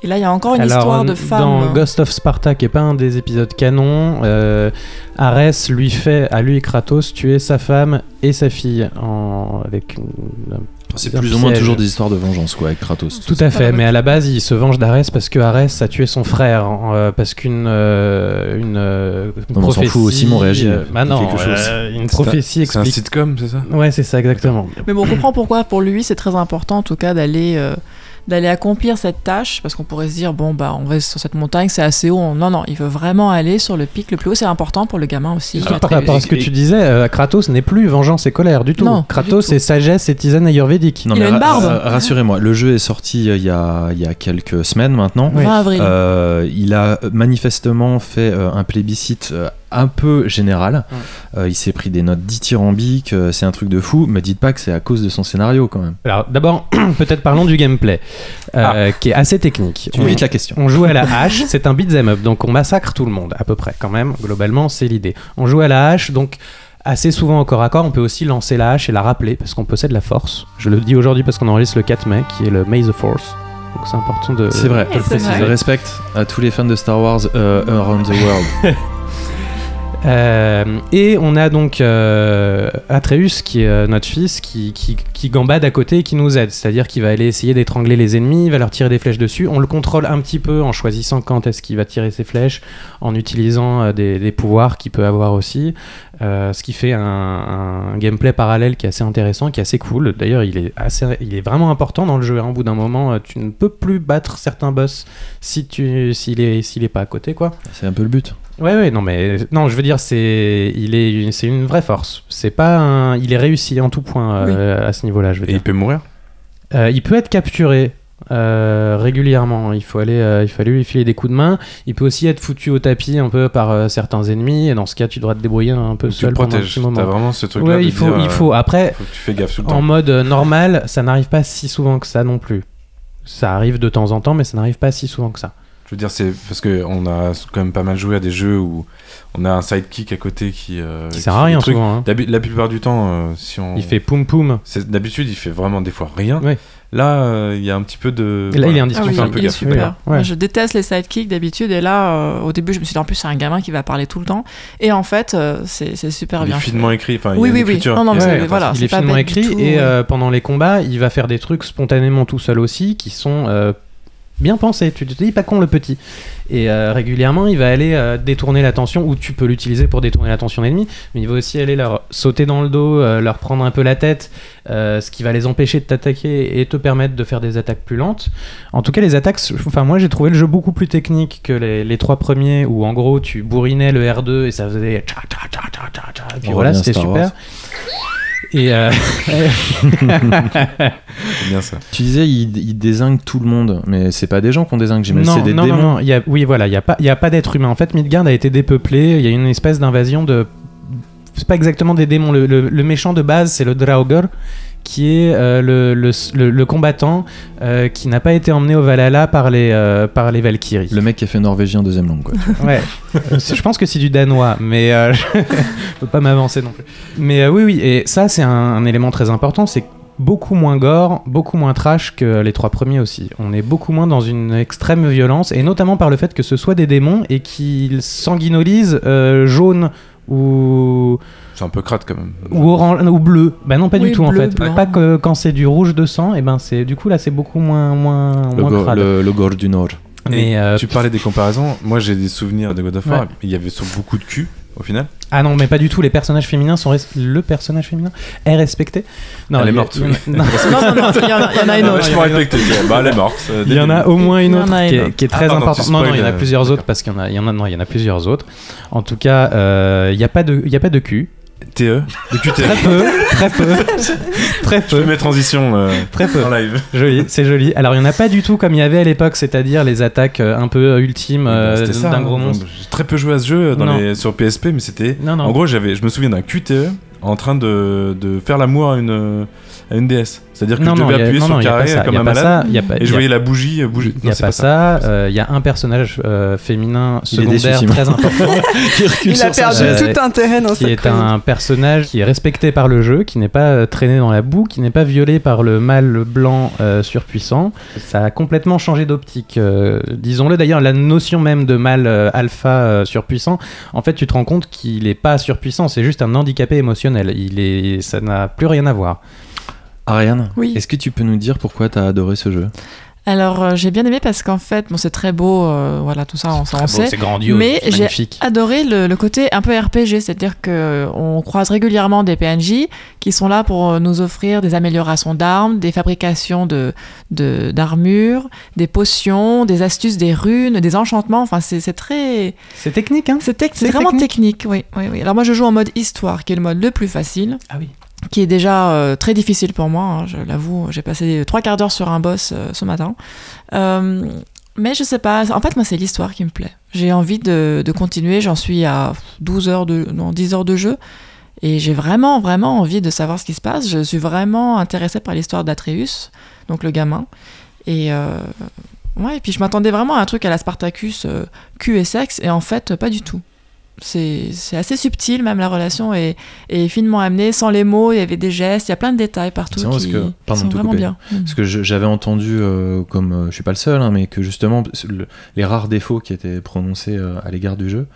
[0.04, 1.40] Et là, il y a encore une Alors, histoire de euh, femme.
[1.42, 4.72] Dans Ghost of Sparta, qui est pas un des épisodes canon, euh,
[5.18, 9.62] Arès lui fait, à lui Kratos, tuer sa femme et sa fille en...
[9.64, 10.58] avec une-
[10.96, 13.20] C'est un plus ou moins toujours des histoires de vengeance quoi avec Kratos.
[13.28, 15.88] Tout à fait, mais à la base, il se venge d'Arès parce que Arès a
[15.88, 19.90] tué son frère, euh, parce qu'une euh, une, euh, une Non, mais on s'en fout,
[20.02, 21.60] prophétie, Simon réagit, euh, bah non, quelque chose.
[21.70, 22.94] euh, une C'est prophétie C'est un explique.
[22.96, 23.62] sitcom, c'est ça?
[23.70, 24.68] Ouais, c'est ça exactement.
[24.88, 27.76] Mais bon, on comprend pourquoi pour lui c'est très important en tout cas d'aller euh,
[28.28, 31.34] d'aller accomplir cette tâche parce qu'on pourrait se dire bon bah on va sur cette
[31.34, 32.34] montagne c'est assez haut.
[32.36, 34.36] Non non, il veut vraiment aller sur le pic le plus haut.
[34.36, 35.60] C'est important pour le gamin aussi.
[35.60, 38.64] Par Très- rapport à ce que tu disais, euh, Kratos n'est plus vengeance et colère
[38.64, 38.86] du tout.
[38.86, 41.06] Non, Kratos c'est sagesse et tisane ayurvédique.
[41.08, 41.64] Non, Il mais a une barbe.
[41.64, 44.94] ra- Rassurez-moi, le jeu est sorti euh, il y a, il y a quelques semaines
[44.94, 45.30] maintenant.
[45.34, 45.82] 20 avril.
[45.84, 50.86] Euh, il a manifestement fait euh, un plébiscite euh, un peu général.
[51.38, 54.06] Euh, il s'est pris des notes dithyrambiques, euh, c'est un truc de fou.
[54.08, 55.96] Me dites pas que c'est à cause de son scénario quand même.
[56.06, 56.68] Alors d'abord,
[56.98, 58.00] peut-être parlons du gameplay,
[58.56, 59.90] euh, qui est assez technique.
[59.94, 60.56] Tu On- évites la question.
[60.60, 63.34] On joue à la hache, c'est un beat'em up, donc on massacre tout le monde,
[63.38, 64.14] à peu près, quand même.
[64.22, 65.16] Globalement, c'est l'idée.
[65.38, 66.38] On joue à la hache, donc
[66.84, 69.36] assez souvent au corps à corps, on peut aussi lancer la hache et la rappeler,
[69.36, 70.48] parce qu'on possède la force.
[70.58, 72.92] Je le dis aujourd'hui parce qu'on enregistre le 4 mai, qui est le May the
[72.92, 73.36] Force.
[73.76, 75.32] Donc c'est important de, C'est vrai, de le c'est préciser.
[75.40, 78.76] Je respecte à tous les fans de Star Wars euh, around the world.
[80.06, 84.74] Euh, et on a donc euh, Atreus, qui est euh, notre fils, qui,
[85.26, 86.52] gambade à côté et qui nous aide.
[86.52, 89.48] C'est-à-dire qu'il va aller essayer d'étrangler les ennemis, il va leur tirer des flèches dessus.
[89.48, 92.62] On le contrôle un petit peu en choisissant quand est-ce qu'il va tirer ses flèches,
[93.00, 95.76] en utilisant des, pouvoirs qu'il peut avoir aussi.
[96.20, 100.14] Ce qui fait un, gameplay parallèle qui est assez intéressant, qui est assez cool.
[100.18, 100.74] D'ailleurs, il est,
[101.22, 102.40] il est vraiment important dans le jeu.
[102.40, 102.48] hein.
[102.50, 105.06] Au bout d'un moment, tu ne peux plus battre certains boss
[105.40, 107.52] si tu s'il est pas à côté, quoi.
[107.74, 108.34] c'est un peu le but.
[108.62, 111.82] Ouais, ouais, non, mais non, je veux dire, c'est, il est, une- c'est une vraie
[111.82, 112.24] force.
[112.30, 115.46] C'est pas, un- il est réussi en tout point euh, à ce niveau-là, je veux
[115.46, 115.58] Et dire.
[115.58, 116.02] il peut mourir?
[116.74, 117.92] Euh, il peut être capturé
[118.30, 119.74] euh, régulièrement.
[119.74, 121.58] Il faut aller, euh, il faut aller lui filer des coups de main.
[121.88, 124.70] Il peut aussi être foutu au tapis un peu par euh, certains ennemis.
[124.70, 126.48] Et dans ce cas, tu devras te débrouiller un peu Donc Tu seul le pendant
[126.48, 126.70] un protèges.
[126.74, 126.96] petit moment.
[126.96, 127.78] T'as vraiment ce truc-là.
[127.78, 128.54] Ouais, il faut, dire, il faut.
[128.54, 129.82] Après, faut que tu fais gaffe tout le en temps.
[129.82, 132.64] mode normal, ça n'arrive pas si souvent que ça non plus.
[133.26, 135.54] Ça arrive de temps en temps, mais ça n'arrive pas si souvent que ça.
[135.92, 138.32] Je veux dire, c'est parce que on a quand même pas mal joué à des
[138.32, 138.86] jeux où
[139.38, 140.80] on a un sidekick à côté qui.
[140.80, 141.98] euh, Qui sert à rien souvent.
[141.98, 142.04] hein.
[142.30, 143.76] La plupart du temps, euh, si on.
[143.76, 144.60] Il fait poum poum.
[144.88, 146.40] D'habitude, il fait vraiment des fois rien.
[146.42, 146.58] Ouais.
[146.94, 148.52] Là, euh, il y a un petit peu de.
[148.54, 148.84] Et là, il est voilà.
[148.84, 149.18] indiscutable.
[149.18, 149.56] Ah oui, un peu il est gaffe.
[149.58, 149.88] super.
[150.06, 150.14] Ouais.
[150.16, 152.98] Moi, je déteste les sidekicks d'habitude et là, euh, au début, je me suis dit
[153.00, 154.46] en plus c'est un gamin qui va parler tout le temps
[154.80, 156.60] et en fait, euh, c'est super Il est bien.
[156.60, 156.70] fait.
[156.72, 157.18] finement écrit.
[157.18, 157.82] Enfin, il y Oui, a oui, oui.
[157.86, 158.14] Non, non,
[158.48, 158.72] voilà.
[158.76, 160.04] il est finement écrit tout, et ouais.
[160.06, 163.74] pendant les combats, il va faire des trucs spontanément tout seul aussi qui sont euh,
[164.42, 164.92] bien pensé.
[164.92, 165.98] Tu te dis pas con le petit.
[166.50, 170.28] Et euh, régulièrement, il va aller euh, détourner l'attention, ou tu peux l'utiliser pour détourner
[170.30, 173.64] l'attention d'ennemis, mais il va aussi aller leur sauter dans le dos, euh, leur prendre
[173.64, 174.32] un peu la tête,
[174.68, 177.96] ce qui va les empêcher de t'attaquer et te permettre de faire des attaques plus
[177.96, 178.30] lentes.
[178.74, 181.54] En tout cas, les attaques, enfin moi j'ai trouvé le jeu beaucoup plus technique que
[181.54, 185.22] les, les trois premiers, où en gros tu bourrinais le R2 et ça faisait tcha
[185.30, 187.12] tcha tcha tcha tcha tcha, et puis On voilà, c'était super.
[187.12, 187.32] Wars.
[188.54, 188.92] Et euh,
[189.72, 191.78] C'est bien ça.
[191.92, 195.04] Tu disais, il, il désingue tout le monde, mais c'est pas des gens qu'on désingue,
[195.04, 195.82] j'imagine, non, c'est des non, non, démons.
[195.94, 197.56] non, il y a, oui, voilà, il y a pas, il y a pas d'être
[197.56, 197.70] humain.
[197.70, 199.18] En fait, Midgard a été dépeuplé.
[199.18, 200.48] Il y a une espèce d'invasion de.
[201.36, 202.32] C'est pas exactement des démons.
[202.32, 204.24] Le, le- le méchant de base, c'est le Draugr,
[204.84, 207.26] qui est euh, le, le, le- le combattant
[207.62, 210.90] euh, qui n'a pas été emmené au Valhalla par les, euh, par les Valkyries.
[210.92, 212.34] Le mec qui a fait norvégien deuxième langue, quoi.
[212.66, 212.82] Ouais,
[213.14, 215.22] je pense que c'est du danois, mais je
[216.00, 216.84] peux pas m'avancer non plus.
[217.18, 219.84] Mais oui, oui, et ça, c'est un, un élément très important, c'est
[220.20, 223.30] beaucoup moins gore, beaucoup moins trash que les trois premiers aussi.
[223.40, 226.58] On est beaucoup moins dans une extrême violence, et notamment par le fait que ce
[226.58, 229.00] soit des démons et qu'ils sanguinolisent
[229.46, 229.90] jaune
[230.28, 231.18] ou,
[231.62, 232.32] C'est un peu crade quand même.
[232.50, 233.54] ou orange ou bleu.
[233.68, 234.56] Bah non, pas du tout en fait.
[234.56, 234.74] blanc.
[234.74, 237.30] Pas que quand c'est du rouge de sang, et ben c'est du coup là c'est
[237.30, 238.98] beaucoup moins moins Le, moins go- crade.
[238.98, 239.90] le, le gore du Nord.
[240.30, 241.78] Mais Et euh, tu parlais des comparaisons.
[241.84, 243.22] Moi, j'ai des souvenirs de God of War.
[243.22, 243.28] Ouais.
[243.44, 245.06] Il y avait sur beaucoup de cul au final.
[245.32, 246.02] Ah non, mais pas du tout.
[246.02, 248.12] Les personnages féminins sont res- le personnage féminin
[248.46, 249.04] est respecté.
[249.50, 250.18] Non, Elle est il y a- morte, il y en a- oui.
[250.28, 250.44] non.
[250.44, 252.10] Non, non, non, il y en a, une Ah, autre.
[252.88, 253.34] Bah, elle est morte.
[253.52, 255.48] euh, Il y en a au moins une autre qui est, qui est Ah, très
[255.48, 255.90] tu importante.
[255.90, 257.36] Non, non, il y en a euh, plusieurs autres parce qu'il y en a, il
[257.36, 258.46] y en a, non, il y en a plusieurs autres.
[258.92, 261.30] En tout cas, euh, il n'y a pas de, il y a pas de cul.
[261.76, 262.02] TE.
[262.32, 262.52] De QTE.
[262.54, 263.66] Très peu, très peu,
[264.64, 266.44] très Je fais peu, mes transitions euh, très peu.
[266.44, 266.82] en live.
[266.94, 267.74] Joli, c'est joli.
[267.76, 269.84] Alors, il n'y en a pas du tout comme il y avait à l'époque, c'est-à-dire
[269.84, 272.10] les attaques euh, un peu euh, ultimes euh, C'était ça.
[272.10, 272.22] d'un hein.
[272.22, 272.66] gros monstre.
[272.78, 275.18] J'ai très peu joué à ce jeu dans les, sur PSP, mais c'était.
[275.22, 275.46] Non, non.
[275.46, 276.90] En gros, j'avais, je me souviens d'un QTE
[277.22, 279.46] en train de, de faire l'amour à une,
[279.90, 280.42] à une DS.
[280.62, 282.02] C'est-à-dire que non, je non, devais a- appuyer non, sur non, le a carré ça,
[282.02, 282.44] comme a un pas malade.
[282.44, 283.84] ça, il y a pas- Et je a- voyais la bougie.
[283.86, 284.14] bouger.
[284.24, 284.98] Il n'y a pas ça.
[285.04, 287.94] euh, Il y a un personnage euh, féminin déçu, secondaire Simon.
[287.94, 288.46] très important
[289.26, 292.72] Il a perdu Euh, tout intérêt dans qui cette est un personnage qui est respecté
[292.72, 295.40] par le jeu, qui n'est pas euh, traîné dans la boue, qui n'est pas violé
[295.40, 297.72] par le mâle blanc euh, surpuissant.
[297.98, 299.58] Ça a complètement changé d'optique.
[299.58, 303.60] euh, Disons-le d'ailleurs, la notion même de mâle euh, alpha euh, surpuissant,
[303.94, 307.34] en fait, tu te rends compte qu'il n'est pas surpuissant, c'est juste un handicapé émotionnel.
[307.36, 309.22] Il est, ça n'a plus rien à voir.
[310.06, 310.74] Ariane, Oui.
[310.76, 312.70] est-ce que tu peux nous dire pourquoi t'as adoré ce jeu?
[313.28, 316.38] Alors, euh, j'ai bien aimé parce qu'en fait, bon, c'est très beau, euh, voilà, tout
[316.38, 317.06] ça, on, on sait.
[317.06, 318.08] c'est grandiose, Mais j'ai
[318.42, 322.88] adoré le, le côté un peu RPG, c'est-à-dire que on croise régulièrement des PNJ
[323.20, 326.94] qui sont là pour euh, nous offrir des améliorations d'armes, des fabrications de
[327.30, 331.44] de- d'armures, des potions, des astuces, des runes, des enchantements.
[331.44, 333.38] Enfin, c'est très, C'est technique, hein?
[333.40, 334.66] C'est tec- vraiment technique.
[334.68, 335.22] Oui, oui, oui.
[335.22, 337.76] Alors moi, je joue en mode histoire, qui est le mode le plus facile, Ah
[337.80, 337.90] oui.
[338.30, 340.04] Qui est déjà euh, très difficile pour moi.
[340.04, 343.16] hein, je l'avoue, j'ai passé trois quarts d'heure sur un boss euh, ce matin.
[343.74, 344.30] Euh,
[344.78, 346.72] mais je sais pas, en fait, moi, c'est l'histoire qui me plaît.
[346.94, 350.98] J'ai envie de, continuer, j'en suis à 12 heures de, non, 10 heures de jeu.
[351.62, 353.88] Et j'ai vraiment, vraiment envie de savoir ce qui se passe.
[353.88, 356.32] Je suis vraiment intéressée par l'histoire d'Atreus,
[356.70, 357.26] donc le gamin.
[357.86, 358.12] Et,
[359.18, 361.28] ouais, puis je m'attendais vraiment à un truc à la Spartacus,
[361.78, 363.42] cul et sexe, et en fait, pas du tout.
[364.04, 366.36] C'est assez subtil, même la relation est,
[366.70, 369.14] est finement amenée, sans les mots, il y avait des gestes, il y a plein
[369.14, 370.98] de détails partout qui, parce que- qui pardon sont de te vraiment couper.
[371.02, 371.18] bien.
[371.32, 371.38] Mm.
[371.42, 374.42] Parce que j'avais entendu, euh, comme euh, je suis pas le seul, hein, mais que
[374.42, 378.08] justement le- les rares défauts qui étaient prononcés euh, à l'égard du jeu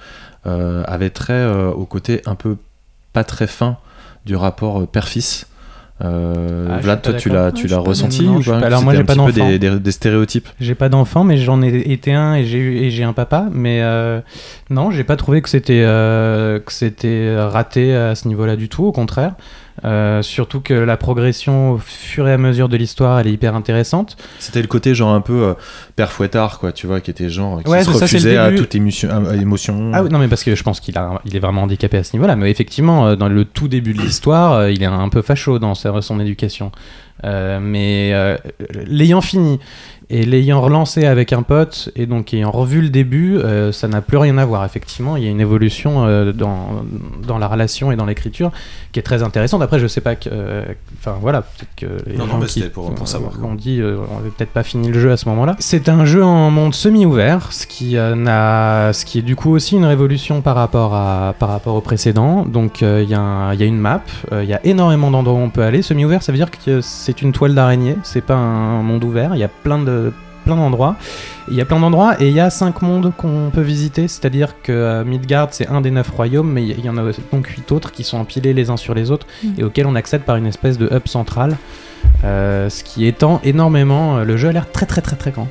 [0.47, 2.57] euh, avaient trait au côté un peu
[3.13, 3.77] pas très fin
[4.25, 5.47] du rapport père-fils.
[6.03, 8.23] Euh, Ah, Vlad, toi, tu l'as, tu ressenti.
[8.25, 9.47] Non, ou pas pas- alors moi, j'ai pas d'enfant.
[9.47, 10.49] des, des- des stéréotypes.
[10.59, 13.47] J'ai pas d'enfant, mais j'en ai été un et j'ai j'ai un papa.
[13.53, 14.19] Mais euh,
[14.69, 18.83] non, j'ai pas trouvé que c'était euh, que c'était raté à ce niveau-là du tout.
[18.83, 19.35] Au contraire,
[19.83, 23.55] Euh, surtout que la progression au fur et à mesure de l'histoire, elle est hyper
[23.55, 24.15] intéressante.
[24.39, 25.53] C'était le côté genre un peu euh,
[25.97, 28.51] père fouettard, quoi, tu vois, qui était genre qui Ouais, se c'est ça, refusait à
[28.53, 29.09] toute émotion.
[29.09, 29.91] à- à émotion.
[29.93, 32.03] Ah oui, non, mais parce que je pense qu'il a, il est vraiment handicapé à
[32.05, 32.35] ce niveau-là.
[32.37, 35.75] Mais effectivement, euh, dans le tout début de l'histoire, il est un peu facho dans
[35.75, 36.71] son éducation.
[37.25, 38.13] Euh, mais
[38.85, 39.59] l'ayant fini
[40.09, 44.01] et l'ayant relancé avec un pote et donc ayant revu le début, euh, ça n'a
[44.01, 44.63] plus rien à voir.
[44.65, 46.83] Effectivement, il y a une évolution euh, dans,
[47.27, 48.51] dans la relation et dans l'écriture
[48.91, 49.61] qui est très intéressante.
[49.61, 50.63] Après, je sais pas que, euh,
[50.99, 53.81] enfin voilà, peut-être que les Non, non, gens mais qui pour- pour savoir, on dit,
[53.83, 55.55] on avait peut-être pas fini le jeu à ce moment-là.
[55.59, 59.75] C'est un jeu en monde semi-ouvert, ce qui n'a, ce qui est du coup aussi
[59.75, 62.45] une révolution par rapport à par rapport au précédent.
[62.45, 64.01] Donc il y, y a une map,
[64.31, 65.81] il y a énormément d'endroits où on peut aller.
[65.81, 69.31] Semi-ouvert, ça veut dire que c'est une toile d'araignée, c'est pas un monde ouvert.
[69.35, 69.94] Il y a plein de
[70.45, 70.95] plein d'endroits.
[71.49, 74.61] Il y a plein d'endroits et il y a cinq mondes qu'on peut visiter, c'est-à-dire
[74.61, 77.71] que euh, Midgard c'est un des neuf royaumes, mais il y en a donc huit
[77.71, 79.47] autres qui sont empilés les uns sur les autres Mm.
[79.57, 81.57] et auxquels on accède par une espèce de hub central,
[82.23, 84.17] euh, ce qui étend énormément.
[84.17, 85.47] euh, Le jeu a l'air très très très très grand.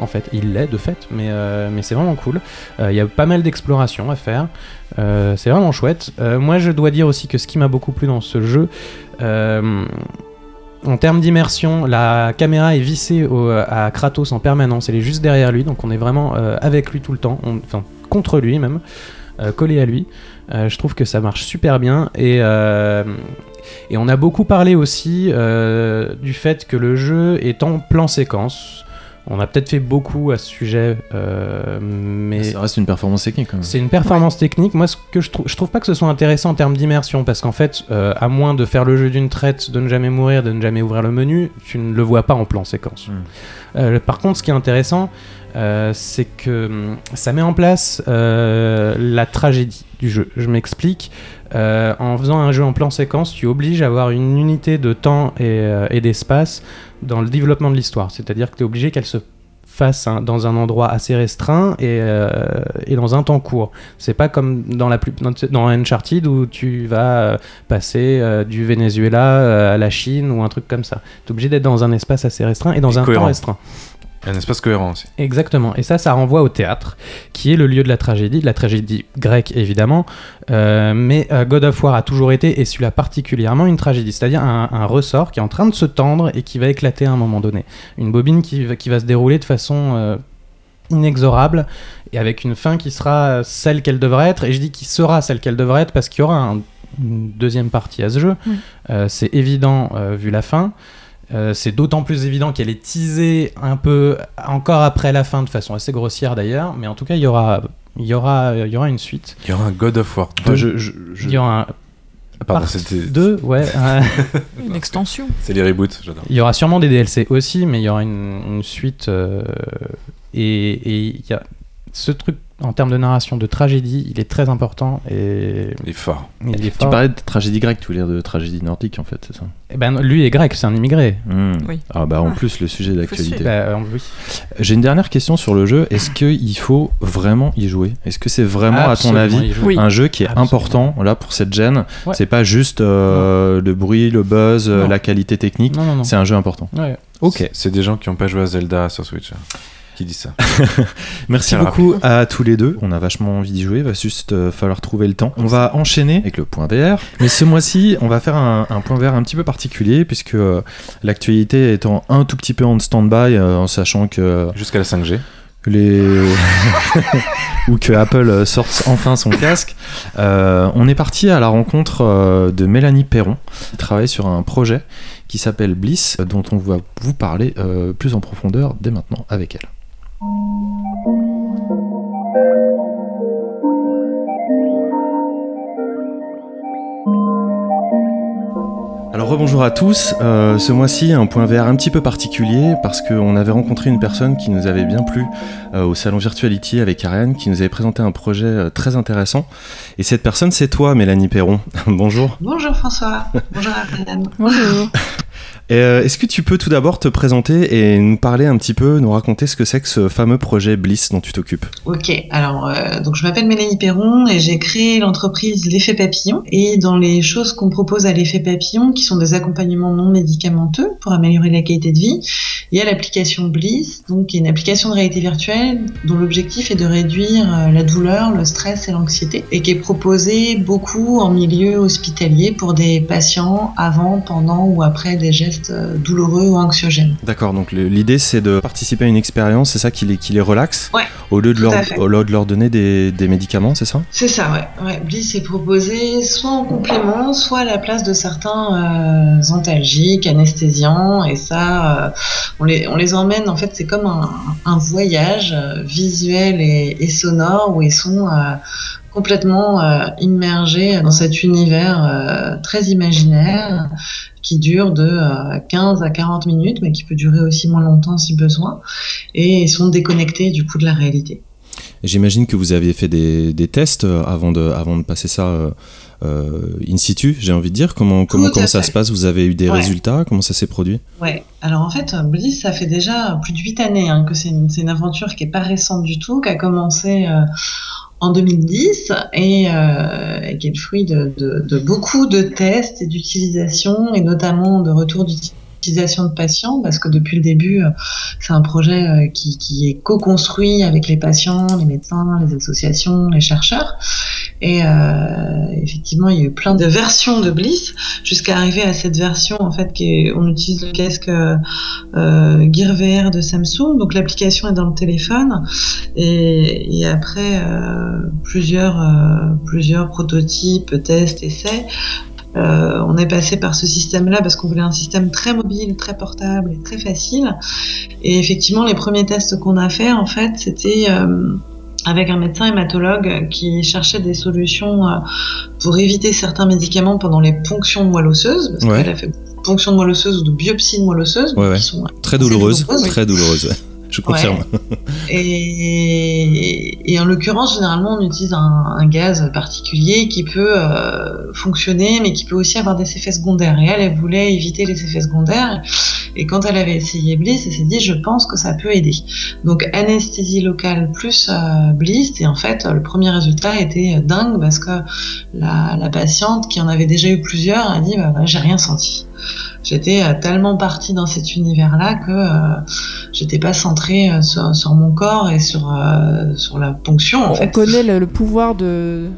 [0.00, 0.28] en fait.
[0.32, 2.40] Il l'est de fait, mais, euh, mais c'est vraiment cool.
[2.80, 4.48] Euh, Il y a pas mal d'exploration à faire.
[4.96, 6.10] C'est vraiment chouette.
[6.18, 8.68] Moi, je dois dire aussi que ce qui m'a beaucoup plu dans ce jeu,
[10.84, 14.88] en termes d'immersion, la caméra est vissée au- à Kratos en permanence.
[14.88, 17.38] Elle est juste derrière lui, donc on est vraiment euh, avec lui tout le temps,
[17.64, 18.80] enfin contre lui même,
[19.40, 20.06] euh, collé à lui.
[20.52, 23.04] Euh, je trouve que ça marche super bien et euh,
[23.90, 28.08] et on a beaucoup parlé aussi euh, du fait que le jeu est en plan
[28.08, 28.84] séquence.
[29.28, 33.48] On a peut-être fait beaucoup à ce sujet, euh, mais Ça reste une performance technique
[33.50, 33.62] quand même.
[33.62, 34.74] c'est une performance technique.
[34.74, 37.22] Moi, ce que je trouve, je trouve pas que ce soit intéressant en termes d'immersion,
[37.22, 40.10] parce qu'en fait, euh, à moins de faire le jeu d'une traite, de ne jamais
[40.10, 43.08] mourir, de ne jamais ouvrir le menu, tu ne le vois pas en plan séquence.
[43.08, 43.12] Mm.
[43.76, 45.10] Euh, par contre, ce qui est intéressant,
[45.54, 50.30] euh, c'est que hum, ça met en place euh, la tragédie du jeu.
[50.36, 51.10] Je m'explique.
[51.54, 55.34] En faisant un jeu en plan séquence, tu obliges à avoir une unité de temps
[55.38, 56.62] et, et d'espace
[57.02, 58.10] dans le développement de l'histoire.
[58.10, 59.18] C'est-à-dire que tu es obligé qu'elle se
[60.06, 62.28] un- dans un endroit assez restreint et, euh,
[62.86, 63.70] et dans un temps court.
[63.98, 65.12] C'est pas comme dans la plus,
[65.50, 67.36] dans, Uncharted où tu vas euh,
[67.68, 71.00] passer euh, du Venezuela à la Chine ou un truc comme ça.
[71.24, 73.22] Tu es obligé d'être dans un espace assez restreint et dans Et un cohérent.
[73.22, 73.56] temps restreint.
[74.26, 75.06] Un espace cohérent aussi.
[75.18, 75.74] Exactement.
[75.74, 76.96] Et ça, ça renvoie au théâtre,
[77.32, 80.06] qui est le lieu de la tragédie, de la tragédie grecque évidemment.
[80.50, 84.12] Euh, mais euh, God of War a toujours été, et celui-là particulièrement, une tragédie.
[84.12, 87.04] C'est-à-dire un, un ressort qui est en train de se tendre et qui va éclater
[87.06, 87.64] à un moment donné.
[87.98, 90.16] Une bobine qui, va- qui va se dérouler de façon euh,
[90.90, 91.66] inexorable
[92.12, 94.44] et avec une fin qui sera celle qu'elle devrait être.
[94.44, 96.60] Et je dis qui sera celle qu'elle devrait être parce qu'il y aura un-
[97.02, 98.36] une deuxième partie à ce jeu.
[98.46, 98.54] Oui.
[98.90, 100.72] Euh, c'est évident euh, vu la fin.
[101.34, 105.48] Euh, c'est d'autant plus évident qu'elle est teasée un peu encore après la fin, de
[105.48, 107.62] façon assez grossière d'ailleurs, mais en tout cas, il y aura,
[107.98, 109.36] il y aura, il y aura une suite.
[109.44, 110.42] Il y aura un God of War 2.
[110.46, 111.66] Moi, je- je- je- Il y aura un
[112.40, 113.64] Ah, Pardon, c'était- 2, ouais.
[113.76, 114.00] euh,
[114.66, 115.28] Une extension.
[115.42, 116.24] c'est les reboots, j'adore.
[116.28, 119.06] il y aura sûrement des DLC aussi, mais il y aura une, une suite.
[119.08, 119.42] euh,
[120.34, 121.42] et et il y a
[121.92, 125.92] ce truc en termes de narration, de tragédie, il est très important et Il est
[125.92, 126.28] fort.
[126.46, 126.90] il est Tu fort.
[126.90, 129.44] parlais de tragédie grecque, tu voulais dire de tragédie nordique en fait, c'est ça?
[129.70, 131.16] Eh ben, lui est grec, c'est un immigré.
[131.26, 131.52] Hmm.
[131.68, 131.80] Oui.
[131.94, 132.34] Ah bah en Ah.
[132.36, 133.42] plus le sujet d'actualité.
[133.42, 134.00] Bah, oui.
[134.60, 135.86] J'ai une dernière question sur le jeu.
[135.90, 137.94] Est-ce qu'il faut vraiment y jouer?
[138.04, 139.52] Est-ce que c'est vraiment à ton avis.
[139.62, 139.78] Oui.
[139.78, 140.44] un jeu qui est Absolument.
[140.44, 141.84] important là pour cette gêne?
[142.06, 142.14] Ouais.
[142.14, 144.88] C'est pas juste euh, le bruit, le buzz, euh, Non.
[144.88, 145.74] la qualité technique.
[145.76, 146.04] Non, non, non.
[146.04, 146.68] C'est un jeu important.
[146.76, 146.96] Ouais.
[147.20, 147.36] Ok.
[147.38, 149.32] C'est- C'est des gens qui n'ont pas joué à Zelda sur Switch.
[149.32, 149.36] hein,
[150.02, 150.34] qui disent ça.
[151.28, 152.76] Merci beaucoup à tous les deux.
[152.82, 153.82] On a vachement envie d'y jouer.
[153.82, 155.32] Va juste euh, falloir trouver le temps.
[155.36, 157.00] On va enchaîner avec le point VR.
[157.20, 160.34] Mais ce mois-ci, on va faire un, un point VR un petit peu particulier puisque
[160.34, 160.62] euh,
[161.02, 165.18] l'actualité étant un tout petit peu en stand-by, euh, en sachant que Jusqu'à la 5G.
[165.66, 166.02] les
[167.68, 169.76] ou que Apple sorte enfin son casque.
[170.18, 173.36] Euh, on est parti à la rencontre de Mélanie Perron,
[173.70, 174.82] qui travaille sur un projet
[175.32, 179.54] qui s'appelle Bliss, dont on va vous parler euh, plus en profondeur dès maintenant avec
[179.54, 179.66] elle.
[180.24, 180.30] Alors
[189.28, 193.34] rebonjour à tous, Euh, ce mois-ci un point VR un petit peu particulier parce qu'on
[193.34, 195.24] avait rencontré une personne qui nous avait bien plu
[195.74, 199.48] euh, au salon Virtuality avec Ariane, qui nous avait présenté un projet euh, très intéressant.
[199.98, 201.58] Et cette personne c'est toi Mélanie Perron,
[201.88, 202.38] bonjour.
[202.40, 204.28] Bonjour François, bonjour Ariane.
[204.38, 204.88] Bonjour.
[205.70, 208.98] Euh, Est-ce que tu peux tout d'abord te présenter et nous parler un petit peu,
[208.98, 211.66] nous raconter ce que c'est que ce fameux projet Bliss dont tu t'occupes?
[211.84, 216.42] Ok, alors euh, donc je m'appelle Mélanie Perron et j'ai créé l'entreprise L'effet papillon.
[216.50, 220.88] Et dans les choses qu'on propose à l'effet papillon, qui sont des accompagnements non médicamenteux
[221.00, 222.20] pour améliorer la qualité de vie,
[222.70, 226.70] il y a l'application Bliss, donc qui est une application de réalité virtuelle dont l'objectif
[226.70, 231.20] est de réduire euh, la douleur, le stress et l'anxiété, et qui est proposée beaucoup
[231.20, 236.56] en milieu hospitalier pour des patients avant, pendant ou après des gestes euh, douloureux ou
[236.56, 237.16] anxiogènes.
[237.22, 240.40] D'accord, donc l'idée c'est de participer à une expérience, c'est ça qui les, qui les
[240.42, 243.86] relaxe Ouais, au lieu de, leur, au lieu de leur donner des, des médicaments, c'est
[243.86, 244.02] ça?
[244.10, 244.66] C'est ça, ouais.
[244.84, 245.00] ouais.
[245.04, 251.24] Bliss est proposé soit en complément, soit à la place de certains euh, antalgiques, anesthésiants,
[251.24, 252.10] et ça, euh,
[252.60, 254.28] on, les, on les emmène, en fait, c'est comme un,
[254.64, 258.54] un voyage euh, visuel et, et sonore où ils sont euh,
[259.10, 263.88] complètement euh, immergés dans cet univers euh, très imaginaire
[264.42, 268.18] qui dure de euh, 15 à 40 minutes, mais qui peut durer aussi moins longtemps
[268.18, 268.80] si besoin,
[269.34, 271.42] et sont déconnectés du coup de la réalité.
[272.04, 275.46] J'imagine que vous aviez fait des, des tests euh, avant de, avant de passer ça
[275.46, 275.70] euh,
[276.24, 277.94] euh, in situ, j'ai envie de dire.
[277.94, 278.86] Comment, comment, comment ça fait.
[278.88, 279.10] se passe?
[279.10, 279.78] Vous avez eu des Ouais.
[279.78, 280.24] résultats?
[280.28, 281.00] Comment ça s'est produit?
[281.20, 284.48] Ouais, alors en fait, Bliss, ça fait déjà plus de huit années hein, que c'est
[284.50, 287.40] une, une aventure qui est pas récente du tout, qui a commencé euh,
[288.22, 294.14] en 2010 et, euh, et qui est le fruit de, beaucoup de tests et d'utilisation
[294.14, 295.26] et notamment de retours
[295.78, 297.90] utilisation de patients parce que depuis le début, euh,
[298.38, 303.40] c'est un projet euh, qui est co-construit avec les patients, les médecins, les associations, les
[303.40, 303.98] chercheurs.
[304.62, 308.94] Et euh, effectivement, il y a eu plein de versions de Bliss jusqu'à arriver à
[308.94, 313.98] cette version en fait qui est, on utilise le casque euh, Gear VR de Samsung.
[313.98, 315.64] Donc l'application est dans le téléphone
[316.14, 321.86] et, après euh, plusieurs euh, plusieurs prototypes, tests, essais.
[322.54, 326.16] Euh, on est passé par ce système-là parce qu'on voulait un système très mobile, très
[326.16, 327.56] portable et très facile.
[328.22, 331.56] Et effectivement, les premiers tests qu'on a fait, en fait, c'était euh,
[332.04, 335.16] avec un médecin hématologue qui cherchait des solutions euh,
[335.80, 339.02] pour éviter certains médicaments pendant les ponctions de moelle osseuse, parce Ouais.
[339.04, 341.68] qu'elle a fait de ponctions de moelle osseuse ou de biopsies de moelle osseuse, Ouais,
[341.68, 341.76] ouais.
[341.76, 343.66] qui sont Très douloureuses, très douloureuse.
[343.66, 343.76] ouais.
[344.10, 344.58] Je confirme.
[345.30, 352.20] Et, et en l'occurrence, généralement, on utilise un, un gaz particulier qui peut euh, fonctionner,
[352.22, 353.78] mais qui peut aussi avoir des effets secondaires.
[353.78, 355.80] Et elle, elle voulait éviter les effets secondaires.
[356.36, 359.14] Et quand elle avait essayé Bliss, elle s'est dit, je pense que ça peut aider.
[359.64, 362.40] Donc anesthésie locale plus euh, Bliss.
[362.40, 364.90] Et en fait, le premier résultat était dingue parce que
[365.54, 368.78] la, la patiente, qui en avait déjà eu plusieurs, a dit, bah, bah, j'ai rien
[368.78, 369.26] senti.
[369.82, 372.80] J'étais euh, tellement partie dans cet univers-là que euh,
[373.32, 377.44] j'étais pas centrée euh, sur, sur mon corps et sur, euh, sur la ponction.
[377.44, 377.70] En On fait.
[377.72, 379.28] connaît le, le pouvoir de,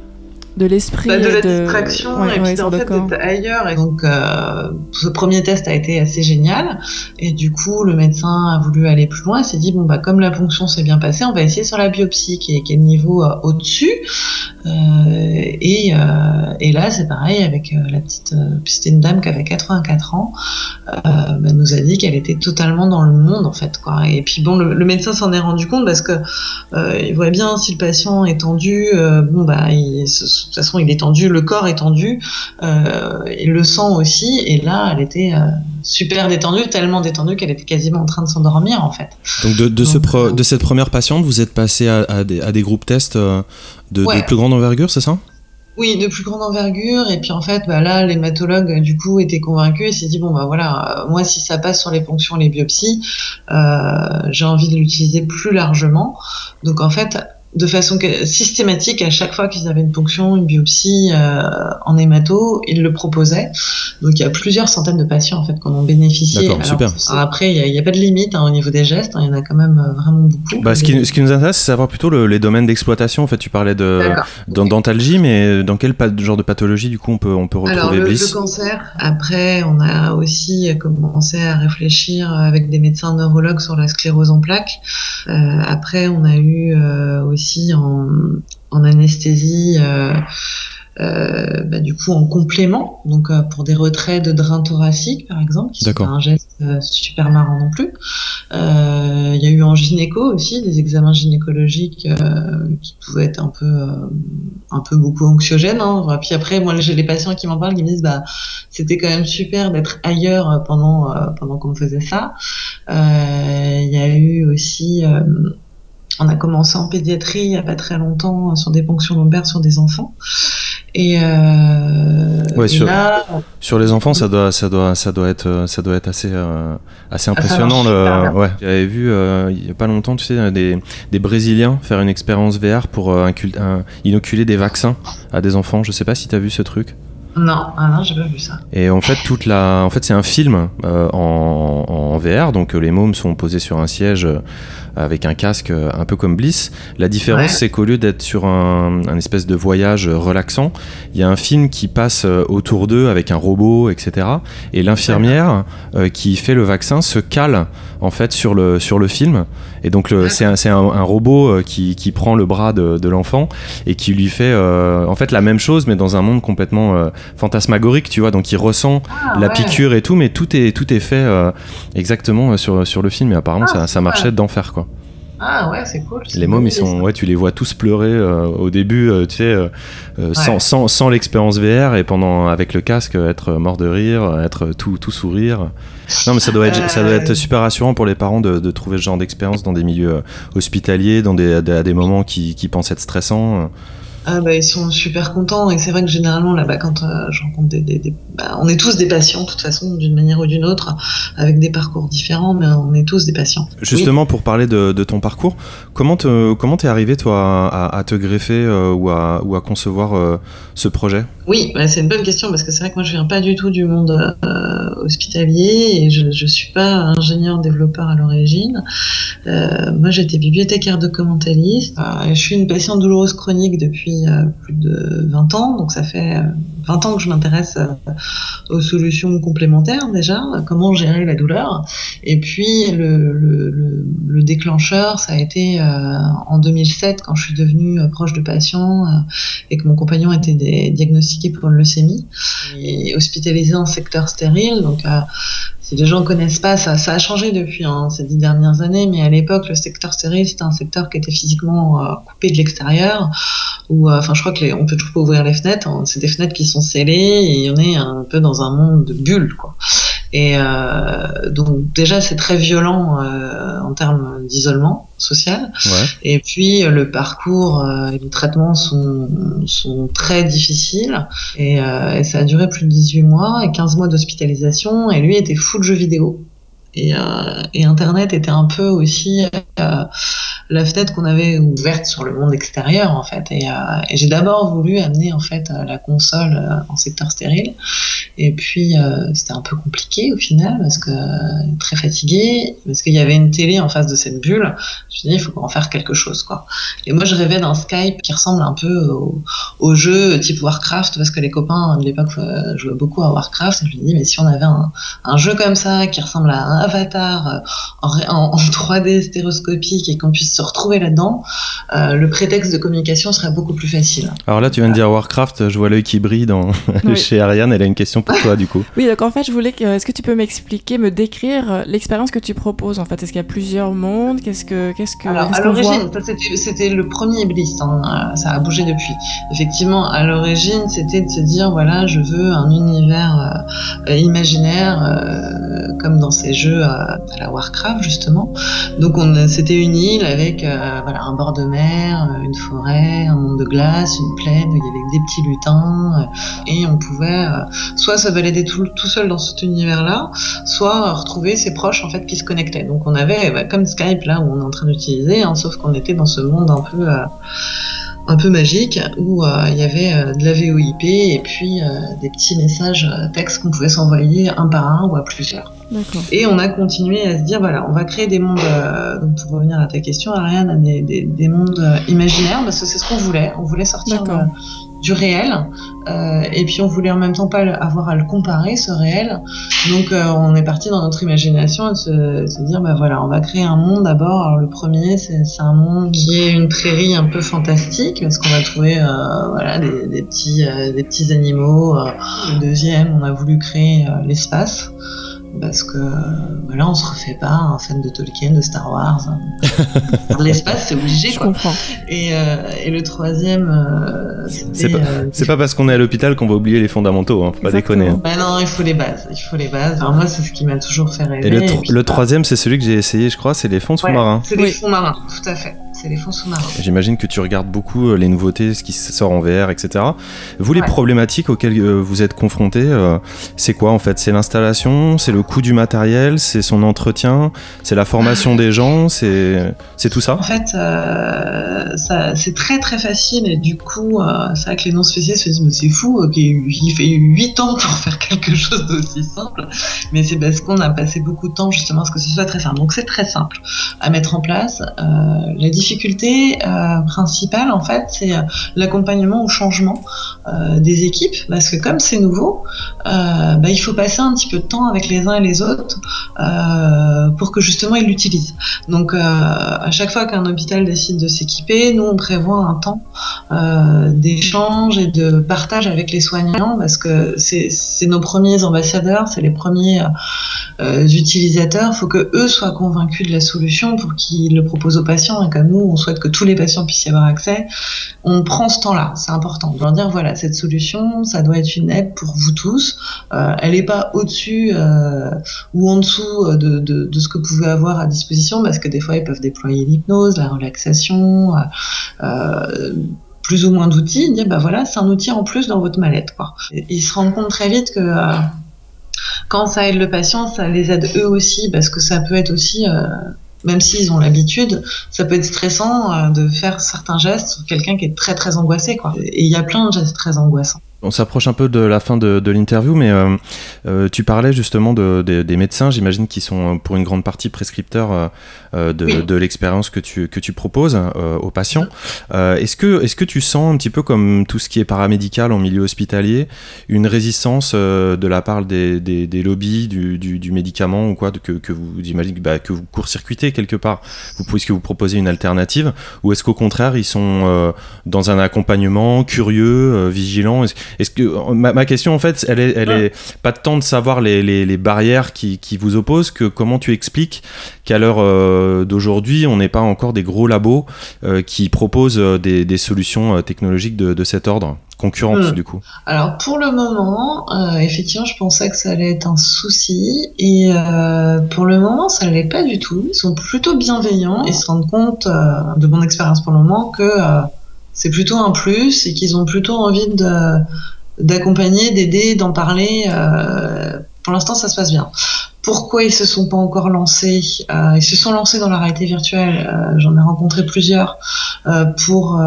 [0.56, 1.08] de l'esprit.
[1.08, 5.42] Bah, de la distraction Ouais, et puis en fait ailleurs et donc euh, ce premier
[5.42, 6.78] test a été assez génial
[7.18, 9.98] et du coup le médecin a voulu aller plus loin et s'est dit bon bah
[9.98, 12.74] comme la ponction s'est bien passée on va essayer sur la biopsie qui est, qui
[12.74, 13.90] est le niveau euh, au-dessus
[14.66, 14.70] Euh,
[15.60, 15.92] et,
[16.60, 18.34] et là c'est pareil avec la petite
[18.64, 20.32] c'était une dame qui avait 84 ans
[20.86, 24.42] bah, nous a dit qu'elle était totalement dans le monde en fait quoi et puis
[24.42, 26.12] bon le, le médecin s'en est rendu compte parce que
[26.74, 28.86] il voit bien si le patient est tendu,
[29.30, 30.06] bon bah il,
[30.44, 32.20] de toute façon il est tendu, le corps est tendu,
[32.62, 35.48] euh, il le sent aussi, et là elle était euh,
[35.82, 39.10] super détendue, tellement détendue qu'elle était quasiment en train de s'endormir en fait.
[39.42, 42.24] Donc de, de, ce pro- euh, de cette première patiente, vous êtes passé à, à
[42.24, 45.18] des, à des groupes tests de, plus grande envergure, c'est ça?
[45.76, 49.40] Oui, de plus grande envergure, et puis en fait bah là l'hématologue du coup était
[49.40, 52.48] convaincu et s'est dit bon bah voilà, moi si ça passe sur les ponctions, les
[52.48, 53.02] biopsies,
[53.50, 56.16] euh, j'ai envie de l'utiliser plus largement,
[56.62, 57.18] donc en fait
[57.54, 61.42] de façon que- systématique, à chaque fois qu'ils avaient une ponction, une biopsie euh,
[61.86, 63.50] en hémato, ils le proposaient.
[64.02, 66.42] Donc il y a plusieurs centaines de patients en fait qui en ont bénéficié.
[66.42, 66.92] D'accord, Alors, super.
[67.10, 69.26] alors après, il n'y a, pas de limite hein, au niveau des gestes, hein, il
[69.26, 70.62] y en a quand même euh, vraiment beaucoup.
[70.62, 73.22] bah, ce, qui, ce qui nous intéresse, c'est savoir plutôt le- les domaines d'exploitation.
[73.22, 74.24] En fait, tu parlais de D'accord.
[74.48, 77.80] d'an- dentalgie, mais dans quel genre de pathologie, du coup, on peut, on peut retrouver
[77.80, 78.28] Alors le, Bliss?
[78.34, 78.92] le cancer.
[78.98, 84.40] Après, on a aussi commencé à réfléchir avec des médecins neurologues sur la sclérose en
[84.40, 84.80] plaques.
[85.28, 85.32] Euh,
[85.66, 88.08] après, on a eu euh, aussi en,
[88.70, 89.76] en anesthésie.
[89.78, 90.14] Euh,
[91.00, 95.40] euh, bah, du coup en complément, donc euh, pour des retraits de drain thoracique par
[95.40, 97.92] exemple, qui sont un geste euh, super marrant non plus.
[98.52, 102.06] Il y a eu en gynéco aussi des examens gynécologiques
[102.80, 103.88] qui pouvaient être un peu
[104.70, 105.80] un peu beaucoup anxiogènes.
[105.80, 106.06] Hein.
[106.20, 108.22] Puis après, moi j'ai les patients qui m'en parlent, qui me disent bah
[108.70, 112.34] c'était quand même super d'être ailleurs pendant pendant qu'on faisait ça.
[112.88, 115.02] Il y a eu aussi
[116.20, 119.14] on a commencé en pédiatrie il n'y a pas très longtemps euh, sur des ponctions
[119.16, 120.14] lombaires sur des enfants.
[120.96, 123.24] Et, euh, Ouais, et sur- là,
[123.58, 126.30] Sur les enfants, ça doit, ça doit, ça doit être, euh, ça doit être assez,
[126.32, 126.76] euh,
[127.10, 127.82] assez ça impressionnant.
[127.82, 128.50] le, ouais.
[128.60, 130.78] J'avais vu euh, il y a pas longtemps, tu sais, des,
[131.10, 133.12] des Brésiliens faire une expérience VR pour
[134.04, 134.96] inoculer des vaccins
[135.32, 135.82] à des enfants.
[135.82, 136.94] Je sais pas si tu as vu ce truc.
[137.36, 138.60] non, ah non, j'ai pas vu ça.
[138.72, 142.74] Et en fait, toute la, en fait, c'est un film euh, en, en VR, donc
[142.74, 144.28] les mômes sont posés sur un siège
[144.96, 146.70] avec un casque, euh, un peu comme Bliss.
[146.98, 147.48] La différence, Ouais.
[147.48, 150.72] c'est qu'au lieu d'être sur un, un espèce de voyage euh, relaxant,
[151.14, 154.26] il y a un film qui passe euh, autour d'eux avec un robot, etc.
[154.72, 155.64] Et l'infirmière
[155.94, 157.66] euh, qui fait le vaccin se cale
[158.00, 159.44] en fait sur le sur le film.
[159.84, 162.72] Et donc le- c'est un, c'est un, un robot euh, qui, qui prend le bras
[162.72, 163.48] de, de l'enfant
[163.86, 166.96] et qui lui fait euh, en fait la même chose, mais dans un monde complètement
[166.96, 168.30] euh, fantasmagorique, tu vois.
[168.30, 169.52] Donc il ressent Ah, la ouais.
[169.52, 171.24] piqûre et tout, mais tout est, tout est fait
[171.94, 173.32] exactement sur, sur le film.
[173.32, 174.86] Et apparemment, Ah, ça, ça marchait d'enfer, quoi.
[175.46, 176.22] Ah ouais, c'est cool.
[176.34, 179.36] Les mômes, ils sont, ouais, tu les vois tous pleurer euh, au début, euh, tu
[179.36, 179.68] sais, euh,
[180.32, 184.72] sans, sans, sans l'expérience VR et pendant, avec le casque, être mort de rire, être
[184.72, 185.70] tout, tout sourire.
[186.26, 188.70] Non, mais ça doit être, ça doit être super rassurant pour les parents de, de
[188.70, 190.22] trouver ce genre d'expérience dans des milieux
[190.54, 193.70] hospitaliers, dans des- à des moments qui, qui pensent être stressants.
[194.26, 197.42] Ah bah, ils sont super contents et c'est vrai que généralement là-bas quand euh, je
[197.42, 200.38] rencontre des, des- des- bah, on est tous des patients de toute façon d'une manière
[200.40, 200.96] ou d'une autre
[201.36, 203.68] avec des parcours différents mais on est tous des patients.
[203.82, 205.56] Justement, pour parler de, de ton parcours,
[205.92, 209.60] comment te, comment t'es arrivé toi à, à te greffer euh, ou, à, ou à
[209.60, 210.38] concevoir euh,
[210.74, 211.24] ce projet?
[211.46, 213.40] Oui, bah, c'est une bonne question parce que c'est vrai que moi je viens pas
[213.42, 214.36] du tout du monde
[214.96, 218.82] hospitalier et je, je suis pas ingénieur développeur à l'origine.
[219.46, 221.98] Moi j'étais bibliothécaire documentaliste.
[221.98, 226.02] Euh, je suis une patiente douloureuse chronique depuis euh, plus de 20 ans, donc ça
[226.02, 226.42] fait euh,
[226.86, 227.86] 20 ans que je m'intéresse euh,
[228.70, 231.84] aux solutions complémentaires déjà, euh, comment gérer la douleur.
[232.22, 237.46] Et puis le, le, le, le déclencheur, ça a été euh, en 2007 quand je
[237.46, 239.10] suis devenue euh, proche de patients euh,
[239.70, 242.26] et que mon compagnon était dé- diagnostiqué pour une leucémie
[242.78, 244.80] et hospitalisé en secteur stérile.
[244.82, 245.20] Donc, euh,
[245.94, 249.22] les gens connaissent pas, ça, ça a changé depuis hein, ces dix dernières années, mais
[249.22, 253.30] à l'époque, le secteur stérile, c'était un secteur qui était physiquement euh, coupé de l'extérieur.
[253.88, 255.88] Où, euh, enfin, je crois que les, on peut toujours pas ouvrir les fenêtres.
[255.88, 256.02] hein.
[256.06, 259.12] c'est des fenêtres qui sont scellées et on est un peu dans un monde de
[259.12, 259.76] bulles, quoi.
[260.34, 265.70] Et euh, donc déjà, c'est très violent euh, en termes d'isolement social.
[265.86, 266.06] Ouais.
[266.24, 269.28] Et puis le parcours euh, et les traitements sont,
[269.66, 271.28] sont très difficiles.
[271.56, 275.08] Et, euh, et ça a duré plus de 18 mois et 15 mois d'hospitalisation.
[275.12, 276.44] Et lui était fou de jeux vidéo.
[276.96, 277.18] Et, euh,
[277.72, 279.44] et Internet était un peu aussi
[279.80, 280.04] euh,
[280.70, 283.44] la fenêtre qu'on avait ouverte sur le monde extérieur en fait.
[283.50, 283.72] Et, euh,
[284.12, 287.74] j'ai d'abord voulu amener en fait la console en secteur stérile.
[288.38, 288.94] Et puis
[289.32, 291.10] c'était un peu compliqué au final parce que
[291.78, 294.74] très fatigué, parce qu'il y avait une télé en face de cette bulle.
[295.10, 296.66] Je me suis dit il faut en faire quelque chose quoi.
[297.06, 299.08] Et moi je rêvais d'un Skype qui ressemble un peu
[299.78, 302.30] au, jeu type Warcraft parce que les copains de l'époque
[302.76, 303.82] jouaient beaucoup à Warcraft.
[303.82, 304.92] Et je me dis mais si on avait un,
[305.24, 307.58] un jeu comme ça qui ressemble à avatar euh,
[308.02, 311.42] en, ré- en- en 3D stéréoscopique et qu'on puisse se retrouver là-dedans,
[311.96, 314.30] euh, le prétexte de communication serait beaucoup plus facile.
[314.46, 316.70] Alors là, tu viens de dire Warcraft, je vois l'œil qui brille dans...
[317.04, 317.16] Oui.
[317.16, 318.82] chez Ariane, elle a une question pour toi du coup.
[318.96, 319.84] Oui, donc en fait, je voulais que.
[319.84, 323.22] Est-ce que tu peux m'expliquer, me décrire euh, l'expérience que tu proposes en fait?
[323.22, 324.40] Est-ce qu'il y a plusieurs mondes?
[324.40, 324.92] Qu'est-ce que.
[324.96, 325.28] Qu'est-ce que.
[325.28, 329.12] Alors, à l'origine, ça, c'était le premier Bliss, hein, ça a bougé depuis.
[329.52, 333.64] Effectivement, à l'origine, c'était de se dire, voilà, je veux un univers
[334.08, 338.52] euh, imaginaire, euh, comme dans ces jeux à la Warcraft, justement.
[338.98, 343.26] Donc, on, c'était une île avec euh, voilà, un bord de mer, euh, une forêt,
[343.26, 346.98] un monde de glace, une plaine, il y avait des petits lutins, euh, et on
[346.98, 347.46] pouvait
[347.96, 350.30] soit se balader tout, seul dans cet univers-là,
[350.64, 352.84] soit retrouver ses proches en fait qui se connectaient.
[352.84, 355.76] Donc on avait bah, comme Skype là où on est en train d'utiliser, hein, sauf
[355.76, 357.06] qu'on était dans ce monde un peu
[358.26, 361.80] un peu magique où il y avait de la VoIP et puis
[362.22, 365.73] des petits messages textes qu'on pouvait s'envoyer un par un ou à plusieurs.
[366.32, 369.36] Et on a continué à se dire, voilà, on va créer des mondes, euh, donc
[369.40, 372.98] pour revenir à ta question, Ariane, des, des, des mondes euh, imaginaires, parce que c'est
[372.98, 373.52] ce qu'on voulait.
[373.58, 374.44] On voulait sortir euh,
[375.02, 375.52] du réel,
[376.08, 379.40] euh, et puis on voulait en même temps pas avoir à le comparer, ce réel.
[379.90, 383.28] Donc euh, on est parti dans notre imagination et se, se dire, bah voilà, on
[383.28, 384.46] va créer un monde d'abord.
[384.46, 388.48] Alors le premier, c'est un monde qui est une prairie un peu fantastique, parce qu'on
[388.48, 388.96] va trouver
[389.52, 390.64] voilà, des, des petits,
[390.94, 391.96] des petits animaux.
[391.96, 394.90] Le deuxième, on a voulu créer l'espace
[395.60, 395.98] parce que
[396.66, 399.28] voilà, on se refait pas un fan de Tolkien, de Star Wars.
[400.40, 401.30] L'espace, c'est obligé.
[401.30, 401.48] Je Quoi.
[401.48, 401.72] comprends.
[402.08, 404.98] Et, euh, et le troisième, euh, C'est c'était.
[404.98, 407.52] pas- euh, C'est pas parce qu'on est à l'hôpital qu'on va oublier les fondamentaux, hein,
[407.54, 408.08] faut pas déconner.
[408.08, 408.20] hein.
[408.22, 409.28] bah non, il faut les bases.
[409.30, 409.98] Il faut les bases.
[410.00, 411.46] Alors moi, c'est ce qui m'a toujours fait rêver.
[411.46, 413.68] Et le, et tro- puis, le troisième, c'est celui que j'ai essayé, je crois, c'est
[413.68, 414.42] les fonds ouais, sous-marins.
[414.44, 414.70] C'est les Oui.
[414.72, 415.76] fonds marins, tout à fait.
[415.94, 416.60] C'est les fonds sous-marins.
[416.80, 420.04] J'imagine que tu regardes beaucoup euh, les nouveautés, ce qui sort en VR, etc.
[420.58, 423.18] Vous, les problématiques auxquelles euh, vous êtes confrontés, euh,
[423.56, 424.18] c'est quoi en fait?
[424.18, 427.52] C'est l'installation, c'est le coût du matériel, c'est son entretien,
[427.84, 429.74] c'est la formation des gens, c'est
[430.10, 430.34] tout ça?
[430.34, 431.92] En fait, euh,
[432.34, 435.60] c'est très très facile et du coup, euh, c'est vrai que les non-spécialistes se disent
[435.60, 439.68] mais c'est fou, il fait 8 ans pour faire quelque chose d'aussi simple,
[440.12, 442.46] mais c'est parce qu'on a passé beaucoup de temps justement à ce que ce soit
[442.46, 442.76] très simple.
[442.76, 443.60] Donc c'est très simple
[444.00, 444.82] à mettre en place.
[444.98, 445.04] Euh,
[445.56, 448.42] la difficulté euh, principale en fait, c'est euh,
[448.74, 450.02] l'accompagnement au changement
[450.46, 452.64] euh, des équipes parce que comme c'est nouveau,
[453.06, 455.62] euh, bah, il faut passer un petit peu de temps avec les uns et les
[455.62, 456.02] autres
[456.38, 458.54] euh, pour que justement ils l'utilisent.
[458.88, 463.00] Donc à chaque fois qu'un hôpital décide de s'équiper, nous on prévoit un temps
[464.12, 469.50] d'échange et de partage avec les soignants parce que c'est nos premiers ambassadeurs, c'est les
[469.50, 470.02] premiers
[470.78, 471.92] utilisateurs.
[471.94, 475.42] Il faut que eux soient convaincus de la solution pour qu'ils le proposent aux patients
[475.46, 477.66] et comme nous on souhaite que tous les patients puissent y avoir accès,
[478.24, 479.70] on prend ce temps-là, c'est important.
[479.70, 482.98] De leur dire voilà cette solution, ça doit être une aide pour vous tous.
[483.32, 485.30] Euh, elle n'est pas au-dessus euh,
[485.72, 489.00] ou en dessous euh, de, ce que vous pouvez avoir à disposition parce que des
[489.00, 491.54] fois ils peuvent déployer l'hypnose, la relaxation.
[493.42, 496.34] plus ou moins d'outils, dire bah voilà, c'est un outil en plus dans votre mallette.
[496.88, 498.12] Ils se rendent compte très vite que
[499.48, 502.50] quand ça aide le patient, ça les aide eux aussi, parce que ça peut être
[502.50, 502.86] aussi,
[503.64, 507.96] même s'ils ont l'habitude, ça peut être stressant euh, de faire certains gestes sur quelqu'un
[507.96, 508.96] qui est très très angoissé.
[508.96, 509.14] Quoi.
[509.22, 510.80] Et il y a plein de gestes très angoissants.
[511.04, 513.36] On s'approche un peu de la fin de, de l'interview, mais euh,
[513.86, 517.22] euh, tu parlais justement de, de- des médecins, j'imagine, qui sont euh, pour une grande
[517.22, 518.30] partie prescripteurs
[518.74, 519.22] euh, de, Oui.
[519.22, 520.98] de l'expérience que tu, que tu proposes
[521.40, 521.86] aux patients.
[522.32, 525.52] Est-ce, que, est-ce que tu sens un petit peu comme tout ce qui est paramédical
[525.52, 526.48] en milieu hospitalier,
[526.88, 531.30] une résistance de la part des, des, des lobbies du, du, du médicament ou quoi,
[531.30, 534.00] que, que vous, j'imagine bah, que vous court-circuitez quelque part,
[534.38, 535.92] vous, puisque vous proposez une alternative,
[536.22, 537.74] ou est-ce qu'au contraire, ils sont
[538.06, 540.64] dans un accompagnement curieux, vigilant?
[540.98, 544.20] Est-ce, que ma, ma question en fait, elle est, elle est pas tant de savoir
[544.20, 547.42] les, les, les barrières qui, qui vous opposent que comment tu expliques
[547.84, 550.86] qu'à l'heure euh, d'aujourd'hui, on n'est pas encore des gros labos
[551.24, 555.50] euh, qui proposent euh, des, des solutions technologiques de, de cet ordre, concurrentes Hmm.
[555.52, 555.80] du coup?
[556.06, 560.70] Alors pour le moment, euh, effectivement, je pensais que ça allait être un souci et
[560.72, 563.04] euh, pour le moment, ça ne l'est pas du tout.
[563.08, 566.90] Ils sont plutôt bienveillants et se rendent compte euh, de mon expérience pour le moment
[566.90, 567.02] que
[567.94, 570.06] c'est plutôt un plus et qu'ils ont plutôt envie
[571.18, 573.04] d'accompagner, d'aider, d'en parler.
[573.08, 575.08] euh, pour l'instant, ça se passe bien.
[575.62, 579.06] Pourquoi ils se sont pas encore lancés Euh, Ils se sont lancés dans la réalité
[579.06, 579.70] virtuelle.
[579.72, 581.18] euh, J'en ai rencontré plusieurs
[582.04, 582.38] pour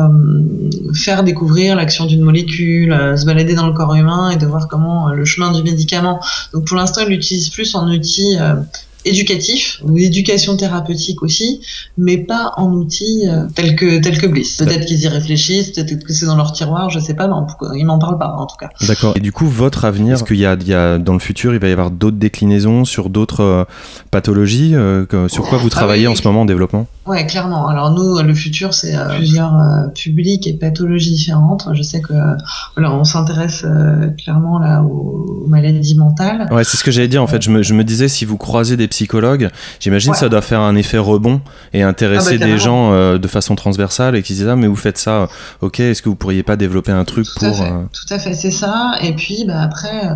[0.94, 5.10] faire découvrir l'action d'une molécule, se balader dans le corps humain et de voir comment
[5.10, 6.20] le chemin du médicament.
[6.54, 8.38] Donc pour l'instant, ils l'utilisent plus en outil
[9.08, 11.62] éducatif ou éducation thérapeutique aussi,
[11.98, 14.58] mais pas en outil euh, tel que tel que Bliss.
[14.58, 17.34] Peut-être qu'ils y réfléchissent, peut-être que c'est dans leur tiroir, je sais pas, mais
[17.80, 18.70] ils m'en parlent pas en tout cas.
[18.88, 19.14] D'accord.
[19.16, 21.54] Et du coup, votre avenir, est-ce qu'il y a, il y a dans le futur,
[21.54, 23.64] il va y avoir d'autres déclinaisons sur d'autres euh,
[24.12, 26.14] pathologies euh, que- Sur quoi vous travaillez oui.
[26.14, 26.88] en ce moment en développement?
[27.06, 27.68] Ouais, clairement.
[27.68, 29.54] Alors nous, le futur, c'est euh, plusieurs
[29.96, 31.68] publics et pathologies différentes.
[31.74, 32.14] Je sais que
[32.78, 33.66] on s'intéresse
[34.18, 36.48] clairement là aux, aux maladies mentales.
[36.52, 37.42] Ouais, c'est ce que j'allais dire en fait.
[37.42, 40.18] Je me, je me disais, si vous croisez des psychologues, j'imagine Ouais.
[40.18, 41.42] ça doit faire un effet rebond
[41.74, 44.66] et intéresser Ah bah, des gens euh, de façon transversale et qui disent Ah, mais
[44.68, 45.28] vous faites ça,
[45.62, 47.62] ok, est-ce que vous pourriez pas développer un truc Tout pour.
[47.62, 48.94] euh, tout à fait, c'est ça.
[49.04, 50.10] Et puis, bah, après,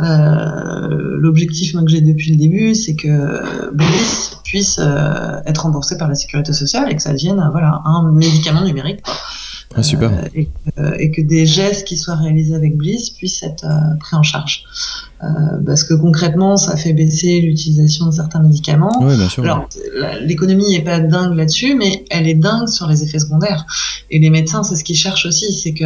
[0.00, 4.80] euh, l'objectif que j'ai depuis le début, c'est que Bliss puisse
[5.46, 9.02] être remboursé par la sécurité sociale et que ça devienne voilà, un médicament numérique.
[9.02, 9.14] quoi.
[9.78, 10.10] Ah, super.
[10.10, 10.48] Euh, et,
[10.78, 14.22] euh, et que des gestes qui soient réalisés avec Bliss puissent être euh, pris en
[14.22, 14.64] charge.
[15.22, 15.26] Euh,
[15.64, 19.02] parce que concrètement, ça fait baisser l'utilisation de certains médicaments.
[19.02, 19.44] Ouais, bien sûr.
[19.44, 19.66] Alors,
[20.20, 23.64] l'économie n'est pas dingue là-dessus, mais elle est dingue sur les effets secondaires.
[24.10, 25.84] Et les médecins, c'est ce qu'ils cherchent aussi, c'est que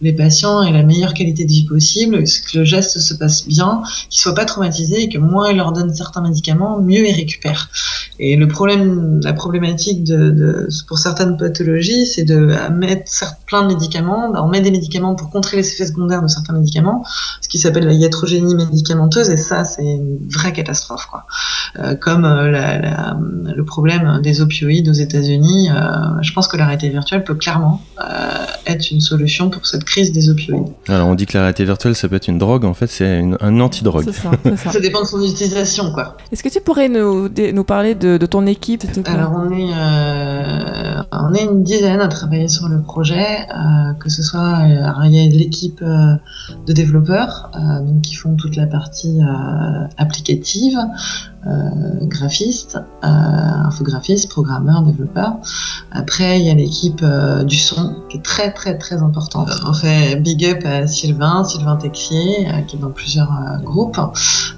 [0.00, 3.82] les patients aient la meilleure qualité de vie possible, que le geste se passe bien,
[4.10, 7.70] qu'ils soient pas traumatisés et que moins ils leur donnent certains médicaments, mieux ils récupèrent.
[8.20, 13.10] Et le problème, la problématique de, de- pour certaines pathologies, c'est de mettre
[13.46, 16.52] plein de médicaments, bah, on met des médicaments pour contrer les effets secondaires de certains
[16.52, 17.04] médicaments,
[17.40, 21.24] ce qui s'appelle la iatrogénie médicamenteuse, et ça, c'est une vraie catastrophe, quoi.
[21.78, 23.16] Euh, comme euh, la- la-
[23.56, 25.74] le problème des opioïdes aux États-Unis, euh,
[26.22, 28.04] je pense que la réalité virtuelle peut clairement euh,
[28.66, 30.68] être une solution pour cette crise des opioïdes.
[30.88, 32.64] Alors, on dit que la réalité virtuelle, ça peut être une drogue.
[32.64, 34.04] En fait, c'est un antidrogue.
[34.04, 34.70] C'est ça, c'est ça.
[34.78, 36.16] Ça dépend de son utilisation, quoi.
[36.30, 41.02] Est-ce que tu pourrais nous, nous parler de, de ton équipe, Alors on est euh,
[41.12, 45.04] on est une dizaine à travailler sur le projet, euh, que ce soit euh, alors,
[45.04, 46.14] il y a l'équipe euh,
[46.66, 50.78] de développeurs euh, donc, qui font toute la partie euh, applicative,
[51.46, 51.50] euh,
[52.02, 55.36] graphistes, euh, infographistes, programmeurs, développeurs.
[55.92, 59.50] Après il y a l'équipe euh, du son qui est très très très importante.
[59.66, 63.30] On fait big up à Sylvain, Sylvain Texier, euh, qui est dans plusieurs
[63.62, 64.00] groupes.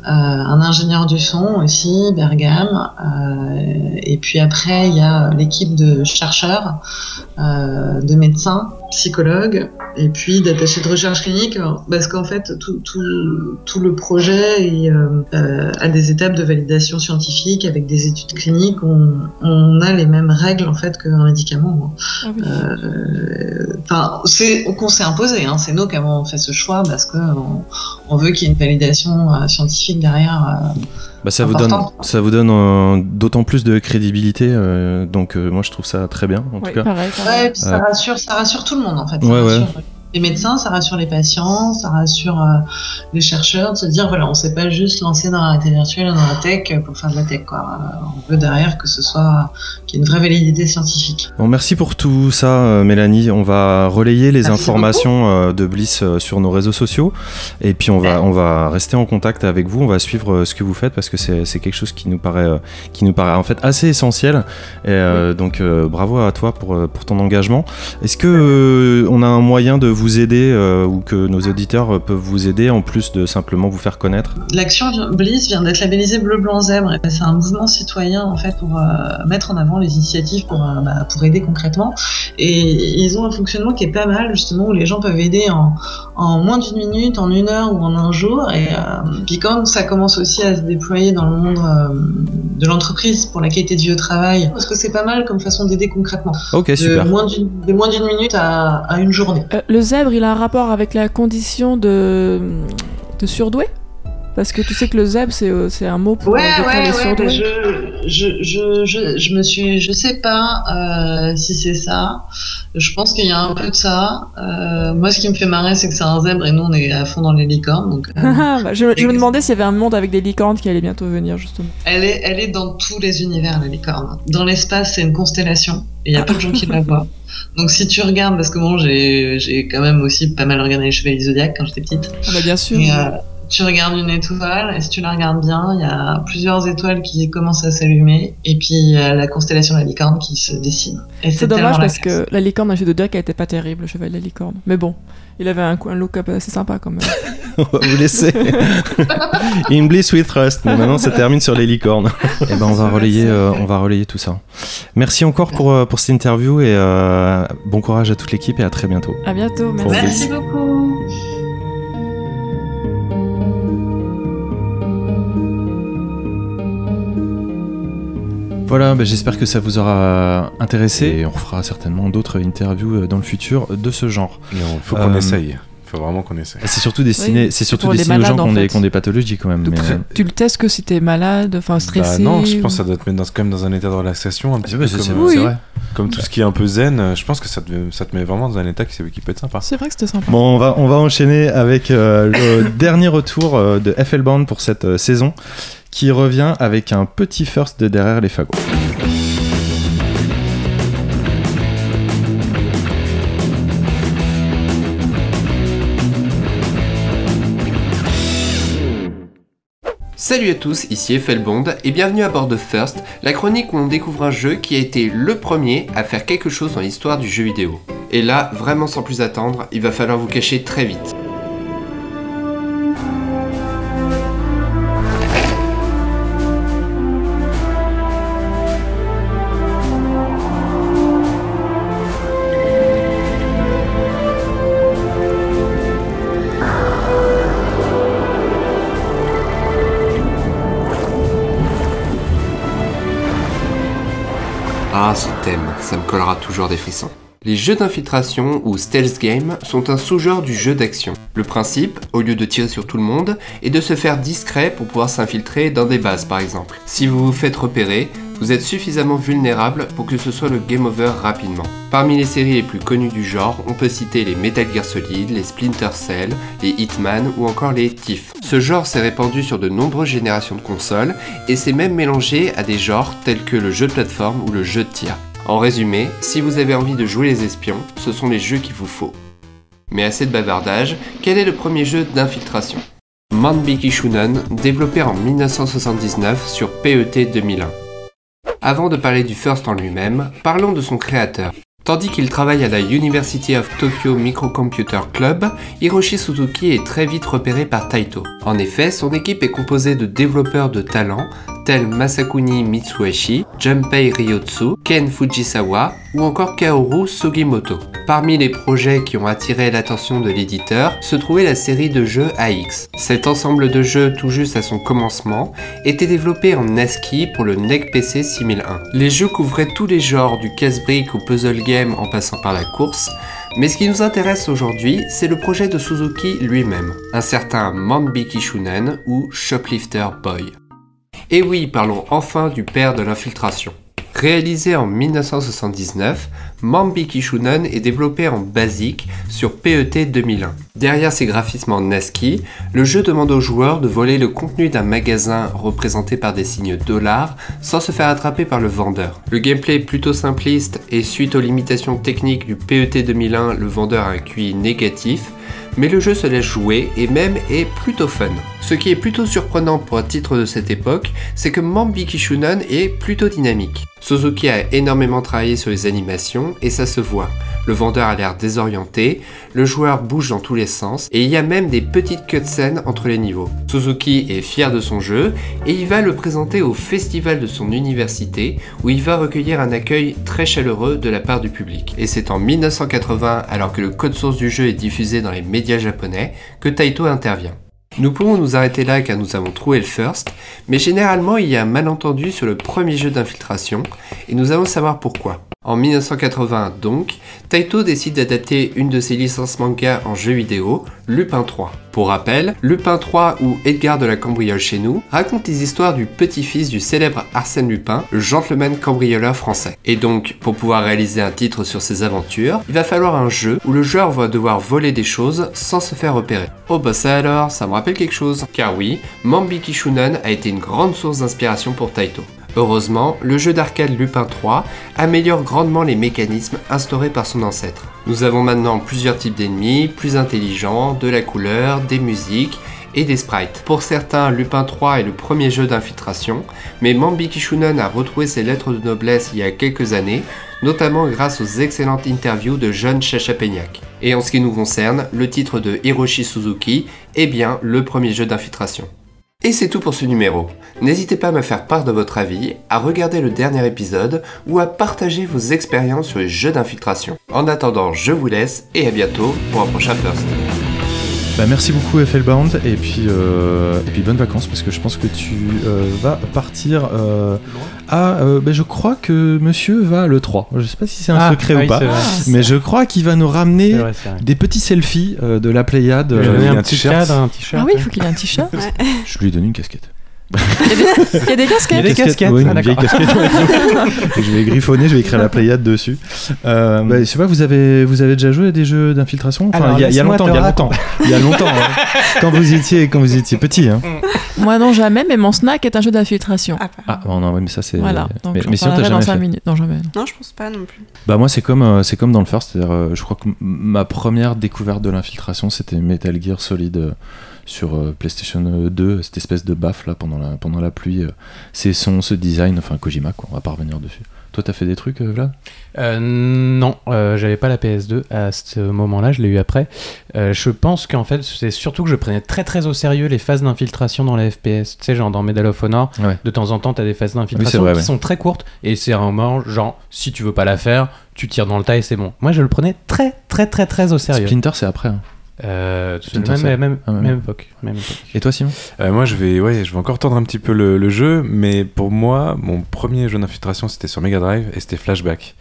[0.03, 6.03] Un ingénieur du son aussi, Bergame, euh, et puis après il y a l'équipe de
[6.05, 6.81] chercheurs,
[7.39, 11.59] de médecins, psychologues, et puis d'attachés de recherche clinique,
[11.91, 14.91] parce qu'en fait tout, le projet
[15.33, 18.83] a des étapes de validation scientifique avec des études cliniques.
[18.83, 21.95] On, on a les mêmes règles en fait qu'un médicament.
[22.25, 22.43] Ah oui.
[22.47, 25.47] Euh, Enfin, c'est qu'on s'est imposé.
[25.47, 27.65] Hein, c'est nous qui avons fait ce choix parce que on,
[28.09, 30.71] on veut qu'il y ait une validation euh, scientifique derrière.
[30.77, 30.81] euh,
[31.25, 32.03] Bah, ça, vous donne, Important.
[32.03, 34.47] ça vous donne euh, d'autant plus de crédibilité.
[34.49, 36.85] euh, donc, euh, moi, je trouve ça très bien, en Oui, tout cas.
[36.85, 37.11] pareil.
[37.17, 37.41] pareil.
[37.43, 37.81] Ouais, et puis ça Euh.
[37.81, 39.21] rassure, ça rassure tout le monde en fait.
[39.21, 39.59] Ça Ouais, ouais.
[39.59, 42.59] rassure les médecins, ça rassure les patients, ça rassure euh,
[43.13, 45.71] les chercheurs de se dire voilà, on ne s'est pas juste lancé dans la réalité
[45.71, 47.45] virtuelle dans la tech pour faire de la tech.
[47.45, 47.59] Quoi.
[47.59, 49.53] Euh, on veut derrière que ce soit
[49.87, 51.31] qu'il y ait une vraie validité scientifique.
[51.39, 53.31] Bon, merci pour tout ça, euh, Mélanie.
[53.31, 57.13] On va relayer les Merci informations de Bliss sur nos réseaux sociaux.
[57.61, 59.83] Et puis, on va, on va rester en contact avec vous.
[59.83, 62.19] On va suivre ce que vous faites parce que c'est c'est quelque chose qui nous
[62.19, 62.61] paraît,
[62.93, 64.45] qui nous paraît en fait assez essentiel.
[64.85, 67.65] Et, euh, donc, euh, bravo à toi pour, pour ton engagement.
[68.03, 71.97] Est-ce que euh, on a un moyen de vous aider euh, ou que nos auditeurs
[71.97, 75.81] euh, peuvent vous aider en plus de simplement vous faire connaître L'action Bliss vient d'être
[75.81, 76.93] labellisée bleu blanc zèbre.
[76.93, 78.83] Et C'est un mouvement citoyen en fait pour euh,
[79.27, 81.95] mettre en avant les initiatives pour, euh, bah, pour aider concrètement.
[82.39, 85.45] Et ils ont un fonctionnement qui est pas mal justement où les gens peuvent aider
[85.51, 85.75] en,
[86.17, 88.51] en moins d'une minute, en une heure ou en un jour.
[88.53, 91.89] Et euh, puis quand ça commence aussi à se déployer dans le monde euh,
[92.59, 95.41] de l'entreprise pour la qualité de vie au travail, parce que c'est pas mal comme
[95.41, 96.33] façon d'aider concrètement.
[96.53, 97.07] Ok, De super.
[97.07, 99.45] moins d'une de moins d'une minute à, à une journée.
[99.55, 102.41] Euh, le il a un rapport avec la condition de,
[103.19, 103.67] de surdoué?
[104.37, 106.67] Parce que tu sais que le zèbre, c'est euh, c'est un mot pour Ouais, décrire
[106.67, 107.29] ouais, les ouais, bah,
[108.07, 112.25] je, je, je, je, me suis, je sais pas euh, si c'est ça.
[112.75, 114.29] Je pense qu'il y a un peu de ça.
[114.39, 116.73] Euh, moi, ce qui me fait marrer, c'est que c'est un zèbre et nous, on
[116.73, 117.91] est à fond dans les licornes.
[117.91, 120.21] Donc, euh, Ah, bah, je, je me demandais s'il y avait un monde avec des
[120.21, 121.69] licornes qui allait bientôt venir, justement.
[121.85, 124.19] elle est, elle est dans tous les univers, la licorne.
[124.29, 125.85] Dans l'espace, c'est une constellation.
[126.07, 127.07] Il y a peu de gens qui la voient.
[127.57, 130.93] Donc, si tu regardes, parce que bon, j'ai, quand même aussi pas mal regardé les
[130.93, 132.11] Chevaliers du Zodiac quand j'étais petite.
[132.27, 132.79] Ah bah bien sûr.
[132.79, 133.11] Et, euh,
[133.51, 137.03] tu regardes une étoile, et si tu la regardes bien, il y a plusieurs étoiles
[137.03, 140.37] qui commencent à s'allumer, et puis il y a la constellation de la licorne qui
[140.37, 141.03] se dessine.
[141.23, 143.89] Et C'est dommage parce que la licorne jeu de Jack, elle était pas terrible, le
[143.89, 144.55] cheval de la licorne.
[144.67, 144.95] Mais bon,
[145.39, 147.01] il avait un, un look assez sympa quand même.
[147.59, 148.33] on va vous laisser.
[149.71, 150.61] In Bliss with Trust.
[150.65, 152.11] Mais maintenant, ça termine sur les licornes.
[152.43, 154.39] Et ben, on va relayer, euh, on va relayer tout ça.
[154.95, 158.65] Merci encore pour, euh, pour cette interview et euh, bon courage à toute l'équipe et
[158.65, 159.15] à très bientôt.
[159.27, 159.73] À bientôt.
[159.73, 160.70] Merci beaucoup.
[168.71, 173.07] Voilà, ben, j'espère que ça vous aura intéressé et on fera certainement d'autres interviews euh,
[173.09, 174.39] dans le futur de ce genre.
[174.53, 175.59] Il faut qu'on Euh, essaye.
[175.93, 176.63] Il faut vraiment qu'on essaye.
[176.63, 178.69] Et C'est surtout destiné, Oui, c'est surtout destiné aux gens qui ont, des, fait.
[178.69, 179.67] qui ont des pathologies quand même.
[179.69, 182.61] Mais, euh, Tu le testes que si t'es malade, enfin stressé Bah non, je ou-
[182.61, 184.61] pense que ça doit te mettre dans, quand même dans un état de relaxation, un
[184.61, 185.37] petit c'est peu comme, Oui.
[185.39, 185.57] vrai.
[185.95, 187.01] comme tout ce qui est un peu zen.
[187.01, 189.21] euh, Je pense que ça te, ça te met vraiment dans un état qui, qui
[189.21, 189.59] peut être sympa.
[189.63, 190.31] C'est vrai que c'était sympa.
[190.31, 192.31] Bon, on va, on va enchaîner avec euh,
[192.63, 195.33] le dernier retour de FL Band pour cette euh, saison,
[195.91, 198.51] qui revient avec un petit first de derrière les fagots.
[210.31, 213.89] Salut à tous, ici Bond et bienvenue à bord de First, la chronique où on
[213.89, 217.29] découvre un jeu qui a été le premier à faire quelque chose dans l'histoire du
[217.29, 217.81] jeu vidéo.
[218.13, 221.17] Et là, vraiment sans plus attendre, il va falloir vous cacher très vite.
[245.91, 247.11] Ça me collera toujours des frissons.
[247.45, 251.15] Les jeux d'infiltration ou stealth game sont un sous-genre du jeu d'action.
[251.35, 254.73] Le principe, au lieu de tirer sur tout le monde, est de se faire discret
[254.77, 256.79] pour pouvoir s'infiltrer dans des bases par exemple.
[256.87, 260.87] Si vous vous faites repérer, vous êtes suffisamment vulnérable pour que ce soit le game
[260.87, 261.65] over rapidement.
[261.91, 265.31] Parmi les séries les plus connues du genre, on peut citer les Metal Gear Solid,
[265.31, 266.31] les Splinter Cell,
[266.63, 268.33] les Hitman ou encore les Thief.
[268.43, 271.17] Ce genre s'est répandu sur de nombreuses générations de consoles
[271.49, 274.63] et s'est même mélangé à des genres tels que le jeu de plateforme ou le
[274.63, 275.17] jeu de tir.
[275.51, 278.73] En résumé, si vous avez envie de jouer les espions, ce sont les jeux qu'il
[278.73, 279.13] vous faut.
[279.91, 282.79] Mais assez de bavardage, quel est le premier jeu d'infiltration?
[283.35, 287.69] Manbiki Shunon, développé en 1979 sur PET 2001.
[288.63, 291.53] Avant de parler du First en lui-même, parlons de son créateur.
[291.85, 295.51] Tandis qu'il travaille à la University of Tokyo Microcomputer Club,
[295.81, 298.23] Hiroshi Suzuki est très vite repéré par Taito.
[298.45, 301.27] En effet, son équipe est composée de développeurs de talent
[301.65, 307.79] tels Masakuni Mitsuhashi, Junpei Ryotsu, Ken Fujisawa ou encore Kaoru Sugimoto.
[308.07, 312.29] Parmi les projets qui ont attiré l'attention de l'éditeur se trouvait la série de jeux
[312.39, 312.89] AX.
[312.97, 315.53] Cet ensemble de jeux tout juste à son commencement
[315.85, 318.81] était développé en ASCII pour le NEC PC 6001.
[318.95, 322.65] Les jeux couvraient tous les genres du casse-brique au puzzle game en passant par la
[322.65, 323.11] course,
[323.57, 328.41] mais ce qui nous intéresse aujourd'hui, c'est le projet de Suzuki lui-même, un certain Manbiki
[328.41, 330.53] Shunen ou Shoplifter Boy.
[331.31, 333.73] Et oui, parlons enfin du père de l'infiltration.
[334.15, 336.29] Réalisé en 1979,
[336.63, 340.53] Mambi Kishunan est développé en basique sur PET 2001.
[340.77, 342.43] Derrière ses graphismes en ASCII,
[342.73, 346.77] le jeu demande aux joueurs de voler le contenu d'un magasin représenté par des signes
[346.77, 349.21] dollars sans se faire attraper par le vendeur.
[349.31, 354.05] Le gameplay est plutôt simpliste et suite aux limitations techniques du PET 2001, le vendeur
[354.05, 355.33] a un QI négatif,
[355.77, 358.31] mais le jeu se laisse jouer et même est plutôt fun.
[358.61, 362.61] Ce qui est plutôt surprenant pour un titre de cette époque, c'est que Mambi Kishunan
[362.69, 363.87] est plutôt dynamique.
[364.01, 367.29] Suzuki a énormément travaillé sur les animations et ça se voit.
[367.67, 369.21] Le vendeur a l'air désorienté,
[369.53, 372.83] le joueur bouge dans tous les sens et il y a même des petites cutscenes
[372.87, 373.51] entre les niveaux.
[373.69, 375.35] Suzuki est fier de son jeu
[375.67, 379.73] et il va le présenter au festival de son université où il va recueillir un
[379.73, 381.95] accueil très chaleureux de la part du public.
[381.99, 385.43] Et c'est en 1980, alors que le code source du jeu est diffusé dans les
[385.43, 387.55] médias japonais, que Taito intervient.
[387.99, 390.33] Nous pouvons nous arrêter là car nous avons trouvé le first,
[390.69, 393.83] mais généralement il y a un malentendu sur le premier jeu d'infiltration
[394.29, 395.43] et nous allons savoir pourquoi.
[395.63, 397.19] En 1981 donc,
[397.51, 401.71] Taito décide d'adapter une de ses licences manga en jeu vidéo, Lupin 3.
[401.93, 406.07] Pour rappel, Lupin 3 ou Edgar de la cambriole chez nous raconte les histoires du
[406.07, 409.77] petit-fils du célèbre Arsène Lupin, le gentleman cambrioleur français.
[409.85, 413.59] Et donc, pour pouvoir réaliser un titre sur ses aventures, il va falloir un jeu
[413.67, 416.49] où le joueur va devoir voler des choses sans se faire repérer.
[416.71, 418.47] Oh bah ça alors, ça me rappelle quelque chose.
[418.55, 422.23] Car oui, Mambi Kishunan a été une grande source d'inspiration pour Taito.
[422.57, 424.65] Heureusement, le jeu d'arcade Lupin 3
[424.97, 427.87] améliore grandement les mécanismes instaurés par son ancêtre.
[428.07, 432.59] Nous avons maintenant plusieurs types d'ennemis, plus intelligents, de la couleur, des musiques
[432.95, 433.63] et des sprites.
[433.65, 436.45] Pour certains, Lupin 3 est le premier jeu d'infiltration,
[436.83, 440.23] mais Mambi Kishunan a retrouvé ses lettres de noblesse il y a quelques années,
[440.63, 443.81] notamment grâce aux excellentes interviews de John Chachapeignac.
[444.03, 448.13] Et en ce qui nous concerne, le titre de Hiroshi Suzuki est bien le premier
[448.13, 448.89] jeu d'infiltration.
[449.43, 450.49] Et c'est tout pour ce numéro.
[450.83, 454.61] N'hésitez pas à me faire part de votre avis, à regarder le dernier épisode ou
[454.61, 457.17] à partager vos expériences sur les jeux d'infiltration.
[457.33, 460.27] En attendant, je vous laisse et à bientôt pour un prochain First.
[461.39, 464.99] Bah, merci beaucoup FLbound et puis, euh, et puis bonnes vacances parce que je pense
[464.99, 467.37] que tu euh, vas partir euh,
[467.89, 468.19] à...
[468.21, 470.51] euh, bah, je crois que monsieur va le 3.
[470.57, 471.81] Je sais pas si c'est un Ah, secret ou pas,
[472.27, 476.11] mais je crois qu'il va nous ramener vrai, des petits selfies euh, de la Pléiade.
[476.13, 477.11] Je lui ai Euh, donné il y a un t-shirt.
[477.11, 477.63] un t-shirt.
[477.63, 478.55] Ah oui, il faut qu'il ait un t-shirt.
[479.07, 479.90] je lui ai donné une casquette.
[480.33, 480.85] Il y a des,
[481.25, 481.85] il y a des Il y a casquettes.
[481.85, 482.31] des casquettes.
[482.31, 482.99] Ouais, Ah, une vieille d'accord.
[482.99, 483.17] casquette.
[484.19, 485.99] Et je vais griffonner, je vais écrire la Pléiade dessus.
[486.45, 489.51] Euh, bah, je sais pas, vous avez, vous avez déjà joué à des jeux d'infiltration?
[489.53, 490.71] Enfin, il y a, il y a laisse-moi longtemps, te il y a longtemps.
[491.05, 491.49] Il y a longtemps.
[491.49, 491.85] hein.
[492.21, 493.69] Quand vous étiez, quand vous étiez petit.
[493.69, 493.81] Hein.
[494.39, 496.57] Moi non, jamais, mais mon snack est un jeu d'infiltration.
[496.61, 496.71] Ah.
[496.87, 497.79] Ah bon, non, mais ça c'est.
[497.79, 499.19] Voilà, donc mais, mais sinon t'as parlerai dans jamais 5 fait.
[499.19, 499.43] minutes.
[499.47, 499.75] Non, jamais.
[499.75, 500.01] non.
[500.01, 500.81] Non, je pense pas non plus.
[501.07, 503.29] Bah moi c'est comme euh, c'est comme dans le first, c'est-à-dire euh, je crois que
[503.41, 506.91] ma première découverte de l'infiltration c'était Metal Gear Solid euh,
[507.51, 511.11] sur euh, PlayStation 2, cette espèce de baffe là pendant la pendant la pluie, euh,
[511.53, 514.03] ces sons, ce design, enfin Kojima quoi, on va pas revenir dessus.
[514.33, 515.33] Toi t'as fait des trucs euh, Vlad?
[515.79, 519.67] Euh, non, euh, j'avais pas la PS2 à ce moment-là, je l'ai eu après.
[520.15, 523.19] Euh, je pense qu'en fait, c'est surtout que je prenais très très au sérieux les
[523.19, 524.77] phases d'infiltration dans la FPS.
[524.79, 526.17] Tu sais, genre dans Medal of Honor, Ouais.
[526.23, 527.83] de temps en temps, t'as des phases Oui, d'infiltration vrai, qui ouais.
[527.85, 531.27] sont très courtes et c'est un moment, genre, si tu veux pas la faire, tu
[531.27, 532.13] tires dans le tas et c'est bon.
[532.21, 534.27] Moi, je le prenais très très très très au sérieux.
[534.29, 534.91] Splinter c'est après.
[534.91, 535.01] hein.
[535.45, 535.99] Euh,
[536.43, 537.49] même, même, Ah, époque.
[537.63, 538.05] Même époque.
[538.15, 538.51] Et toi Simon?
[538.81, 541.23] Euh, moi, je vais, ouais, je vais encore tendre un petit peu le, le jeu,
[541.25, 545.35] mais pour moi, mon premier jeu d'infiltration, c'était sur Mega Drive et c'était Flashback.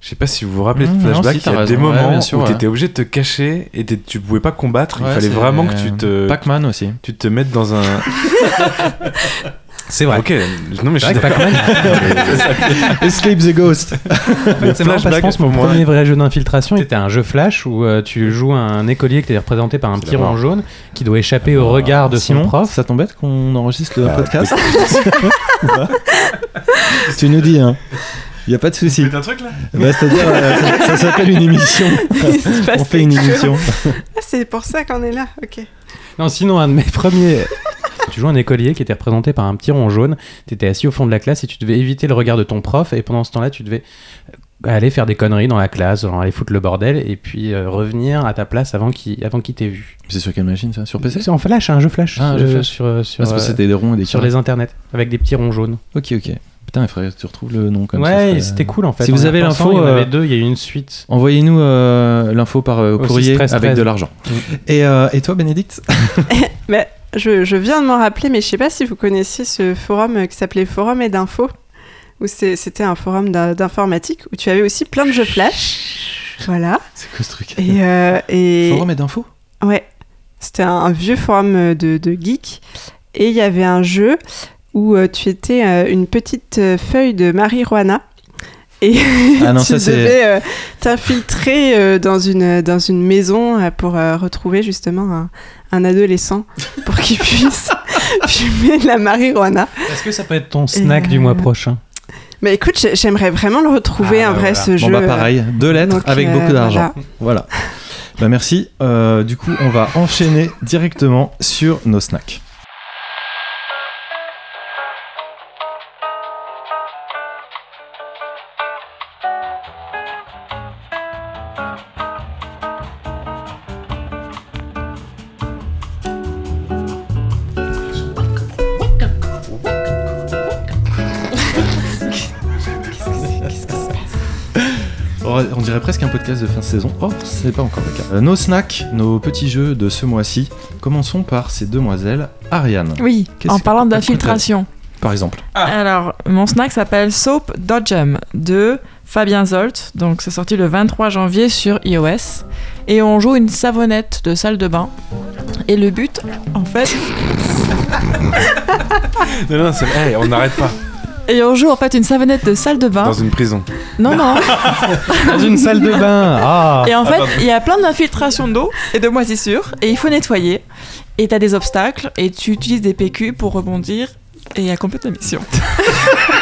[0.00, 1.64] Je sais pas si vous vous rappelez Mmh, de non, Flashback, si, il y a
[1.64, 1.80] des raison.
[1.80, 2.48] Moments sûr, où ouais.
[2.48, 5.74] tu étais obligé de te cacher et tu pouvais pas combattre, il fallait vraiment que
[5.80, 6.90] tu te, Pac-Man aussi.
[7.02, 7.82] tu te mettes dans un.
[9.88, 10.18] C'est vrai.
[10.18, 10.32] Ok,
[10.84, 11.42] non mais je C'est suis d'accord.
[13.02, 13.94] Escape the Ghost.
[14.04, 16.76] C'est marrant parce que je Flashback, pense que pour mon moi, premier vrai jeu d'infiltration
[16.78, 19.96] c'était un jeu flash où euh, tu joues un écolier qui est représenté par un
[19.96, 20.62] C'est petit rond jaune
[20.94, 22.70] qui doit échapper au regard de son Simon, prof.
[22.72, 24.54] ça t'embête qu'on enregistre le Bah, podcast
[27.18, 27.76] Tu nous dis hein.
[28.48, 29.04] Y a pas de souci.
[29.12, 31.86] un truc là Bah, C'est-à-dire, euh, ça, ça s'appelle une émission.
[32.12, 33.54] Il se passe On fait une émission.
[33.86, 35.64] Ah, c'est pour ça qu'on est là, ok.
[36.18, 37.38] Non, sinon, un de mes premiers.
[38.10, 40.16] Tu joues un écolier qui était représenté par un petit rond jaune.
[40.46, 42.42] Tu étais assis au fond de la classe et tu devais éviter le regard de
[42.42, 42.92] ton prof.
[42.92, 43.82] Et pendant ce temps-là, tu devais
[44.64, 47.68] aller faire des conneries dans la classe, genre aller foutre le bordel et puis euh,
[47.68, 49.98] revenir à ta place avant qu'il avant qu'il t'ait vu.
[50.08, 50.86] C'est sur quelle machine ça?
[50.86, 52.18] Sur PC C'est en flash, un jeu flash.
[52.20, 52.68] Ah, un jeu euh, flash.
[52.68, 55.08] Sur, euh, sur, Parce que euh, c'était des ronds et des sur les internets avec
[55.08, 55.78] des petits ronds jaunes.
[55.96, 56.32] Ok, ok.
[56.66, 58.10] Putain, il faudrait que tu retrouves le nom comme ça.
[58.10, 59.04] ouais, serait- c'était cool en fait.
[59.04, 60.40] Si En vous avez l'info, il y en euh, avait deux, il y a eu
[60.40, 61.06] une suite.
[61.08, 63.54] Envoyez-nous euh, l'info par euh, courrier 613.
[63.54, 64.10] avec de l'argent.
[64.26, 64.30] Mm.
[64.68, 65.82] Et, euh, et toi, Bénédicte?
[66.68, 69.74] Mais je, je viens de m'en rappeler, mais je sais pas si vous connaissiez ce
[69.74, 71.48] forum euh, qui s'appelait Forum et d'info,
[72.20, 76.36] où c'était un forum d'in- d'informatique où tu avais aussi plein de jeux flash.
[76.46, 76.80] Voilà.
[76.94, 79.26] C'est quoi ce truc Et, euh, et Forum et d'infos
[79.64, 79.84] ouais,
[80.40, 82.60] c'était un, un vieux forum euh, de, de geeks.
[83.14, 84.18] Et il y avait un jeu
[84.74, 88.00] où euh, tu étais euh, une petite feuille de marijuana
[88.80, 88.96] Et
[89.46, 90.40] Ah non, tu ça, devais euh,
[90.80, 95.30] t'infiltrer euh, dans, une, dans une maison euh, pour retrouver justement un,
[95.72, 96.44] un adolescent
[96.84, 97.70] pour qu'il puisse
[98.28, 99.68] fumer de la marijuana.
[99.90, 101.78] Est-ce que ça peut être ton snack du euh, mois prochain?
[102.42, 104.64] Mais écoute, j'ai- j'aimerais vraiment le retrouver, Ah, un bah vrai voilà.
[104.66, 104.90] ce Bon jeu.
[104.92, 106.92] bah pareil, deux lettres Donc, avec euh, beaucoup d'argent.
[107.20, 107.46] voilà.
[107.46, 107.46] Voilà.
[108.20, 108.68] Bah merci.
[108.82, 112.40] Euh, du coup, on va enchaîner directement sur nos snacks.
[135.56, 136.90] On dirait presque un podcast de fin de saison.
[137.00, 138.04] Oh, ce n'est pas encore le cas.
[138.14, 140.48] Euh, nos snacks, nos petits jeux de ce mois-ci.
[140.80, 142.28] Commençons par ces demoiselles.
[142.50, 144.66] Ariane, Oui, en parlant d'infiltration.
[145.00, 145.42] par exemple.
[145.54, 149.90] Alors, mon snack s'appelle Soap Dodgem de Fabien Zolt.
[149.94, 152.44] Donc, c'est sorti le 23 janvier sur iOS.
[152.88, 154.88] Et on joue une savonnette de salle de bain.
[155.68, 156.20] Et le but,
[156.54, 156.88] en fait,
[159.50, 160.70] Non, non, hey, on n'arrête pas.
[161.32, 163.04] Et on joue en fait une savonnette de salle de bain.
[163.04, 163.62] Dans une prison.
[163.98, 164.34] Non, non.
[165.26, 168.70] Dans une salle de bain Ah Et en fait, il y a plein d'infiltrations d'eau
[168.92, 169.74] et de moisissures.
[169.80, 170.62] Et il faut nettoyer.
[171.16, 172.12] Et t'as des obstacles.
[172.18, 174.08] Et tu utilises des PQ pour rebondir
[174.56, 175.40] et accomplir ta mission.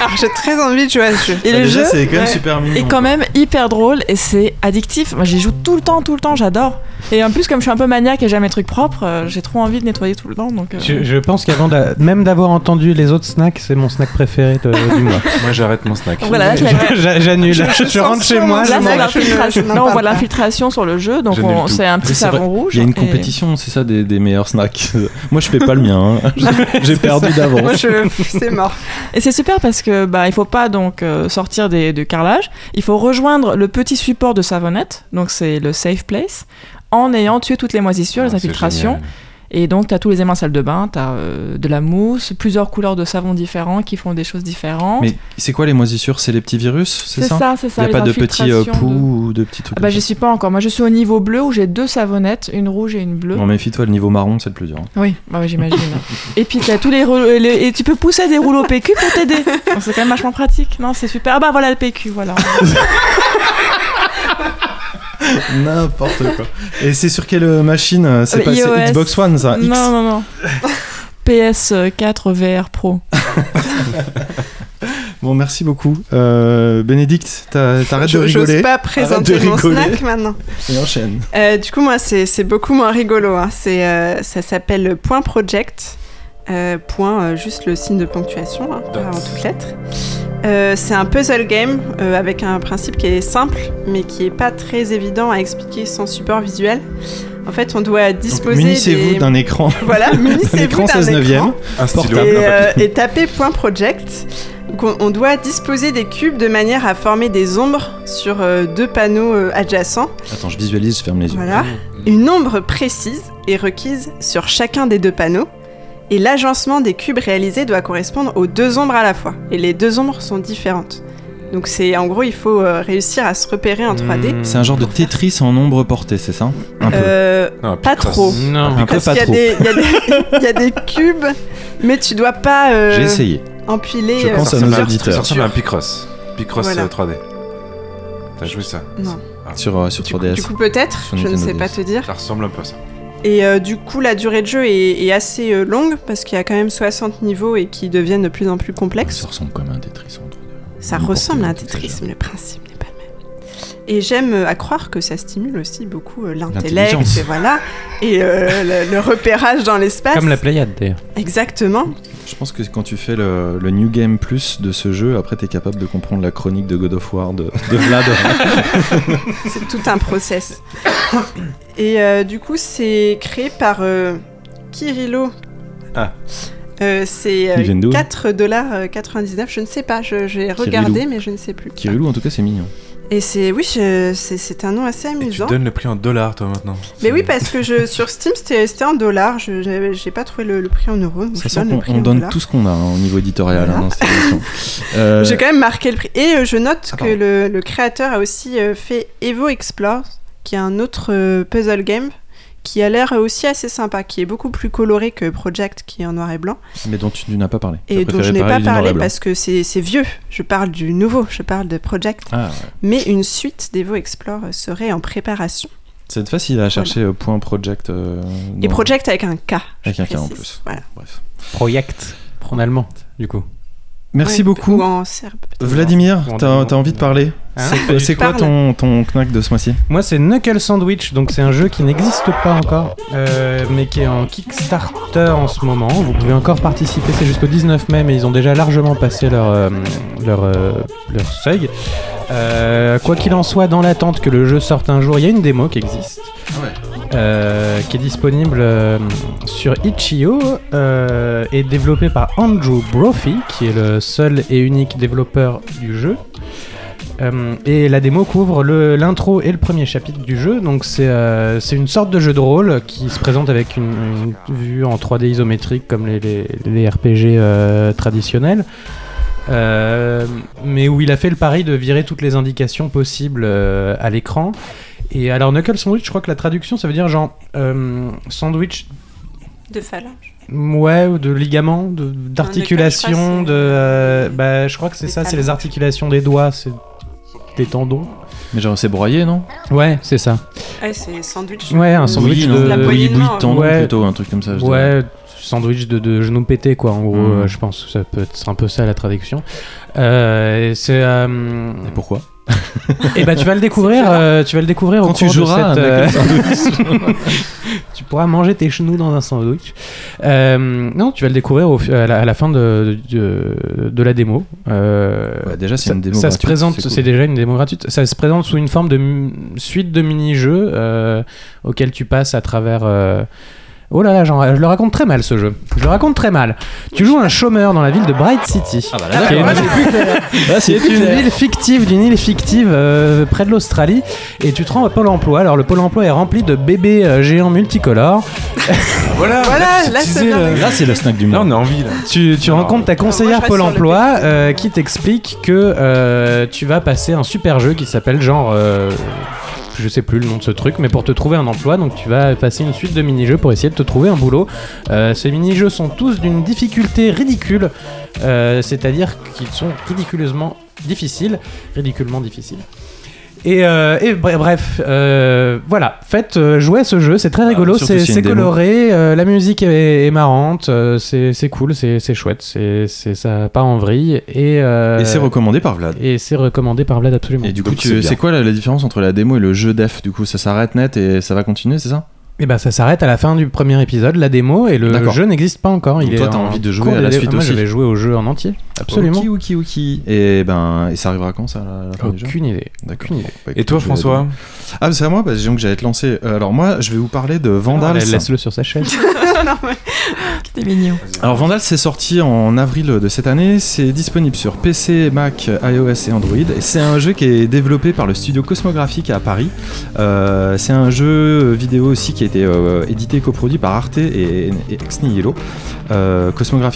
[0.00, 1.38] Alors j'ai très envie de jouer à ce jeu.
[1.44, 2.26] Et Bah, le déjà, jeu c'est quand même ouais.
[2.26, 2.74] super mignon.
[2.76, 5.14] est quand même hyper drôle et c'est addictif.
[5.14, 6.80] Moi, j'y joue tout le temps, tout le temps, j'adore.
[7.10, 9.26] Et en plus, comme je suis un peu maniaque et j'aime mes trucs propres, euh,
[9.26, 10.50] j'ai trop envie de nettoyer tout le temps.
[10.52, 14.12] Donc, euh, je, je pense qu'avant même d'avoir entendu les autres snacks, c'est mon snack
[14.12, 15.14] préféré de- du mois.
[15.42, 16.18] Moi, j'arrête mon snack.
[16.28, 17.52] Voilà, J'annule.
[17.54, 18.62] Je- je Je, rentre chez moi.
[18.64, 18.78] Là,
[19.84, 21.36] on voit l'infiltration sur le jeu, donc
[21.68, 22.74] c'est un petit savon rouge.
[22.74, 24.90] Il y a une et- compétition, c'est ça, des, des meilleurs snacks.
[25.32, 26.18] Moi, je fais pas le mien.
[26.24, 26.32] hein.
[26.82, 27.80] J'ai perdu Moi, d'avance.
[27.80, 27.88] je...
[28.38, 28.72] c'est mort.
[29.12, 32.50] Et c'est super parce que bah il faut pas donc euh, sortir des, de carrelage,
[32.74, 36.46] il faut rejoindre le petit support de savonnette, donc c'est le safe place,
[36.90, 39.00] en ayant tué toutes les moisissures, les Ah, infiltrations.
[39.54, 41.14] Et donc tu as tous les aimants salle de bain, tu as
[41.56, 45.02] de la mousse, plusieurs couleurs de savon différents qui font des choses différentes.
[45.02, 46.20] Mais c'est quoi les moisissures?
[46.20, 47.38] C'est les petits virus C'est c'est ça?
[47.38, 47.82] ça, c'est Il ça.
[47.82, 50.14] n'y a pas de petits euh, poux de- ou de petits trucs Ah bah suis
[50.14, 50.50] pas encore.
[50.50, 53.36] Moi je suis au niveau bleu où j'ai deux savonnettes, une rouge et une bleue.
[53.36, 54.76] Bon, méfie-toi, le niveau marron, c'est le plus dur.
[54.78, 54.84] hein.
[54.96, 55.76] Oui, bah ouais, j'imagine.
[56.36, 59.12] et puis t'as tous les, rouleaux- les- et tu peux pousser des rouleaux PQ pour
[59.12, 59.44] t'aider.
[59.80, 60.78] C'est quand même vachement pratique.
[60.80, 61.34] Non, c'est super.
[61.36, 62.34] Ah bah voilà le PQ, voilà.
[65.64, 66.46] N'importe quoi.
[66.82, 68.90] Et c'est sur quelle euh, machine euh, C'est Euh, pas c'est iOS.
[68.90, 70.22] Xbox One, ça X Non, non, non.
[71.26, 73.00] PS4 VR Pro.
[75.22, 75.96] Bon, merci beaucoup.
[76.12, 80.34] Euh, Bénédicte, t'as- t'arrêtes de Je- rigoler pas présenter mon snack maintenant.
[80.68, 81.20] et enchaîne.
[81.36, 83.36] Euh, du coup, moi, c'est beaucoup moins rigolo.
[83.36, 83.48] hein.
[83.52, 85.96] C'est, euh, ça s'appelle Point Project.
[86.50, 89.74] Euh, point, euh, juste le signe de ponctuation, hein, en toutes lettres.
[90.44, 94.30] Euh, c'est un puzzle game euh, avec un principe qui est simple, mais qui est
[94.30, 96.80] pas très évident à expliquer sans support visuel.
[97.46, 99.18] En fait, on doit disposer Munissez-vous des...
[99.18, 101.18] d'un écran, Voilà, d'un munissez-vous écran d'un 16 écran.
[101.18, 101.52] neuvième.
[101.78, 102.18] Un stylo.
[102.18, 104.26] Et, euh, et taper point project.
[104.68, 108.64] Donc on, on doit disposer des cubes de manière à former des ombres sur euh,
[108.66, 110.10] deux panneaux euh, adjacents.
[110.32, 111.36] Attends, je visualise, je ferme les yeux.
[111.36, 111.64] Voilà.
[112.06, 115.46] Une ombre précise est requise sur chacun des deux panneaux.
[116.12, 119.34] Et l'agencement des cubes réalisés doit correspondre aux deux ombres à la fois.
[119.50, 121.02] Et les deux ombres sont différentes.
[121.54, 124.32] Donc c'est en gros il faut euh, réussir à se repérer en 3D.
[124.34, 124.44] Mmh.
[124.44, 126.50] C'est un genre de Tetris en nombre portée, c'est ça?
[126.80, 126.96] Un peu.
[126.98, 128.30] Euh, Non, pas trop.
[128.50, 128.64] Non.
[128.76, 129.62] Un peu parce pas qu'il y, a trop.
[129.64, 129.76] des-
[130.38, 131.24] il y a des- cubes,
[131.82, 133.42] mais tu dois pas euh, J'ai essayé.
[133.66, 134.18] empiler.
[134.20, 135.14] Je euh, pense à Ça nos ressemble auditeurs.
[135.14, 136.08] Ça ressemble à un Picross.
[136.36, 136.82] Picross Voilà.
[136.82, 137.12] euh, 3D.
[138.38, 139.18] T'as joué ça Non.
[139.54, 140.34] Sur, euh, sur Du coup, 3DS.
[140.34, 142.04] du coup, peut-être, je ne sais pas te dire.
[142.06, 142.74] Ça ressemble un peu à ça.
[143.24, 146.36] Et euh, du coup, la durée de jeu est, est assez euh, longue parce qu'il
[146.36, 149.20] y a quand même 60 niveaux et qui deviennent de plus en plus complexes.
[149.20, 150.38] Ça ressemble comme un Tetris en 3D.
[150.80, 152.61] Ça ressemble à un Tetris, le principe
[153.88, 157.16] Et j'aime euh, à croire que ça stimule aussi beaucoup euh, l'intellect, L'intelligence.
[157.18, 157.58] et voilà,
[158.00, 160.14] et euh, le, le repérage dans l'espace.
[160.14, 160.98] Comme la Pléiade d'ailleurs.
[161.16, 161.86] Exactement.
[162.28, 165.34] Je pense que quand tu fais le, le New Game Plus de ce jeu, après
[165.34, 168.04] t'es capable de comprendre la chronique de God of War de, de Vlad.
[169.48, 170.62] C'est tout un process.
[171.76, 174.16] Et euh, du coup, c'est créé par euh,
[174.70, 175.30] Kirilo.
[175.94, 176.12] Ah.
[176.80, 181.30] Euh, c'est Il vient d'où 4,99$, je ne sais pas, je- j'ai regardé mais je
[181.30, 181.70] ne sais plus.
[181.70, 182.64] Kirilou, en tout cas, c'est mignon.
[183.14, 185.46] Et c'est, oui, c'est un nom assez Et tu amusant.
[185.46, 186.78] donnes le prix en dollars, toi, maintenant.
[187.02, 189.60] Mais oui, parce que je, sur Steam, c'était en dollars, je
[189.92, 191.26] j'ai pas trouvé le, le prix en euros.
[191.26, 192.30] donc Ça je donne le qu'on prix on en donne dollars.
[192.32, 193.80] tout ce qu'on a hein, au niveau éditorial Voilà.
[193.84, 193.88] hein,
[194.30, 194.40] dans.
[194.96, 196.10] Euh, J'ai quand même marqué le prix.
[196.14, 200.02] Et euh, je note Ah, que le, le créateur a aussi euh, fait Evo Explore,
[200.44, 202.08] qui est un autre euh, puzzle game
[202.62, 206.06] qui a l'air aussi assez sympa, qui est beaucoup plus coloré que Project, qui est
[206.06, 206.58] en noir et blanc,
[206.88, 207.78] Mais dont tu n'as pas parlé.
[207.90, 210.04] As et dont je n'ai pas parlé parce que c'est c'est vieux.
[210.30, 212.28] Je parle du nouveau, je parle de Project.
[212.32, 212.52] Ah, ouais.
[212.82, 215.68] Mais une suite d'Evo Explore serait en préparation.
[216.08, 217.88] C'est facile à chercher euh, point project.
[217.90, 218.20] euh,
[218.60, 219.54] Et Project avec un K.
[219.84, 220.60] Avec un K en plus.
[220.64, 220.80] Voilà.
[220.94, 221.22] Bref.
[221.52, 222.16] Project
[222.50, 222.86] en allemand,
[223.18, 223.42] du coup.
[224.12, 224.72] Merci Ouais, beaucoup.
[224.76, 225.38] Ou en serbe.
[225.40, 225.64] peut-être.
[225.66, 227.32] Vladimir, t'as t'as envie de parler?
[227.56, 227.68] Hein
[227.98, 231.52] C'est quoi- ton, ton knack de ce mois-ci Moi, c'est Knuckle Sandwich, donc c'est un
[231.52, 235.88] jeu qui n'existe pas encore, euh, mais qui est en Kickstarter en ce moment.
[235.88, 239.46] Vous pouvez encore participer, c'est jusqu'au 19 mai, mais ils ont déjà largement passé leur,
[239.50, 239.68] euh,
[240.24, 240.72] leur, euh,
[241.12, 241.68] leur seuil.
[242.30, 245.26] Euh, quoi qu'il en soit, dans l'attente que le jeu sorte un jour, il y
[245.26, 246.20] a une démo qui existe.
[247.14, 248.98] euh, qui est disponible euh,
[249.44, 250.38] sur itch.io
[250.72, 256.16] euh, et développé par Andrew Brophy, qui est le seul et unique développeur du jeu.
[257.20, 260.60] Euh, et la démo couvre l'intro et le premier chapitre du jeu.
[260.60, 264.34] Donc c'est euh, c'est une sorte de jeu de rôle qui se présente avec une,
[264.48, 268.64] une vue en 3D isométrique comme les, les- les RPG euh, traditionnels.
[269.48, 274.52] Mais où il a fait le pari de virer toutes les indications possibles à l'écran.
[275.10, 277.38] Et alors Knuckle Sandwich, je crois que la traduction ça veut dire genre
[278.28, 278.86] sandwich
[279.72, 280.34] De phalange.
[280.50, 283.44] Ouais, ou de ligaments, d'articulation, crois de.
[283.44, 286.70] que c'est- euh, bah, je crois que c'est ça, c'est les articulations des doigts, c'est
[287.56, 288.06] des tendons.
[288.54, 289.42] Mais genre, c'est broyé, non?
[289.70, 290.38] Ouais, c'est ça.
[290.82, 291.72] Ouais, c'est sandwich.
[291.72, 292.54] Ouais, un sandwich de.
[292.66, 293.78] La poignée de tendon ouais.
[293.80, 294.54] plutôt, un truc comme ça.
[294.58, 294.70] je dirais.
[294.98, 295.02] Ouais,
[295.38, 297.42] sandwich de, de genoux pétés, quoi, en gros, Mhm.
[297.42, 297.88] euh, je pense.
[297.90, 299.42] Ça peut être un peu ça la traduction.
[299.96, 301.02] Euh, et c'est.
[301.02, 302.20] euh, Et pourquoi?
[303.16, 305.32] Et bah, tu vas le découvrir, euh, tu vas le découvrir au Quand tu cours
[305.34, 306.08] de joueras cette, euh,
[307.94, 309.74] tu pourras manger tes chenous dans un sandwich.
[310.24, 310.58] Euh,
[310.94, 313.56] non, tu vas le découvrir au, à, la, à la fin de, de,
[313.90, 314.44] de la démo.
[314.68, 317.02] Euh, Ouais, déjà, c'est une démo ça se gratuite, présente, c'est cool.
[317.04, 317.88] déjà une démo gratuite.
[317.88, 321.22] Ça se présente sous une forme de suite de mini-jeux euh,
[321.64, 322.80] auxquels tu passes à travers.
[323.94, 325.54] Oh là là, je le raconte très mal ce jeu.
[325.76, 326.56] Je le raconte très mal.
[326.94, 328.88] Tu joues un chômeur dans la ville de Bright City.
[328.92, 329.52] Ah bah là, qui est d'accord.
[329.52, 334.02] une- Là, c'est une ville fictive, d'une île fictive euh, près de l'Australie.
[334.42, 335.40] Et tu te rends au Pôle emploi.
[335.40, 338.24] Alors, le Pôle emploi est rempli de bébés euh, géants multicolores.
[339.18, 341.46] Voilà, Voilà, là, c'est euh, Là, c'est le snack du Là, mois.
[341.46, 341.90] on a envie, là.
[342.08, 342.56] Tu, tu Non.
[342.56, 347.22] rencontres ta conseillère Moi, Pôle emploi euh, qui t'explique que euh, tu vas passer un
[347.22, 348.52] super jeu qui s'appelle genre.
[349.82, 351.94] Je sais plus le nom de ce truc, mais pour te trouver un emploi, donc
[351.94, 354.46] tu vas passer une suite de mini-jeux pour essayer de te trouver un boulot.
[354.90, 357.70] Euh, ces mini-jeux sont tous d'une difficulté ridicule,
[358.22, 360.56] euh, c'est-à-dire qu'ils sont ridiculeusement
[360.86, 361.38] difficiles,
[361.74, 362.58] ridiculement difficiles.
[363.44, 367.76] Et, euh, et bref, euh, voilà, faites euh, jouer à ce jeu, c'est très rigolo,
[367.76, 372.86] surtout c'est coloré, euh, la musique est, est marrante, euh, c'est cool, c'est chouette, c'est
[372.86, 375.96] ça part en vrille et, euh, Et c'est recommandé par Vlad.
[376.00, 377.44] et c'est recommandé par Vlad absolument.
[377.44, 380.02] Et du coup, c'est quoi la, la différence entre la démo et le jeu def
[380.02, 382.06] Du coup, ça s'arrête net et ça va continuer, c'est ça?
[382.42, 385.24] Et ben ça s'arrête à la fin du premier épisode, la démo, et le jeu
[385.26, 386.00] n'existe pas encore.
[386.00, 387.50] Donc il toi, est t'as en envie de jouer cours à la suite Moi, aussi.
[387.50, 389.20] je vais jouer au jeu en entier, absolument.
[389.20, 389.76] Ok, ok, ok.
[390.08, 392.66] Et ben, et ça arrivera quand ça la, la fin du jeu Aucune idée.
[392.84, 393.04] D'accord.
[393.12, 393.28] Aucune idée.
[393.46, 394.26] Bah, Et toi, je vais- François
[394.80, 396.18] Ah, c'est à moi bah, disons que j'allais te lancer.
[396.24, 397.96] Euh, Alors, moi, je vais vous parler de Vandals.
[397.98, 398.92] Allez, Laisse-le sur sa chaise.
[399.46, 399.76] non, mais-
[400.44, 400.96] C'était mignon.
[401.22, 406.08] Alors Vandal c'est sorti en avril de cette année, c'est disponible sur PC, Mac, iOS
[406.08, 406.36] et Android.
[406.36, 409.48] Et c'est un jeu qui est développé par le studio Cosmographique à Paris.
[410.00, 414.48] Euh, c'est un jeu vidéo aussi qui a euh, édité et coproduit par Arte et,
[414.48, 415.00] et Ex.
[415.90, 416.30] Euh,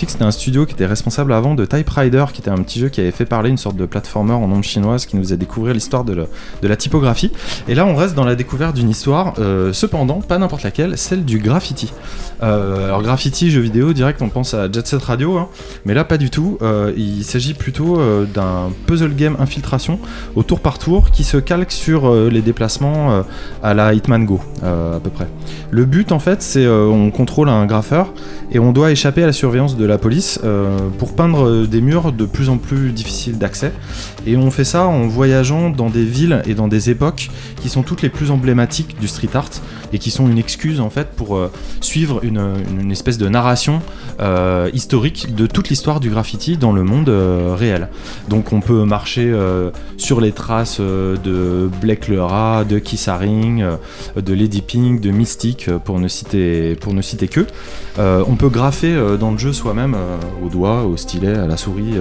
[0.08, 2.88] c'était un studio qui était responsable avant de Type Rider, qui était un petit jeu
[2.88, 5.74] qui avait fait parler une sorte de platformer en ombre chinoise qui nous faisait découvrir
[5.74, 6.26] l'histoire de,
[6.62, 7.32] la typographie.
[7.68, 11.24] Et là on reste dans la découverte d'une histoire, euh, cependant pas n'importe laquelle, celle
[11.24, 11.92] du graffiti.
[12.40, 15.48] Alors graffiti, jeu vidéo, direct on pense à Jet Set Radio, hein,
[15.84, 16.58] mais là pas du tout.
[16.96, 17.98] Il s'agit plutôt
[18.34, 19.98] d'un puzzle game infiltration
[20.34, 23.24] au tour par tour qui se calque sur les déplacements
[23.62, 25.26] à la Hitman Go à peu près.
[25.70, 28.12] Le but en fait c'est euh, on contrôle un graffeur
[28.50, 31.80] et on doit échapper à la surveillance de la police euh, pour peindre euh, des
[31.80, 33.72] murs de plus en plus difficiles d'accès.
[34.26, 37.82] Et on fait ça en voyageant dans des villes et dans des époques qui sont
[37.82, 39.50] toutes les plus emblématiques du street art
[39.92, 41.50] et qui sont une excuse en fait pour euh,
[41.80, 43.80] suivre une, espèce de narration
[44.72, 47.10] historique de toute l'histoire du graffiti dans le monde
[47.58, 47.88] réel.
[48.28, 49.34] Donc on peut marcher
[49.96, 52.80] sur les traces de Blake le Rat, de
[53.16, 53.76] euh,
[54.20, 55.25] de Lady Pink, de Mystique
[55.68, 57.46] euh, pour ne citer, pour ne citer que.
[57.98, 61.46] Euh, on peut graffer euh, dans le jeu soi-même euh, au doigt, au stylet, à
[61.46, 61.94] la souris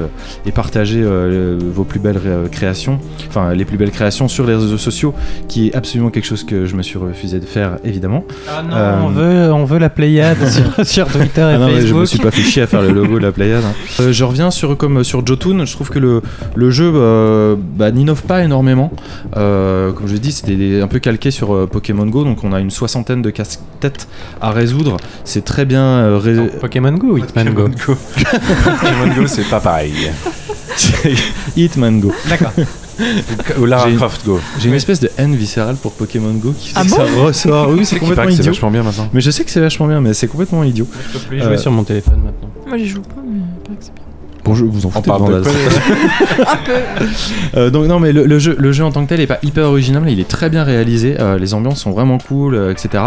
[0.46, 4.78] et partager vos plus belles ré- créations, enfin les plus belles créations sur les réseaux
[4.78, 5.14] sociaux,
[5.48, 8.24] qui est absolument quelque chose que je me suis refusé de faire évidemment.
[8.50, 10.38] Ah non, on, veut, on veut la Pléiade
[10.76, 12.02] sur, sur Twitter et Ah non, mais je Facebook.
[12.02, 13.64] me suis pas fait chier à faire le logo de la Pléiade.
[13.64, 14.12] hein.
[14.12, 16.22] Je reviens sur comme sur Jotun, je trouve que le,
[16.56, 16.92] le jeu
[17.76, 18.92] bah, n'innove pas énormément.
[19.34, 23.15] Comme je dit, c'était un peu calqué sur Pokémon Go, donc on a une soixantaine
[23.22, 24.08] de casse-têtes
[24.42, 24.98] à résoudre.
[25.24, 27.96] C'est très bien euh, ré- Non, Pokémon Go ou Hitman Go Go.
[28.16, 29.94] Pokémon Go, c'est pas pareil.
[31.56, 32.12] Hitman Go.
[32.30, 32.52] D'accord.
[33.60, 34.40] Ou Lara J'ai- Croft Go.
[34.60, 37.04] J'ai une espèce de haine viscérale pour Pokémon Go qui fait Ah que bon ça
[37.22, 37.70] ressort.
[37.70, 38.54] Oui, c'est complètement que c'est idiot.
[38.54, 39.10] vachement bien maintenant.
[39.14, 40.88] Mais je sais que c'est vachement bien, mais c'est complètement idiot.
[41.12, 42.50] Je peux plus y Euh, jouer sur mon téléphone maintenant.
[42.68, 44.05] Moi, j'y joue pas, mais paraît que c'est bien.
[44.46, 45.44] Bon, je vous en foutez de Un peu.
[47.56, 49.38] Euh, donc non mais le, le jeu, le jeu en tant que tel est pas
[49.44, 51.16] hyper original, mais il est très bien réalisé.
[51.20, 53.04] euh, les ambiances sont vraiment cool, euh, etc.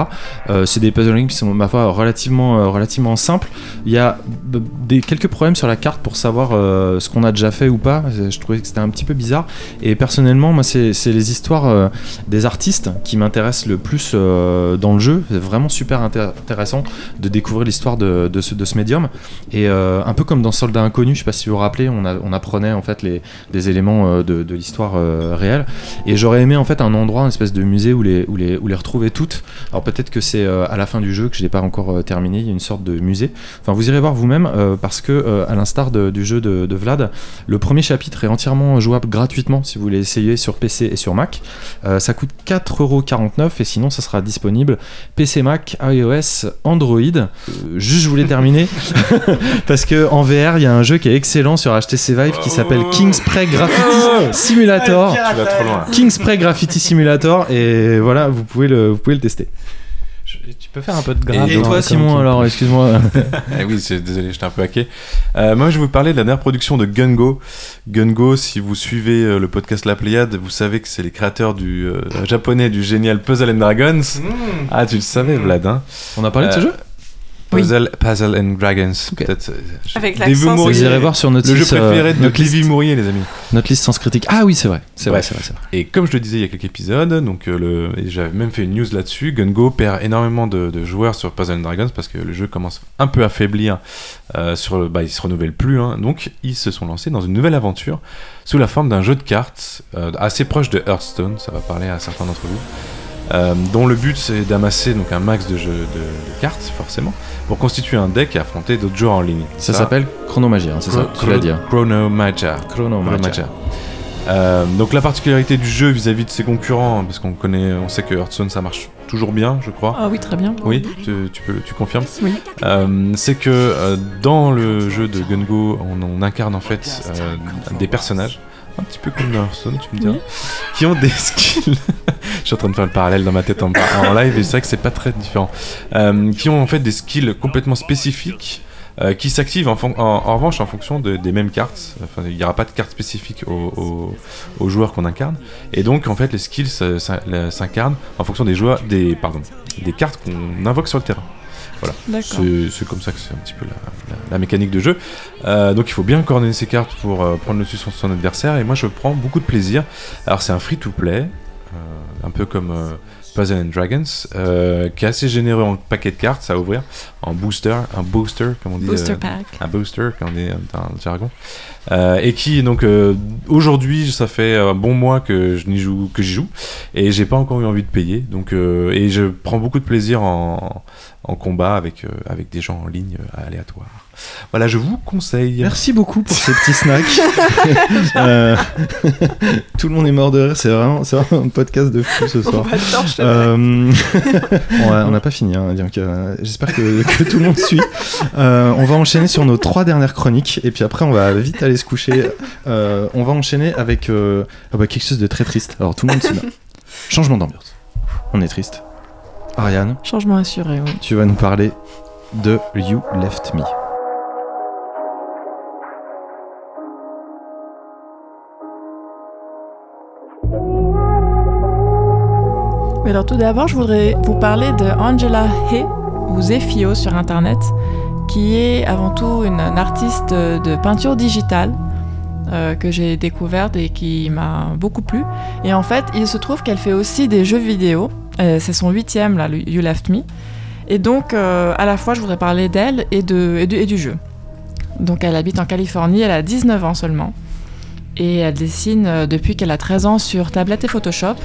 [0.48, 3.48] Euh, c'est des puzzle games qui sont ma foi relativement, euh, relativement simples.
[3.84, 4.18] Il y a
[4.86, 7.76] des, quelques problèmes sur la carte pour savoir euh, ce qu'on a déjà fait ou
[7.78, 8.04] pas.
[8.30, 9.46] Je trouvais que c'était un petit peu bizarre.
[9.82, 11.88] Et personnellement, moi c'est c'est les histoires euh,
[12.28, 15.22] des artistes qui m'intéressent le plus euh, dans le jeu.
[15.30, 16.84] C'est vraiment super intér- intéressant
[17.20, 19.08] de découvrir l'histoire de, de ce, de ce médium.
[19.52, 21.88] Et euh, un peu comme dans Soldat Inconnu, je sais pas si vous vous rappelez,
[21.88, 23.22] on, apprenait en fait les,
[23.52, 25.66] des éléments euh, de, l'histoire euh, réelle.
[26.06, 28.56] Et j'aurais aimé en fait un endroit, une espèce de musée où les, où les,
[28.56, 29.42] où les retrouver toutes.
[29.70, 32.02] Alors peut-être que c'est euh, à la fin du jeu que je l'ai pas encore
[32.04, 32.38] terminé.
[32.38, 33.30] Il y a une sorte de musée.
[33.60, 34.50] Enfin, vous irez voir vous-même
[34.80, 37.10] parce que à l'instar du jeu de, Vlad,
[37.46, 41.14] le premier chapitre est entièrement jouable gratuitement si vous voulez essayer sur PC et sur
[41.14, 41.42] Mac.
[41.98, 44.78] Ça coûte 4,49€ et sinon ça sera disponible
[45.16, 47.00] PC, Mac, iOS, Android.
[47.00, 48.68] Euh, juste je voulais terminer
[49.66, 52.38] parce que en VR il y a un jeu qui est excellent sur HTC Vive
[52.42, 53.82] qui s'appelle Kingspray Graffiti
[54.32, 55.12] Simulator.
[55.14, 55.84] Tu vas trop loin.
[55.92, 59.48] Kingspray Graffiti Simulator et voilà vous pouvez le, vous pouvez le tester.
[60.24, 61.50] Je- tu peux faire un peu de grave.
[61.50, 63.00] Et, toi Simon tu- alors excuse-moi.
[63.60, 64.86] Eh oui, c'est- désolé, j'étais un peu hacké.
[65.36, 67.40] Euh, moi, je vais vous parler de la dernière production de Gungo.
[67.88, 71.54] Gungo, si vous suivez euh, le podcast La Pléiade, vous savez que c'est les créateurs
[71.54, 74.02] du euh, japonais du génial Puzzle and Dragons.
[74.70, 75.82] Ah, tu le savais, Vlad, hein
[76.18, 76.72] On a parlé de ce Euh,
[77.50, 77.62] Oui.
[77.62, 78.92] Puzzle, Puzzle and Dragons.
[79.12, 79.24] Ok.
[79.24, 79.48] Peut-être.
[79.48, 79.54] euh,
[79.94, 82.58] Avec l'accent, Vous irez voir sur notre Le jeu liste, euh, préféré de notre Lévi
[82.58, 83.22] liste, Mourier, les amis.
[83.54, 84.26] notre liste sans critique.
[84.28, 85.42] Ah oui c'est vrai, c'est vrai, c'est vrai.
[85.72, 88.50] Et comme je le disais il y a quelques épisodes, donc euh, le, j'avais même
[88.50, 92.08] fait une news là-dessus, Gungo perd énormément de, de joueurs sur Puzzle and Dragons parce
[92.08, 93.78] que le jeu commence un peu à faiblir,
[94.36, 95.96] euh, sur, le- bah, il se renouvelle plus, hein.
[95.98, 98.00] donc ils se sont lancés dans une nouvelle aventure
[98.44, 101.86] sous la forme d'un jeu de cartes euh, assez proche de Hearthstone, ça va parler
[101.88, 102.58] à certains d'entre vous.
[103.34, 107.12] Euh, dont le but c'est d'amasser donc un max de jeux de, de cartes forcément
[107.46, 109.44] pour constituer un deck et affronter d'autres joueurs en ligne.
[109.58, 111.50] Ça s'appelle Chronomagie, hein, c'est ça Tu l'as dit.
[111.50, 111.60] hein.
[111.68, 112.56] Chrono Magia.
[112.70, 113.18] Chronomagia.
[113.18, 113.48] Chronomagia.
[114.28, 118.02] Euh, donc la particularité du jeu vis-à-vis de ses concurrents, parce qu'on connaît, on sait
[118.02, 119.96] que Hearthstone ça marche toujours bien, je crois.
[119.98, 120.54] Ah oui, très bien.
[120.64, 122.04] Oui, tu, tu peux, tu confirmes.
[122.22, 122.34] Oui.
[122.62, 127.36] Euh, c'est que euh, dans le jeu de Gungo, on, on incarne en fait euh,
[127.78, 128.38] des personnages,
[128.78, 130.20] un petit peu comme dans Hearthstone, tu me diras, Oui.
[130.76, 131.78] qui ont des skills.
[132.42, 133.72] je suis en train de faire le parallèle dans ma tête en,
[134.06, 135.50] en live et c'est vrai que c'est pas très différent.
[135.94, 138.62] Euh, qui ont en fait des skills complètement spécifiques.
[139.00, 141.94] euh, qui s'activent en, fon- en, en revanche en fonction de- des mêmes cartes.
[142.02, 144.16] Enfin, il n'y aura pas de carte spécifique aux, aux-
[144.58, 145.36] aux joueurs qu'on incarne.
[145.72, 146.98] Et donc, en fait, les skills euh,
[147.50, 149.40] s'incarnent en fonction des joueurs, des pardon,
[149.84, 151.22] des cartes qu'on invoque sur le terrain.
[152.08, 152.44] D'accord.
[152.70, 153.72] C'est comme ça que c'est un petit peu la,
[154.10, 154.98] la- la mécanique de jeu.
[155.44, 158.10] Euh, donc il faut bien coordonner ses cartes pour euh, prendre le dessus sur son
[158.10, 158.56] adversaire.
[158.56, 159.84] Et moi je prends beaucoup de plaisir.
[160.26, 161.20] Alors c'est un free-to-play,
[161.74, 161.76] euh,
[162.26, 162.72] un peu comme
[163.38, 166.82] Puzzle and Dragons, euh, qui est assez généreux en paquet de cartes à ouvrir,
[167.22, 168.86] en booster, un booster comme on dit.
[168.86, 169.46] Booster euh, pack.
[169.60, 171.30] un booster, comme on dit dans le jargon.
[171.92, 173.14] Euh, et qui donc euh,
[173.46, 176.48] aujourd'hui ça fait un bon mois que je n'y joue que j'y joue
[176.94, 179.84] et j'ai pas encore eu envie de payer donc euh, et je prends beaucoup de
[179.84, 180.84] plaisir en,
[181.24, 183.86] en combat avec euh, avec des gens en ligne euh, aléatoires
[184.52, 187.04] voilà je vous conseille Merci beaucoup pour ces petits snacks.
[188.16, 188.56] Euh,
[189.78, 192.26] Tout le monde est mort de rire, c'est vraiment, c'est vraiment un podcast de fou
[192.28, 192.64] ce On soir.
[192.64, 193.22] va torcher.
[193.22, 193.90] Euh,
[194.70, 197.80] ouais, on n'a pas fini, hein, donc euh, j'espère que, que tout le monde suit.
[198.36, 201.62] Euh, on va enchaîner sur nos trois dernières chroniques et puis après on va vite
[201.62, 202.30] aller se coucher.
[202.66, 205.76] Euh, on va enchaîner avec euh, ah bah, quelque chose de très triste.
[205.80, 206.40] Alors tout le monde se met.
[207.08, 207.74] Changement d'ambiance.
[208.32, 208.82] On est triste.
[209.56, 210.92] Ariane, Changement assuré, oui.
[211.00, 211.72] tu vas nous parler
[212.34, 213.62] de You Left Me.
[223.08, 225.82] Alors tout d'abord, je voudrais vous parler de Angela Hay,
[226.28, 227.56] ou Zefio sur Internet,
[228.28, 231.72] qui est avant tout une, artiste de peinture digitale
[232.52, 235.24] euh, que j'ai découverte et qui m'a beaucoup plu.
[235.64, 238.10] Et en fait, il se trouve qu'elle fait aussi des jeux vidéo.
[238.40, 240.18] Euh, C'est son huitième, là, You Left Me.
[240.86, 244.18] Et donc, euh, à la fois, je voudrais parler d'elle et du jeu.
[245.00, 247.32] Donc, elle habite en Californie, elle a 19 ans seulement.
[248.18, 251.36] Et elle dessine euh, depuis qu'elle a 13 ans sur tablette et Photoshop.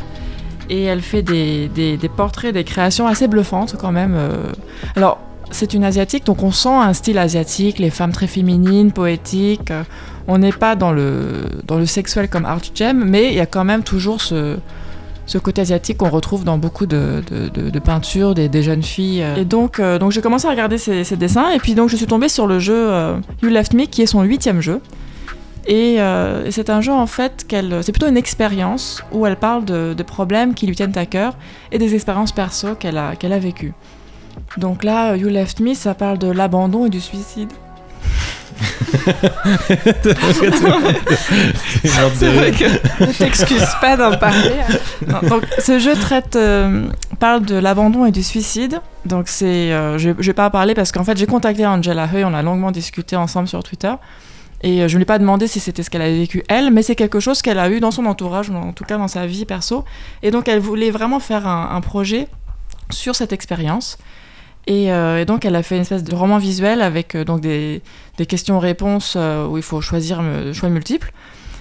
[0.69, 4.15] Et elle fait des, des- portraits, des créations assez bluffantes quand même.
[4.15, 4.51] euh.
[4.95, 5.19] Alors,
[5.51, 9.71] c'est une asiatique, donc on sent un style asiatique, les femmes très féminines, poétiques.
[9.71, 9.83] euh,
[10.27, 13.45] On n'est pas dans le, dans le sexuel comme Art Gem, mais il y a
[13.45, 14.57] quand même toujours ce,
[15.25, 17.21] ce côté asiatique qu'on retrouve dans beaucoup de,
[17.53, 19.21] de, peintures des, des jeunes filles.
[19.21, 19.35] euh.
[19.35, 22.29] Et donc, donc j'ai commencé à regarder ces, dessins, et puis donc je suis tombée
[22.29, 22.89] sur le jeu
[23.43, 24.79] You Left Me, qui est son huitième jeu.
[25.65, 29.37] Et, euh, et c'est un jeu en fait qu'elle, c'est plutôt une expérience où elle
[29.37, 31.35] parle de, de problèmes qui lui tiennent à cœur
[31.71, 33.73] et des expériences perso qu'elle a, qu'elle a vécues.
[34.57, 37.49] Donc là, You Left Me, ça parle de l'abandon et du suicide.
[42.13, 44.51] C'est vrai que ne t'excuse pas d'en parler.
[44.69, 44.77] hein.
[45.07, 46.87] Non, donc ce jeu traite, euh,
[47.19, 48.79] parle de l'abandon et du suicide.
[49.05, 52.07] Donc c'est, euh, je, je vais pas en parler parce qu'en fait j'ai contacté Angela
[52.13, 53.93] Heu, on a longuement discuté ensemble sur Twitter.
[54.63, 56.71] Et euh, je ne lui ai pas demandé si c'était ce qu'elle avait vécu elle,
[56.71, 59.09] mais c'est quelque chose qu'elle a eu dans son entourage, ou en tout cas dans
[59.09, 59.83] sa vie perso.
[60.23, 62.27] Et donc elle voulait vraiment faire un, projet
[62.89, 63.97] sur cette expérience.
[64.65, 67.41] Et, euh, et donc elle a fait une espèce de roman visuel avec euh, donc
[67.41, 67.81] des,
[68.17, 69.17] questions-réponses
[69.49, 70.23] où il faut choisir
[70.53, 71.11] choix multiples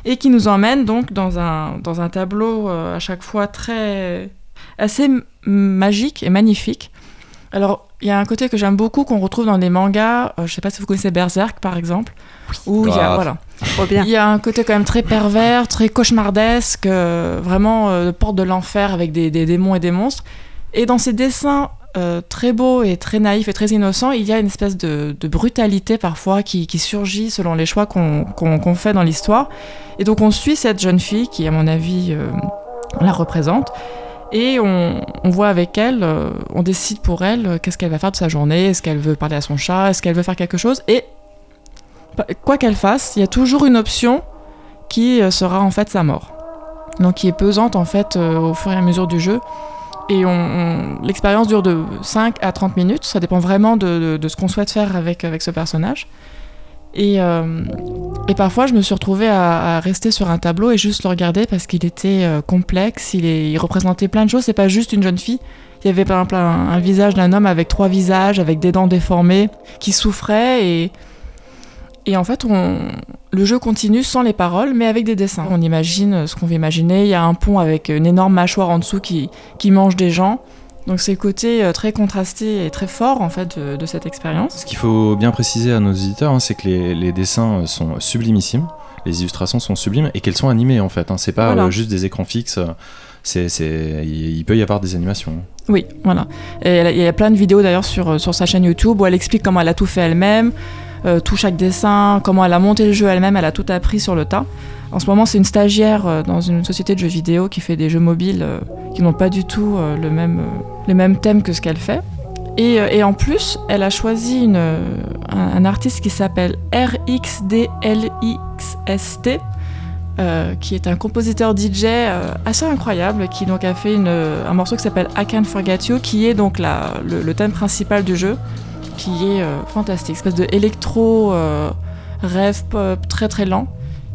[0.05, 4.31] et qui nous emmène donc dans un, dans un tableau à chaque fois très
[4.79, 5.09] assez
[5.45, 6.93] magique et magnifique.
[7.53, 10.47] Alors, il y a un côté que j'aime beaucoup qu'on retrouve dans les mangas, euh,
[10.47, 12.13] je sais pas si vous connaissez Berserk par exemple,
[12.67, 13.37] où il y a voilà,
[14.05, 18.35] il y a un côté quand même très pervers, très cauchemardesque, euh, vraiment euh, porte
[18.37, 20.25] de l'enfer avec des, des démons et des monstres.
[20.75, 24.33] Et dans ces dessins euh, très beaux et très naïfs et très innocents, il y
[24.33, 28.59] a une espèce de, de brutalité parfois qui, qui surgit selon les choix qu'on qu'on-
[28.59, 29.49] qu'on fait dans l'histoire.
[29.99, 32.27] Et donc on suit cette jeune fille qui, à mon avis, euh,
[33.01, 33.71] la représente.
[34.33, 38.13] Et on, voit avec elle, euh, on décide pour elle euh, qu'est-ce qu'elle va faire
[38.13, 40.57] de sa journée, est-ce qu'elle veut parler à son chat, est-ce qu'elle veut faire quelque
[40.57, 40.83] chose?
[40.89, 41.05] Et
[42.43, 44.23] quoi qu'elle fasse, il y a toujours une option
[44.89, 46.33] qui euh, sera en fait sa mort.
[46.99, 49.41] Donc qui est pesante en fait au fur et à mesure du jeu.
[50.11, 50.25] Et
[51.03, 54.49] l'expérience dure de 5 à 30 minutes, ça dépend vraiment de, de- de ce qu'on
[54.49, 56.07] souhaite faire avec, avec ce personnage.
[56.95, 57.65] Et, euh,
[58.29, 61.47] et parfois je me suis retrouvée à, rester sur un tableau et juste le regarder
[61.47, 65.03] parce qu'il était euh, complexe, il, est, représentait plein de choses, c'est pas juste une
[65.03, 65.39] jeune fille.
[65.85, 68.73] Il y avait par exemple un, un visage d'un homme avec trois visages, avec des
[68.73, 69.49] dents déformées,
[69.81, 70.91] qui souffrait
[72.05, 72.79] et, en fait, on,
[73.31, 75.47] le jeu continue sans les paroles, mais avec des dessins.
[75.51, 77.03] On imagine ce qu'on veut imaginer.
[77.05, 79.31] Il y a un pont avec une énorme mâchoire en dessous qui
[79.71, 80.41] mange des gens.
[80.87, 84.05] Donc c'est le côté euh, très contrasté et très fort en fait de, de cette
[84.07, 84.59] expérience.
[84.59, 88.01] Ce qu'il faut bien préciser à nos auditeurs, hein, c'est que les, les dessins sont
[88.01, 88.67] sublimissimes,
[89.07, 91.11] les illustrations sont sublimes et qu'elles sont animées en fait.
[91.11, 91.19] hein.
[91.19, 91.65] C'est pas Voilà.
[91.65, 92.59] euh, juste des écrans fixes.
[92.59, 92.67] euh,
[93.23, 95.35] C'est, c'est, il peut y avoir des animations.
[95.69, 96.27] Oui, voilà.
[96.65, 99.07] Et il y a plein de vidéos d'ailleurs sur, euh, sur sa chaîne YouTube où
[99.07, 100.51] elle explique comment elle a tout fait elle-même,
[101.07, 104.01] euh, tout chaque dessin, comment elle a monté le jeu elle-même, elle a tout appris
[104.01, 104.45] sur le tas.
[104.93, 107.77] En ce moment, c'est une stagiaire euh, dans une société de jeux vidéo qui fait
[107.77, 108.61] des jeux mobiles euh,
[108.95, 110.43] qui n'ont pas du tout euh, le même,
[110.87, 112.03] les mêmes thèmes que ce qu'elle fait.
[112.59, 117.71] Et, en plus, elle a choisi un, artiste qui s'appelle RXDLXST,
[120.61, 121.87] qui est un compositeur DJ
[122.45, 126.27] assez incroyable, qui donc a fait un morceau qui s'appelle I Can't Forget You, qui
[126.27, 128.37] est donc le, thème principal du jeu,
[128.99, 131.33] qui est euh, fantastique, espèce de électro
[132.23, 133.67] rêve pop très très lent.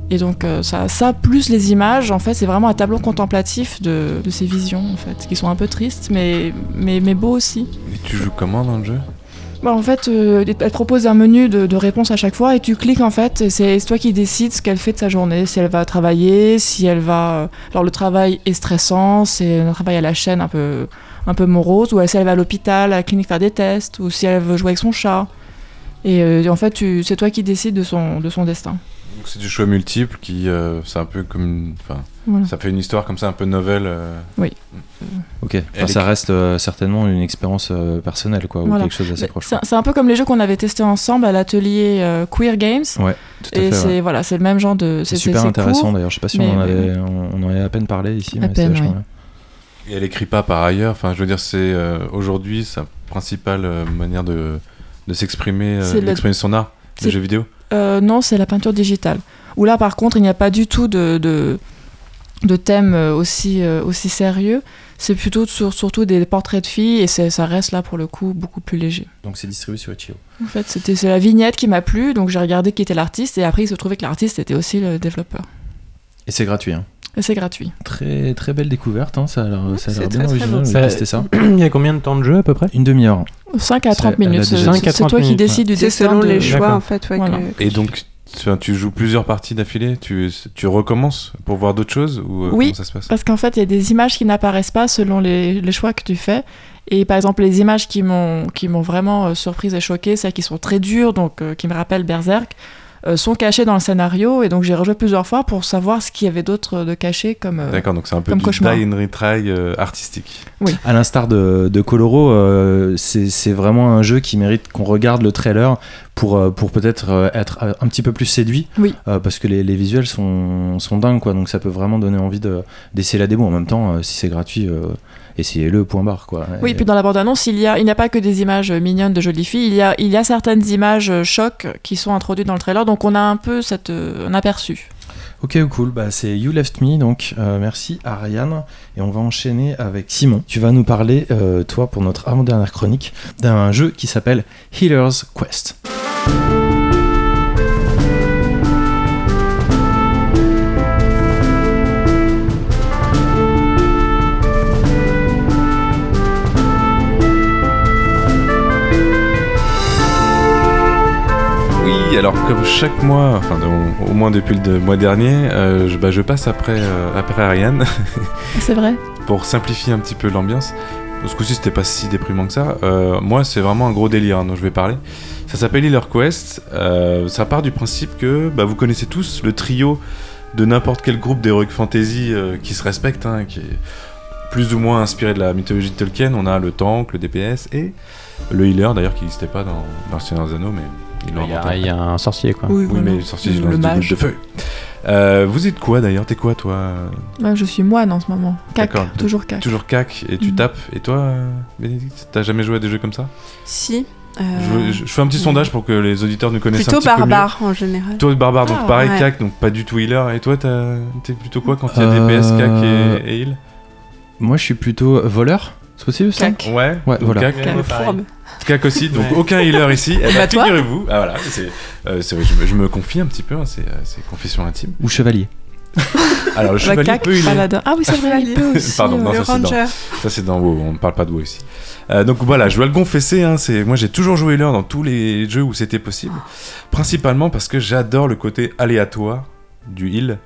[0.10, 3.82] Et donc euh, ça, ça plus les images, en fait, c'est vraiment un tableau contemplatif
[3.82, 7.36] de, de ces visions, en fait, qui sont un peu tristes, mais, mais, mais beaux
[7.36, 7.68] aussi.
[7.94, 9.00] Et tu joues comment dans le jeu?
[9.64, 12.56] Bah, en fait, euh, elle te propose un menu de, de réponses à chaque fois
[12.56, 13.42] et tu cliques en fait.
[13.42, 16.58] et C'est toi qui décides ce qu'elle fait de sa journée, si elle va travailler,
[16.60, 17.34] si elle va.
[17.34, 20.88] euh, Alors le travail est stressant, c'est un travail à la chaîne un peu
[21.26, 24.00] un peu morose, ou si elle va à l'hôpital, à la clinique faire des tests,
[24.00, 25.28] ou si elle veut jouer avec son chat.
[26.06, 28.78] Et euh, en fait, c'est toi qui décides de son de son destin.
[29.28, 32.46] C'est du choix multiple qui, euh, c'est un peu comme, une- enfin, Voilà.
[32.46, 33.84] ça fait une histoire comme ça un peu nouvelle.
[33.86, 34.18] euh.
[35.42, 35.56] Ok.
[35.56, 38.84] Enfin, Elle ça est- reste euh, certainement une expérience euh, personnelle, quoi, ou Voilà.
[38.84, 39.46] quelque chose d'assez Mais proche.
[39.48, 42.58] C'est c'est un peu comme les jeux qu'on avait testés ensemble à l'atelier euh, Queer
[42.58, 42.86] Games.
[43.00, 43.76] Ouais, tout à Et fait.
[43.76, 44.02] c'est ouais.
[44.02, 45.04] voilà, c'est le même genre de.
[45.06, 46.10] C'est super c'est intéressant d'ailleurs.
[46.10, 47.86] Je sais pas si mais- on, en mais- avait, on, on en avait à peine
[47.88, 48.38] parlé ici.
[48.38, 48.94] À mais c'est peine, vachement oui.
[48.94, 49.04] bien.
[49.90, 50.92] Et elle écrit pas par ailleurs.
[50.92, 54.60] Enfin, je veux dire, c'est euh, aujourd'hui sa principale euh, manière de,
[55.08, 57.46] de s'exprimer, euh, C'est le- d'exprimer son art, les c'est- jeux vidéo.
[57.74, 59.20] Euh, non, c'est la peinture digitale.
[59.58, 61.60] Où là, par contre, il n'y a pas du tout de, de,
[62.44, 64.62] de thème euh, aussi, euh, aussi sérieux.
[65.00, 68.34] C'est plutôt sur- surtout des portraits de filles et ça reste là pour le coup
[68.36, 69.06] beaucoup plus léger.
[69.24, 70.16] Donc c'est distribué sur Itch.io.
[70.44, 73.38] En fait, c'était c'est la vignette qui m'a plu, donc j'ai regardé qui était l'artiste
[73.38, 75.42] et après il se trouvait que l'artiste était aussi le développeur.
[76.26, 76.74] Et c'est gratuit.
[76.74, 76.84] Hein.
[77.18, 77.72] Et c'est gratuit.
[77.84, 79.18] Très très belle découverte.
[79.18, 79.26] Hein.
[79.28, 80.64] Ça a l'air, ça a c'est l'air très, bien très original.
[80.66, 81.24] vais tester ça.
[81.34, 82.68] Il y a combien de temps de jeu à peu près?
[82.74, 83.26] Une demi-heure.
[83.58, 84.62] 5 à C'est- 30 elle a minutes, c'est dit.
[84.62, 86.60] c'est- 5 à c'est 30 toi qui décides du C'est destin selon de- les choix
[86.60, 86.76] D'accord.
[86.76, 87.10] en fait.
[87.10, 87.40] ouais, Voilà.
[87.58, 88.04] que- Et donc,
[88.38, 92.50] Tu, tu joues plusieurs parties d'affilée tu, tu recommences pour voir d'autres choses ou euh,
[92.52, 92.66] Oui.
[92.66, 93.08] comment ça se passe?
[93.08, 95.94] Parce qu'en fait, il y a des images qui n'apparaissent pas selon les, les choix
[95.94, 96.44] que tu fais.
[96.90, 100.34] Et par exemple, les images qui m'ont qui m'ont vraiment euh, surprise et choquée, celles
[100.34, 102.56] qui sont très dures, donc euh, qui me rappellent Berserk, euh,
[103.16, 104.44] sont cachées dans le scénario.
[104.44, 107.36] Et donc j'ai rejoué plusieurs fois pour savoir ce qu'il y avait d'autre de caché
[107.36, 107.60] comme.
[107.60, 108.76] euh, D'accord, donc c'est un peu du cauchemar.
[108.76, 110.44] die and retry euh, artistique.
[110.84, 115.22] À l'instar de, de Coloro, euh, c'est c'est vraiment un jeu qui mérite qu'on regarde
[115.22, 115.78] le trailer
[116.16, 118.68] pour, euh, pour peut-être euh, être euh, un petit peu plus séduit.
[118.80, 118.96] Oui.
[119.08, 121.34] Euh, parce que les, les visuels sont, sont dingues, quoi.
[121.34, 122.64] Donc ça peut vraiment donner envie de-
[122.96, 123.46] d'essayer la démo.
[123.46, 124.88] En même temps, euh, si c'est gratuit, euh,
[125.38, 126.48] essayez-le, point barre, quoi.
[126.62, 128.42] Oui, Et- puis dans la bande-annonce, il y a, il n'y a pas que des
[128.42, 131.68] images mignonnes de jolies filles, il y a, il y a certaines images euh, chocs
[131.84, 134.90] qui sont introduites dans le trailer, donc on a un peu cette, euh, un aperçu.
[135.44, 135.92] Ok, cool.
[135.92, 138.64] Bah, c'est You Left Me, donc euh, merci Ariane.
[138.98, 140.44] Et on va enchaîner avec Simon.
[140.48, 144.44] Tu vas nous parler, euh, toi, pour notre avant-dernière chronique, d'un jeu qui s'appelle
[144.82, 145.76] Healer's Quest.
[162.18, 163.60] Oui, alors comme chaque mois, enfin
[164.10, 167.86] au moins depuis le mois dernier, euh, je, bah, je passe après, euh, après Ariane
[168.60, 168.96] C'est vrai
[169.28, 170.74] pour simplifier un petit peu l'ambiance.
[171.28, 172.78] Ce coup-ci, c'était pas si déprimant que ça.
[172.82, 174.96] Euh, moi, c'est vraiment un gros délire hein, dont je vais parler.
[175.46, 176.64] Ça s'appelle Healer Quest.
[177.28, 180.02] Ça part du principe que bah, vous connaissez tous le trio
[180.56, 182.34] de n'importe quel groupe d'Heroic Fantasy
[182.64, 183.78] qui se respecte, hein, qui est
[184.50, 186.34] plus ou moins inspiré de la mythologie de Tolkien.
[186.34, 187.94] On a le tank, le DPS et
[188.50, 190.82] le healer, d'ailleurs, qui n'existait pas dans, dans le Seigneur des Anneaux, mais
[191.28, 192.70] Il y, a, il y a un sorcier, quoi.
[192.72, 194.10] Oui, mais le sorcier, il Le lance des mage.
[194.10, 194.36] de feu.
[195.08, 196.26] Euh, vous êtes quoi d'ailleurs?
[196.26, 196.94] T'es quoi toi?
[197.40, 198.58] Moi, je suis moine en ce moment.
[198.74, 199.10] Cac, D'accord.
[199.18, 199.60] toujours cac.
[199.62, 200.56] Toujours cac et tu Mhm.
[200.56, 200.78] tapes.
[200.94, 201.50] Et toi, euh,
[201.80, 203.28] Bénédicte T'as jamais joué à des jeux comme ça?
[203.66, 204.06] Si.
[204.40, 204.44] euh,
[204.88, 207.00] je, je- je fais un petit sondage pour que les auditeurs nous connaissent Plutôt un
[207.00, 207.30] petit peu mieux.
[207.30, 208.18] barbare en général.
[208.18, 209.20] Toi, barbare, donc Ah, pareil, ouais.
[209.20, 210.32] cac, donc pas du tout healer.
[210.36, 213.42] Et toi, t'as- t'es plutôt quoi quand il y a Euh, DPS, cac et, et
[213.42, 213.58] heal?
[214.40, 215.74] Moi, je suis plutôt voleur.
[215.96, 216.52] C'est possible ça?
[216.52, 216.70] Cac.
[216.74, 217.42] Ouais, Ouais, donc voilà.
[217.42, 217.84] cac, Quelle
[218.66, 219.38] cac aussi, donc Ouais.
[219.38, 220.18] aucun healer ici.
[220.20, 221.70] Eh ben, Bah, figurez-vous, ah, voilà, c'est,
[222.08, 224.92] euh, je, me- je me confie un petit peu, hein, c'est, euh, confession intime.
[225.02, 225.48] Ou chevalier.
[226.56, 227.44] Alors, le chevalier cac, peut healer.
[227.46, 227.82] paladin.
[227.86, 228.96] Ah oui, c'est vrai, il peut aussi.
[228.98, 229.86] Pardon, euh, non, le ça, c'est dans- ranger.
[230.22, 231.60] Ça c'est dans WoW, on ne parle pas de WoW ici.
[232.10, 234.84] Euh, donc voilà, je dois le confesser, hein, c'est moi j'ai toujours joué healer dans
[234.84, 236.36] tous les jeux où c'était possible,
[236.92, 239.44] principalement parce que j'adore le côté aléatoire
[239.88, 240.38] du heal,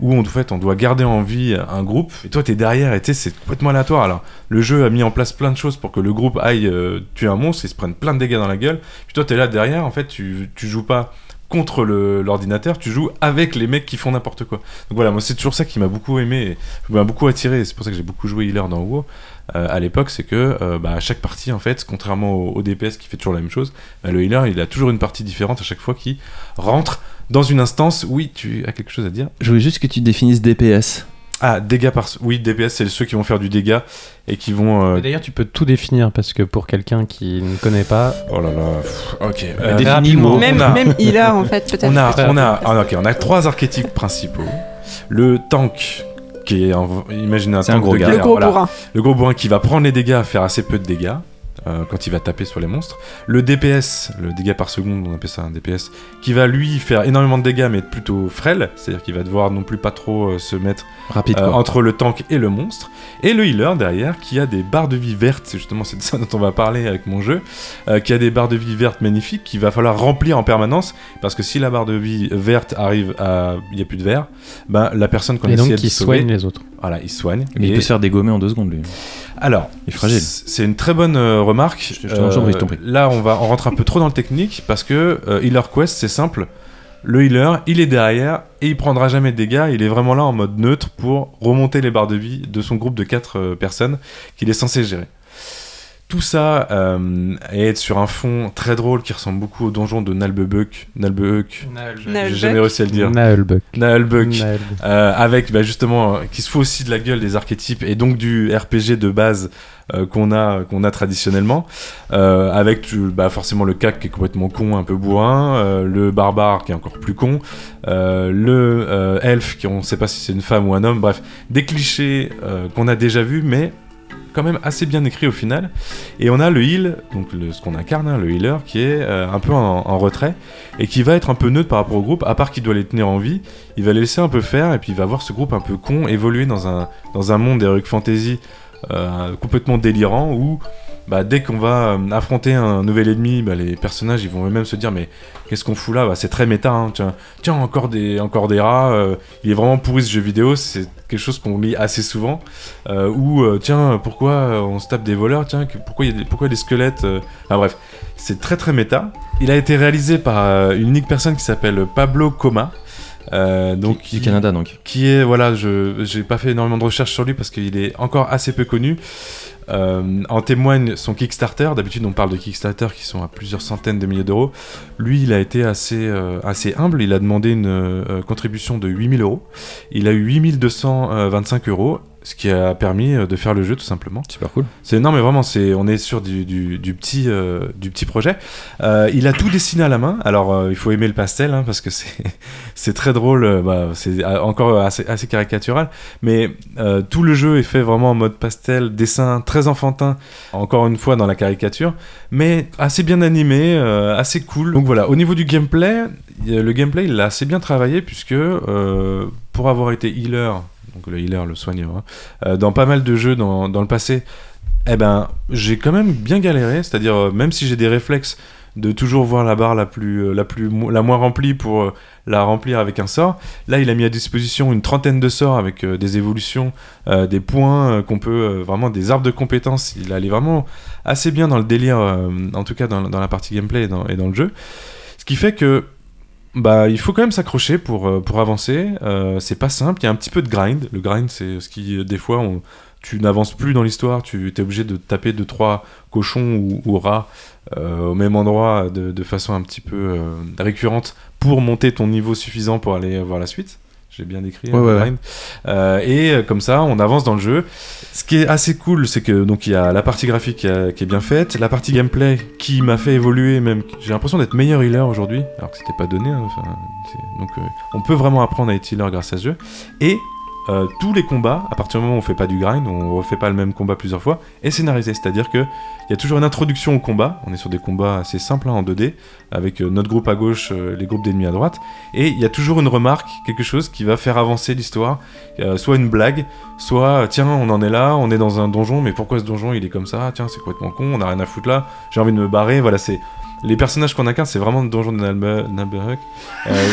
[0.00, 3.00] où en fait on doit garder en vie un groupe, et toi t'es derrière et
[3.12, 4.02] c'est complètement aléatoire.
[4.02, 6.66] Alors le jeu a mis en place plein de choses pour que le groupe aille
[6.66, 9.24] euh, tuer un monstre, et se prenne plein de dégâts dans la gueule, puis toi
[9.24, 11.12] t'es là derrière, en fait tu, tu joues pas
[11.48, 14.58] contre l'ordinateur, tu joues avec les mecs qui font n'importe quoi.
[14.58, 16.56] Donc voilà, moi c'est toujours ça qui m'a beaucoup aimé,
[16.88, 19.04] m'a beaucoup attiré, c'est pour ça que j'ai beaucoup joué healer dans WoW
[19.54, 22.62] euh, à l'époque, c'est que euh, bah, à chaque partie, en fait, contrairement au, au
[22.62, 23.72] DPS qui fait toujours la même chose,
[24.02, 26.18] bah, le healer il a toujours une partie différente à chaque fois qui
[26.56, 28.06] rentre dans une instance.
[28.08, 29.28] Oui, tu as quelque chose à dire?
[29.40, 31.06] Je voulais juste que tu définisses DPS.
[31.40, 32.06] Ah, dégâts par.
[32.22, 33.82] Oui, DPS, c'est ceux qui vont faire du dégât
[34.28, 34.96] et qui vont.
[34.96, 38.40] euh, D'ailleurs, tu peux tout définir parce que pour quelqu'un qui ne connaît pas, Oh
[38.40, 39.44] là là, pff, ok.
[39.60, 40.38] Euh, Définis rapidement, le mot.
[40.38, 41.90] Même, a- même healer en fait, peut-être.
[41.92, 44.44] On a, on a, ah, ok, on a trois archétypes principaux.
[45.08, 46.04] Le tank,
[46.46, 48.06] qui est, un, imaginez un tank gros de gars.
[48.06, 48.46] guerre, Le gros voilà.
[48.46, 48.68] bourrin.
[48.94, 51.12] Le gros bourrin qui va prendre les dégâts, faire assez peu de dégâts
[51.66, 52.98] euh, quand il va taper sur les monstres.
[53.26, 55.90] Le DPS, le dégâts par seconde, on appelle ça un DPS,
[56.22, 59.50] qui va lui faire énormément de dégâts mais être plutôt frêle, c'est-à-dire qu'il va devoir
[59.50, 62.90] non plus pas trop euh, se mettre Rapide, euh, entre le tank et le monstre.
[63.22, 66.02] Et le healer derrière qui a des barres de vie vertes, c'est justement c'est de
[66.02, 67.40] ça dont on va parler avec mon jeu,
[68.04, 71.34] qui a des barres de vie vertes magnifiques qu'il va falloir remplir en permanence parce
[71.34, 74.26] que si la barre de vie verte arrive à il n'y a plus de verre,
[74.68, 76.60] ben la personne qu'on essaie qui de sauver, soigne les autres.
[76.84, 77.46] Voilà, il soigne.
[77.58, 78.82] Mais il peut se faire dégommer en deux secondes, lui.
[79.38, 80.20] alors, Il est fragile.
[80.20, 81.80] C'est une très bonne euh, remarque.
[81.80, 82.78] Je je prie, je prie.
[82.82, 85.70] Là, on va on rentre un peu trop dans le technique parce que euh, Healer
[85.74, 86.46] Quest, c'est simple.
[87.02, 89.68] Le healer, il est derrière et il prendra jamais de dégâts.
[89.72, 92.76] Il est vraiment là en mode neutre pour remonter les barres de vie de son
[92.76, 93.96] groupe de 4 personnes
[94.36, 95.06] qu'il est censé gérer.
[96.06, 100.12] Tout ça euh, être sur un fond très drôle qui ressemble beaucoup au donjon de
[100.12, 100.88] Nalbebuck.
[100.96, 101.66] Nalbeuk.
[102.28, 103.10] J'ai jamais réussi à le dire.
[104.84, 107.94] Euh, avec bah, justement euh, qui se fout aussi de la gueule des archétypes et
[107.96, 109.50] donc du RPG de base
[109.94, 111.66] euh, qu'on a qu'on a traditionnellement
[112.12, 115.84] euh, avec tu- bah, forcément le cac qui est complètement con un peu bourrin euh,
[115.84, 117.40] le barbare qui est encore plus con
[117.88, 121.00] euh, le euh, elfe qui on sait pas si c'est une femme ou un homme
[121.00, 123.72] bref des clichés euh, qu'on a déjà vus mais
[124.34, 125.70] quand même assez bien écrit au final.
[126.20, 129.30] Et on a le heal donc ce qu'on incarne hein, le healer qui est euh,
[129.30, 130.34] un peu en, en retrait
[130.78, 132.74] et qui va être un peu neutre par rapport au groupe à part qu'il doit
[132.74, 133.40] les tenir en vie.
[133.76, 135.60] Il va les laisser un peu faire et puis il va voir ce groupe un
[135.60, 138.38] peu con évoluer dans un, dans un monde d'Heroic Fantasy
[138.90, 140.58] euh, complètement délirant où
[141.08, 144.64] bah, dès qu'on va euh, affronter un nouvel ennemi, bah, les personnages ils vont eux-mêmes
[144.64, 145.08] se dire mais
[145.48, 146.06] qu'est-ce qu'on fout là?
[146.06, 146.70] Bah, C'est très méta.
[146.72, 146.90] hein.
[146.94, 148.92] Tiens, tiens, encore des, encore des rats.
[148.92, 150.56] euh, il est vraiment pourri ce jeu vidéo.
[150.56, 152.40] C'est quelque chose qu'on lit assez souvent.
[152.88, 155.46] Euh, ou euh, tiens, pourquoi on se tape des voleurs?
[155.46, 157.04] Tiens, pourquoi il y a des, pourquoi des squelettes
[157.44, 157.76] Enfin bref,
[158.16, 159.12] c'est très très méta.
[159.40, 162.72] Il a été réalisé par une unique personne qui s'appelle Pablo Coma.
[163.32, 164.80] Euh, donc Du Canada donc.
[164.84, 167.96] qui est voilà je j'ai pas fait énormément de recherches sur lui parce qu'il est
[167.98, 168.98] encore assez peu connu
[169.68, 171.70] Euh, en témoigne son Kickstarter.
[171.76, 174.52] D'habitude on parle de Kickstarter qui sont à plusieurs centaines de milliers d'euros.
[174.98, 177.02] Lui il a été assez euh, assez humble.
[177.02, 179.42] Il a demandé une euh, contribution de 8000 euros.
[179.90, 183.84] Il a eu 8225 euros ce qui a permis euh, de faire le jeu tout
[183.84, 184.64] simplement Super cool.
[184.82, 188.06] c'est non mais vraiment c'est on est sur du, du, du petit euh, du petit
[188.06, 188.36] projet.
[188.82, 190.18] Euh, il a tout dessiné à la main.
[190.24, 192.24] Alors euh, il faut aimer le pastel hein, parce que c'est
[192.74, 193.62] c'est très drôle.
[193.62, 195.90] bah, c'est encore assez, assez caricatural.
[196.22, 196.50] Mais
[197.10, 200.16] tout le jeu est fait vraiment en mode pastel, dessin très enfantin.
[200.52, 201.94] Encore une fois dans la caricature,
[202.30, 204.72] mais assez bien animé, assez cool.
[204.72, 205.08] Donc voilà.
[205.08, 206.04] Au niveau du gameplay,
[206.46, 208.34] le gameplay il l'a assez bien travaillé puisque
[209.52, 210.62] pour avoir été healer,
[211.10, 212.02] le healer, le soigneur,
[212.46, 214.22] euh, dans pas mal de jeux dans, le passé,
[214.86, 218.36] eh ben, j'ai quand même bien galéré, c'est-à-dire euh, même si j'ai des réflexes
[218.76, 221.92] de toujours voir la barre la plus, euh, la plus, la moins remplie pour
[222.26, 223.38] la remplir avec un sort.
[223.68, 226.72] Là, il a mis à disposition une trentaine de sorts avec des évolutions,
[227.06, 229.94] des points qu'on peut vraiment des arbres de compétences.
[229.94, 230.64] Il allait vraiment
[231.04, 234.34] assez bien dans le délire, en tout cas dans, la partie gameplay et dans le
[234.34, 234.52] jeu.
[235.18, 235.84] Ce qui fait que
[236.54, 238.90] bah, il faut quand même s'accrocher pour, euh, pour avancer.
[239.02, 240.88] Euh, c'est pas simple, il y a un petit peu de grind.
[240.92, 242.62] Le grind, c'est ce qui, des fois, on,
[243.02, 246.98] tu n'avances plus dans l'histoire, tu es obligé de taper deux trois cochons ou, ou
[246.98, 247.28] rats
[247.76, 250.18] euh, au même endroit de, de façon un petit peu
[250.58, 253.78] récurrente pour monter ton niveau suffisant pour aller voir la suite.
[254.16, 255.12] J'ai bien décrit Ouais, hein, ouais.
[255.66, 257.64] Euh, et euh, comme ça, on avance dans le jeu.
[258.12, 260.68] Ce qui est assez cool, c'est que donc il y a la partie graphique qui,
[260.68, 263.82] a- qui est bien faite, la partie gameplay qui m'a fait évoluer même.
[264.00, 266.28] J'ai l'impression d'être meilleur healer aujourd'hui, alors que c'était pas donné.
[266.30, 266.46] hein,
[267.38, 267.62] donc euh,
[267.94, 269.56] on peut vraiment apprendre à être healer grâce à ce jeu.
[270.00, 270.16] Et
[270.70, 273.16] euh, tous les combats, à partir du moment où on fait pas du grind, on
[273.16, 275.12] refait pas le même combat plusieurs fois, est scénarisé.
[275.12, 275.64] C'est-à-dire que
[276.08, 277.40] il y a toujours une introduction au combat.
[277.46, 279.14] On est sur des combats assez simples hein, en 2D,
[279.50, 281.78] avec euh, notre groupe à gauche, euh, les groupes d'ennemis à droite.
[282.12, 285.20] Et il y a toujours une remarque, quelque chose qui va faire avancer l'histoire.
[285.60, 286.44] Euh, soit une blague,
[286.78, 289.72] soit tiens, on en est là, on est dans un donjon, mais pourquoi ce donjon
[289.72, 290.30] il est comme ça?
[290.34, 292.80] Tiens, c'est complètement con, on a rien à foutre là, j'ai envie de me barrer.
[292.80, 293.18] Voilà, c'est.
[293.66, 296.18] Les personnages qu'on incarne, c'est vraiment le donjon de Nalbe- Nalberg.
[296.66, 296.86] Euh,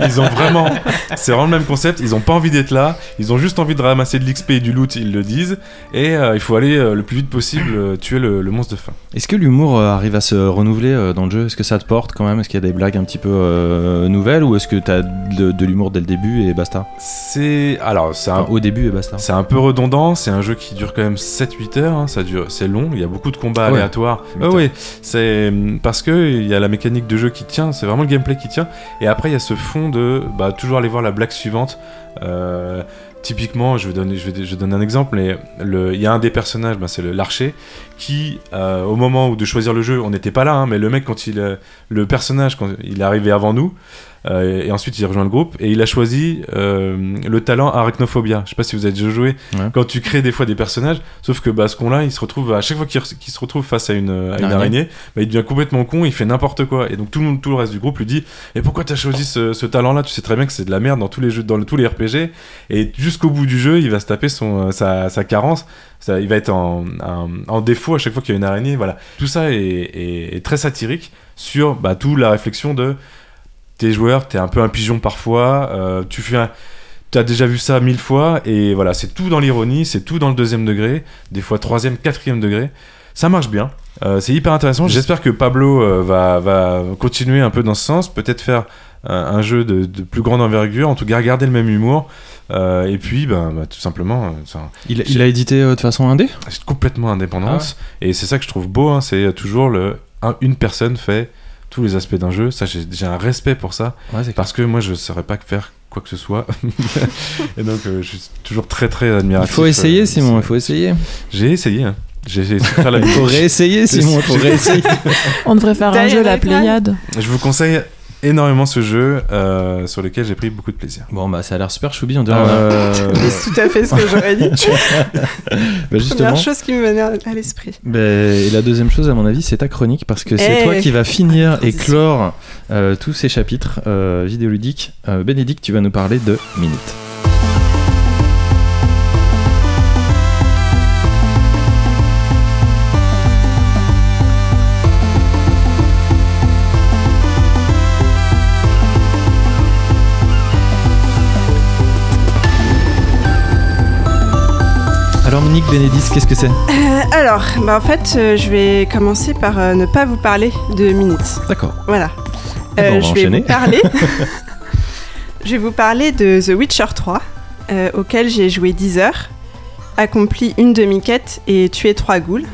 [0.06, 0.70] ils ont vraiment.
[1.16, 3.74] C'est vraiment le même concept, ils ont pas envie d'être là, ils ont juste envie
[3.74, 5.58] de ramasser de l'XP et du loot, ils le disent.
[5.92, 8.92] Et il faut aller le plus vite possible tuer le, le monstre de fin.
[9.14, 11.46] Est-ce que l'humour euh, arrive à se renouveler euh, dans le jeu?
[11.46, 12.40] Est-ce que ça te porte quand même?
[12.40, 15.02] Est-ce qu'il y a des blagues un petit peu euh, nouvelles ou est-ce que t'as
[15.02, 16.86] de, de l'humour dès le début et basta?
[16.98, 17.78] C'est.
[17.80, 19.18] Alors, c'est un, Enfin, Au début et basta.
[19.18, 22.22] C'est un peu redondant, c'est un jeu qui dure quand même 7-8 heures, hein, ça
[22.22, 24.22] dure, c'est long, il y a beaucoup de combats Ouais, aléatoires.
[24.40, 24.70] Ah oui,
[25.02, 28.02] c'est hum, parce que il y a la mécanique de jeu qui tient, c'est vraiment
[28.02, 28.68] le gameplay qui tient.
[29.00, 31.78] Et après il y a ce fond de bah, toujours aller voir la blague suivante.
[32.22, 32.82] Euh,
[33.24, 34.16] typiquement, je vais donner,
[34.58, 37.54] donner un exemple, mais il y a un des personnages, bah, c'est l'archer,
[37.98, 40.90] qui euh, au moment de choisir le jeu, on n'était pas là, hein, mais le
[40.90, 41.56] mec quand il, euh,
[41.88, 43.74] le personnage quand il est avant nous.
[44.26, 48.42] Euh, et ensuite, il rejoint le groupe et il a choisi euh, le talent arachnophobia.
[48.46, 49.36] Je sais pas si vous avez déjà joué.
[49.54, 49.66] Ouais.
[49.72, 52.52] Quand tu crées des fois des personnages, sauf que bah, ce con-là, il se retrouve
[52.54, 54.88] à chaque fois qu'il se retrouve face à une, à une Araignée.
[55.14, 56.90] bah, il devient complètement con, il fait n'importe quoi.
[56.90, 58.24] Et donc tout le, monde, tout le reste du groupe lui dit
[58.54, 60.02] Et pourquoi t'as choisi ce, ce talent-là?
[60.02, 61.64] Tu sais très bien que c'est de la merde dans tous les jeux, dans le-
[61.64, 62.30] tous les RPG.
[62.70, 65.66] Et jusqu'au bout du jeu, il va se taper son, euh, sa, sa carence.
[66.00, 68.44] Ça, il va être en, en, en défaut à chaque fois qu'il y a une
[68.44, 68.76] araignée.
[68.76, 68.96] Voilà.
[69.18, 72.94] Tout ça est, est- est très satirique sur bah, toute la réflexion de
[73.78, 76.50] t'es joueur, t'es un peu un pigeon parfois, euh, tu fais un.
[77.10, 80.30] T'as déjà vu ça mille fois, et voilà, c'est tout dans l'ironie, c'est tout dans
[80.30, 82.70] le deuxième degré, des fois troisième, quatrième degré.
[83.14, 83.70] Ça marche bien,
[84.04, 84.88] Euh, c'est hyper intéressant.
[84.88, 88.64] J'espère que Pablo euh, va, va continuer un peu dans ce sens, peut-être faire
[89.06, 92.08] un, jeu de, de plus grande envergure, en tout cas garder le même humour,
[92.50, 96.08] euh, et puis ben, bah, tout simplement, euh, Il, il a édité euh, de façon
[96.08, 96.28] indé?
[96.48, 100.34] C'est complètement indépendance, et c'est ça que je trouve beau, hein, c'est toujours le, un-
[100.40, 101.30] une personne fait
[101.70, 103.96] tous les aspects d'un jeu, ça j'ai j'ai un respect pour ça.
[104.12, 106.46] Ouais, c'est Parce que moi, je ne saurais pas faire quoi que ce soit.
[107.58, 109.54] et donc, euh, je suis toujours très, très Il admiratif.
[109.54, 110.94] faut essayer, euh, Simon, il c'est- faut essayer.
[111.32, 111.84] J'ai essayé.
[111.84, 111.94] hein.
[112.26, 114.82] J'ai essayé de faire la Il faut réessayer, Simon, il faut réessayer.
[115.46, 116.38] On devrait faire un jeu, la.
[116.38, 116.96] Pléiade.
[117.18, 117.82] Je vous conseille
[118.24, 121.04] énormément ce jeu euh, sur lequel j'ai pris beaucoup de plaisir.
[121.10, 122.38] Bon, bah, ça a l'air super choubi, on dirait.
[122.38, 122.92] Euh,
[123.28, 124.48] C'est tout à fait ce que j'aurais dit.
[124.50, 125.56] bah,
[125.92, 126.30] justement.
[126.30, 127.78] Première chose qui me venait à à l'esprit.
[127.84, 130.64] Ben, et la deuxième chose, à mon avis, c'est ta chronique, parce que c'est Eh,
[130.64, 132.34] toi qui vas finir et clore
[132.70, 134.92] euh, tous ces chapitres euh, vidéoludiques.
[135.08, 137.03] Euh, Bénédicte, tu vas nous parler de Minute.
[155.34, 159.34] Alors Monique Bénédis, qu'est-ce que c'est Euh, alors, bah, en fait, euh, je vais commencer
[159.34, 161.40] par euh, ne pas vous parler de minutes.
[161.48, 161.74] D'accord.
[161.88, 162.12] Voilà.
[162.78, 163.40] Eh ben, on va je vais enchaîner.
[163.40, 163.82] vous parler.
[165.44, 167.20] je vais vous parler de The Witcher 3,
[167.72, 169.28] euh, auquel j'ai joué 10 heures,
[169.96, 172.46] accompli une demi-quête et tué 3 ghouls.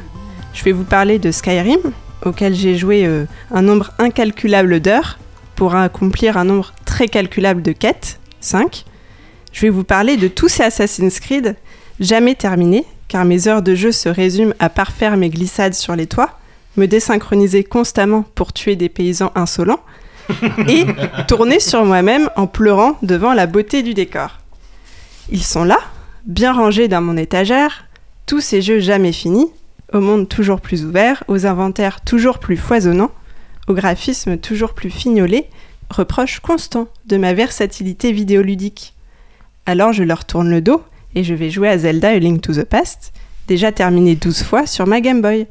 [0.55, 1.93] Je vais vous parler de Skyrim,
[2.25, 3.07] auquel j'ai joué
[3.51, 5.19] un nombre incalculable d'heures
[5.55, 8.87] pour accomplir un nombre très calculable de quêtes, 5.
[9.53, 11.57] Je vais vous parler de tous ces Assassin's Creed
[12.01, 16.07] jamais terminés, car mes heures de jeu se résument à parfaire mes glissades sur les
[16.07, 16.39] toits,
[16.77, 19.81] me désynchroniser constamment pour tuer des paysans insolents,
[20.69, 20.87] et
[21.29, 24.39] tourner sur moi-même en pleurant devant la beauté du décor.
[25.31, 25.79] Ils sont là,
[26.25, 27.87] bien rangés dans mon étagère,
[28.27, 29.49] tous ces jeux jamais finis,
[29.93, 33.11] au monde toujours plus ouvert, aux inventaires toujours plus foisonnants,
[33.67, 35.47] au graphisme toujours plus fignolé,
[35.91, 38.95] reproche constant de ma versatilité vidéoludique.
[39.67, 40.83] Alors je leur tourne le dos
[41.15, 43.13] et je vais jouer à Zelda A Link to the Past,
[43.49, 45.47] déjà terminé 12 fois sur ma Game Boy.